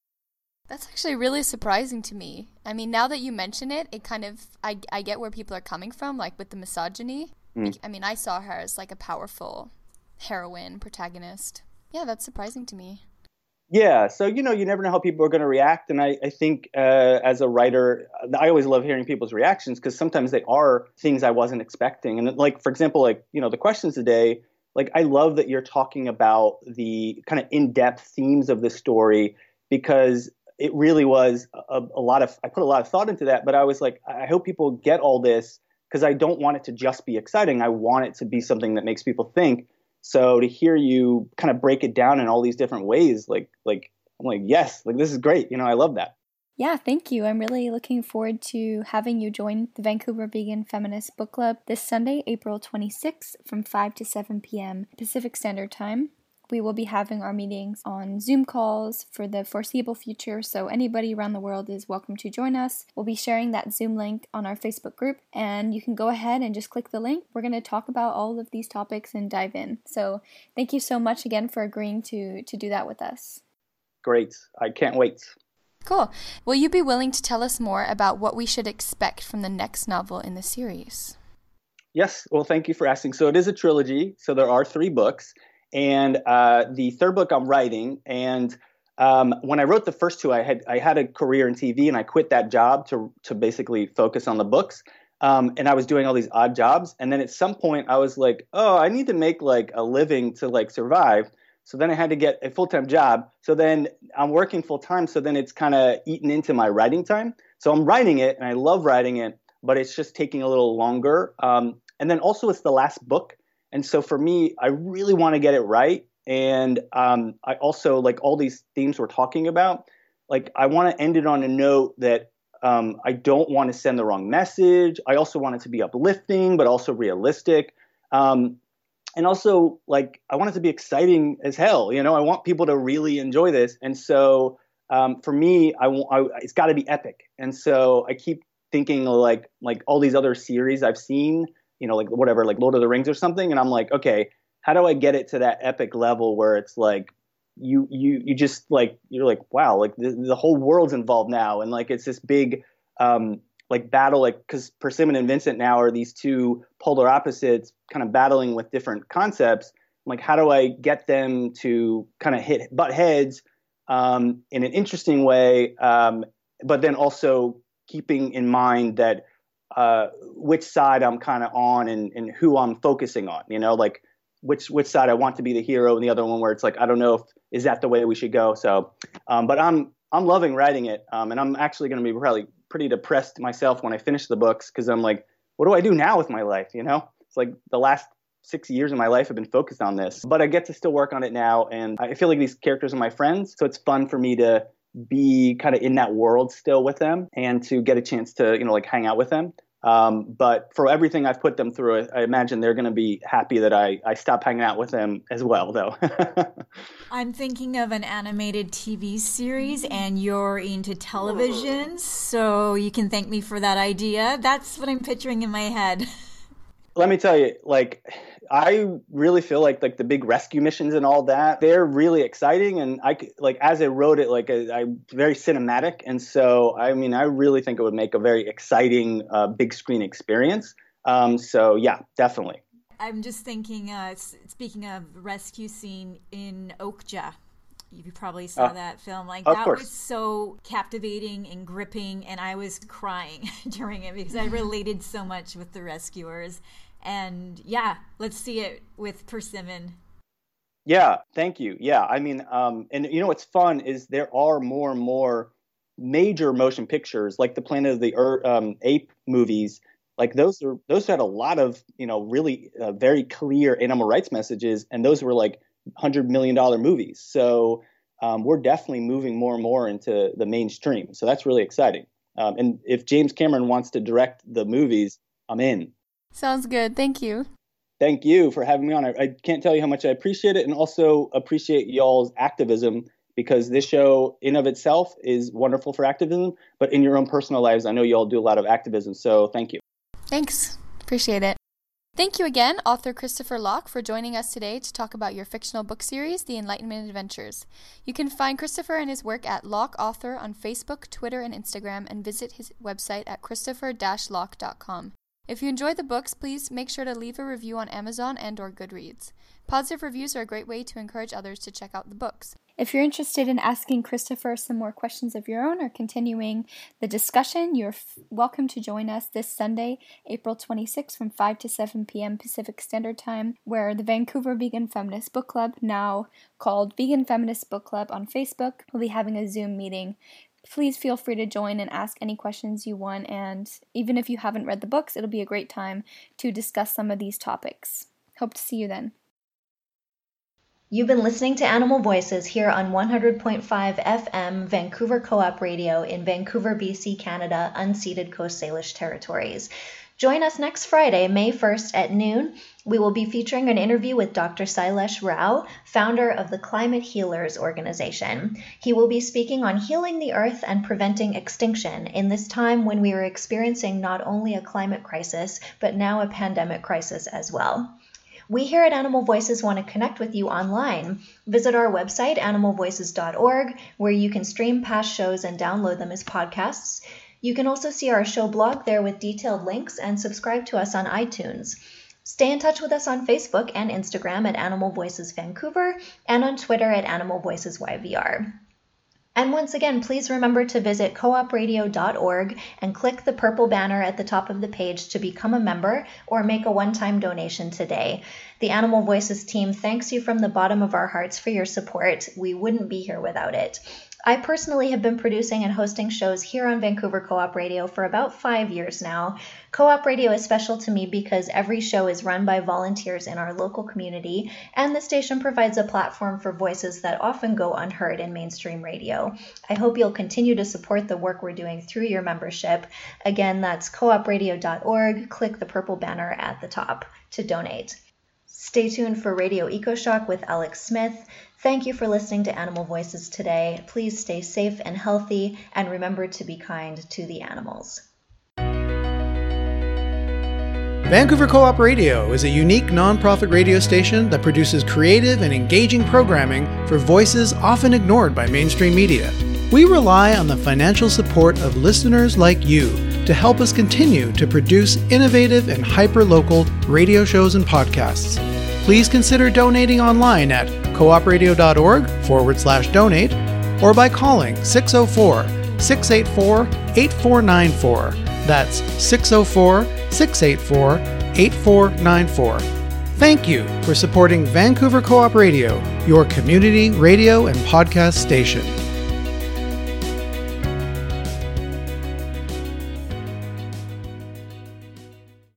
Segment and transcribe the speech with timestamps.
[0.70, 2.48] That's actually really surprising to me.
[2.66, 5.56] I mean, now that you mention it, it kind of I I get where people
[5.56, 7.34] are coming from, like with the misogyny.
[7.58, 7.78] Mm.
[7.84, 9.72] I mean, I saw her as like a powerful
[10.18, 11.64] heroine protagonist.
[11.92, 13.04] Yeah, that's surprising to me.
[13.74, 16.18] Yeah, so you know, you never know how people are going to react, and I,
[16.22, 20.44] I think uh, as a writer, I always love hearing people's reactions because sometimes they
[20.46, 22.20] are things I wasn't expecting.
[22.20, 24.42] And like, for example, like you know, the questions today,
[24.76, 29.38] like I love that you're talking about the kind of in-depth themes of the story
[29.70, 33.24] because it really was a, a lot of I put a lot of thought into
[33.26, 33.46] that.
[33.46, 36.66] But I was like, I hope people get all this because I don't want it
[36.66, 37.62] to just be exciting.
[37.62, 39.68] I want it to be something that makes people think
[40.02, 43.50] so to hear you kind of break it down in all these different ways, like
[43.66, 45.52] like I'm like, yes, like this is great.
[45.52, 46.16] You know, I love that.
[46.58, 47.26] Yeah, thank you.
[47.26, 51.82] I'm really looking forward to having you join the Vancouver Vegan Feminist Book Club this
[51.82, 54.86] Sunday, April 26th from 5 to 7 p.m.
[54.96, 56.10] Pacific Standard Time.
[56.52, 61.14] We will be having our meetings on Zoom calls for the foreseeable future, so anybody
[61.14, 62.86] around the world is welcome to join us.
[62.94, 66.42] We'll be sharing that Zoom link on our Facebook group, and you can go ahead
[66.42, 67.24] and just click the link.
[67.34, 69.78] We're going to talk about all of these topics and dive in.
[69.86, 70.22] So,
[70.54, 73.40] thank you so much again for agreeing to to do that with us.
[74.04, 74.36] Great.
[74.60, 75.24] I can't wait.
[75.86, 76.12] Cool.
[76.44, 79.50] Will you be willing to tell us more about what we should expect from the
[79.50, 81.18] next novel in the series?
[81.94, 82.28] Yes.
[82.30, 83.14] Well, thank you for asking.
[83.14, 84.16] So, it is a trilogy.
[84.18, 85.34] So, there are three books
[85.74, 88.00] and uh, the third book I'm writing.
[88.06, 88.56] And
[88.98, 91.88] um, when I wrote the first two, I had I had a career in TV,
[91.88, 94.84] and I quit that job to to basically focus on the books.
[95.22, 96.96] Um, and I was doing all these odd jobs.
[97.00, 99.84] And then at some point, I was like, oh, I need to make like a
[99.84, 101.30] living to like survive.
[101.64, 103.30] So then I had to get a full time job.
[103.42, 105.06] So then I'm working full time.
[105.08, 107.36] So then it's kind of eaten into my writing time.
[107.60, 110.76] So I'm writing it, and I love writing it, but it's just taking a little
[110.76, 111.36] longer.
[111.40, 113.38] Um, and then also, it's the last book.
[113.72, 116.06] And so for me, I really want to get it right.
[116.28, 119.86] And um, I also like all these themes we're talking about.
[120.30, 122.32] Like I want to end it on a note that
[122.64, 125.00] um, I don't want to send the wrong message.
[125.08, 127.74] I also want it to be uplifting, but also realistic.
[128.12, 128.58] Um,
[129.16, 131.92] and also, like, I want it to be exciting as hell.
[131.92, 133.78] You know, I want people to really enjoy this.
[133.82, 134.58] And so,
[134.90, 137.30] um, for me, I, I it's got to be epic.
[137.38, 141.48] And so, I keep thinking like like all these other series I've seen
[141.82, 143.52] you know, like whatever, like Lord of the Rings or something.
[143.52, 144.30] And I'm like, okay,
[144.62, 147.12] how do I get it to that epic level where it's like
[147.60, 151.62] you you you just like you're like wow, like the, the whole world's involved now,
[151.62, 152.64] and like it's this big
[153.00, 158.04] um, like battle, like because Persimmon and Vincent now are these two polar opposites, kind
[158.04, 159.74] of battling with different concepts.
[160.06, 163.42] Like, how do I get them to kind of hit butt heads
[163.88, 166.26] um, in an interesting way, um,
[166.64, 169.26] but then also keeping in mind that
[169.76, 173.44] uh, which side I'm kind of on and, and who I'm focusing on.
[173.50, 174.02] You know, like
[174.42, 176.64] which which side I want to be the hero, and the other one where it's
[176.64, 178.54] like I don't know if is that the way we should go.
[178.54, 178.92] So,
[179.28, 182.48] um, but I'm I'm loving writing it, um, and I'm actually going to be probably
[182.70, 185.26] pretty depressed myself when I finish the books because I'm like,
[185.58, 186.70] what do I do now with my life?
[186.74, 188.08] You know, it's like the last
[188.44, 190.92] six years of my life have been focused on this, but I get to still
[190.92, 193.78] work on it now, and I feel like these characters are my friends, so it's
[193.78, 194.66] fun for me to
[195.08, 198.58] be kind of in that world still with them and to get a chance to
[198.58, 202.08] you know like hang out with them um, but for everything I've put them through,
[202.16, 205.24] I imagine they're going to be happy that I, I stop hanging out with them
[205.32, 205.96] as well, though.
[207.12, 213.28] I'm thinking of an animated TV series, and you're into television, so you can thank
[213.28, 214.38] me for that idea.
[214.40, 216.08] That's what I'm picturing in my head.
[216.96, 218.04] Let me tell you, like,
[218.52, 222.82] I really feel like like the big rescue missions and all that they're really exciting
[222.82, 226.94] and I like as I wrote it like I, am very cinematic and so I
[226.94, 230.76] mean I really think it would make a very exciting uh, big screen experience.
[231.06, 232.62] Um, so yeah, definitely.
[233.00, 233.90] I'm just thinking.
[233.90, 237.34] Uh, speaking of rescue scene in Okja,
[237.92, 239.28] you probably saw uh, that film.
[239.28, 239.82] Like that course.
[239.82, 245.26] was so captivating and gripping, and I was crying during it because I related so
[245.26, 246.62] much with the rescuers
[247.04, 249.94] and yeah, let's see it with Persimmon.
[250.86, 251.78] Yeah, thank you.
[251.80, 255.52] Yeah, I mean, um, and you know what's fun is there are more and more
[255.98, 259.80] major motion pictures like the Planet of the Earth, um, Ape movies.
[260.18, 264.08] Like those are those had a lot of you know really uh, very clear animal
[264.08, 265.60] rights messages, and those were like
[265.98, 267.20] hundred million dollar movies.
[267.24, 267.84] So
[268.22, 271.14] um, we're definitely moving more and more into the mainstream.
[271.14, 272.06] So that's really exciting.
[272.38, 275.20] Um, and if James Cameron wants to direct the movies,
[275.50, 275.92] I'm in.
[276.32, 276.96] Sounds good.
[276.96, 277.46] Thank you.
[278.00, 279.06] Thank you for having me on.
[279.06, 283.06] I, I can't tell you how much I appreciate it and also appreciate y'all's activism
[283.36, 287.62] because this show in of itself is wonderful for activism, but in your own personal
[287.62, 289.14] lives, I know you all do a lot of activism.
[289.14, 289.80] So thank you.
[290.28, 290.78] Thanks.
[291.02, 291.58] Appreciate it.
[292.22, 295.84] Thank you again, author Christopher Locke, for joining us today to talk about your fictional
[295.84, 297.66] book series, The Enlightenment Adventures.
[298.06, 302.06] You can find Christopher and his work at Locke Author on Facebook, Twitter, and Instagram,
[302.12, 305.14] and visit his website at christopher-locke.com.
[305.48, 308.60] If you enjoy the books, please make sure to leave a review on Amazon and
[308.60, 309.32] or Goodreads.
[309.66, 312.56] Positive reviews are a great way to encourage others to check out the books.
[312.82, 316.66] If you're interested in asking Christopher some more questions of your own or continuing
[317.00, 321.70] the discussion, you're f- welcome to join us this Sunday, April 26th from 5 to
[321.70, 322.40] 7 p.m.
[322.40, 326.26] Pacific Standard Time, where the Vancouver Vegan Feminist Book Club, now
[326.58, 330.16] called Vegan Feminist Book Club on Facebook, will be having a Zoom meeting
[330.68, 333.28] please feel free to join and ask any questions you want.
[333.28, 336.04] And even if you haven't read the books, it'll be a great time
[336.38, 338.08] to discuss some of these topics.
[338.38, 339.12] Hope to see you then.
[340.94, 346.26] You've been listening to Animal Voices here on 100.5 FM Vancouver Co op Radio in
[346.26, 349.70] Vancouver, BC, Canada, unceded Coast Salish territories.
[350.18, 352.56] Join us next Friday, May 1st at noon.
[352.84, 354.66] We will be featuring an interview with Dr.
[354.66, 358.62] Sailesh Rao, founder of the Climate Healers Organization.
[358.82, 363.00] He will be speaking on healing the earth and preventing extinction in this time when
[363.00, 367.98] we are experiencing not only a climate crisis, but now a pandemic crisis as well.
[368.52, 371.22] We here at Animal Voices want to connect with you online.
[371.48, 377.00] Visit our website, animalvoices.org, where you can stream past shows and download them as podcasts.
[377.40, 380.96] You can also see our show blog there with detailed links and subscribe to us
[380.96, 381.78] on iTunes.
[382.26, 385.96] Stay in touch with us on Facebook and Instagram at Animal Voices Vancouver
[386.26, 388.52] and on Twitter at Animal Voices YVR.
[389.34, 394.26] And once again, please remember to visit coopradio.org and click the purple banner at the
[394.26, 398.24] top of the page to become a member or make a one time donation today.
[398.60, 402.28] The Animal Voices team thanks you from the bottom of our hearts for your support.
[402.36, 403.80] We wouldn't be here without it.
[404.24, 408.04] I personally have been producing and hosting shows here on Vancouver Co op Radio for
[408.04, 409.38] about five years now.
[409.72, 413.40] Co op radio is special to me because every show is run by volunteers in
[413.40, 418.20] our local community, and the station provides a platform for voices that often go unheard
[418.20, 419.36] in mainstream radio.
[419.68, 422.86] I hope you'll continue to support the work we're doing through your membership.
[423.26, 425.30] Again, that's coopradio.org.
[425.30, 428.00] Click the purple banner at the top to donate.
[428.46, 431.28] Stay tuned for Radio EcoShock with Alex Smith.
[431.62, 433.84] Thank you for listening to Animal Voices today.
[433.86, 438.02] Please stay safe and healthy, and remember to be kind to the animals.
[441.08, 446.04] Vancouver Co op Radio is a unique nonprofit radio station that produces creative and engaging
[446.06, 449.32] programming for voices often ignored by mainstream media.
[449.72, 452.90] We rely on the financial support of listeners like you
[453.26, 458.40] to help us continue to produce innovative and hyper local radio shows and podcasts.
[458.84, 463.34] Please consider donating online at coopradio.org forward slash donate
[463.82, 465.44] or by calling 604
[465.80, 468.12] 684 8494.
[468.46, 471.00] That's 604 684
[471.36, 472.60] 8494.
[473.18, 478.81] Thank you for supporting Vancouver Co op Radio, your community radio and podcast station.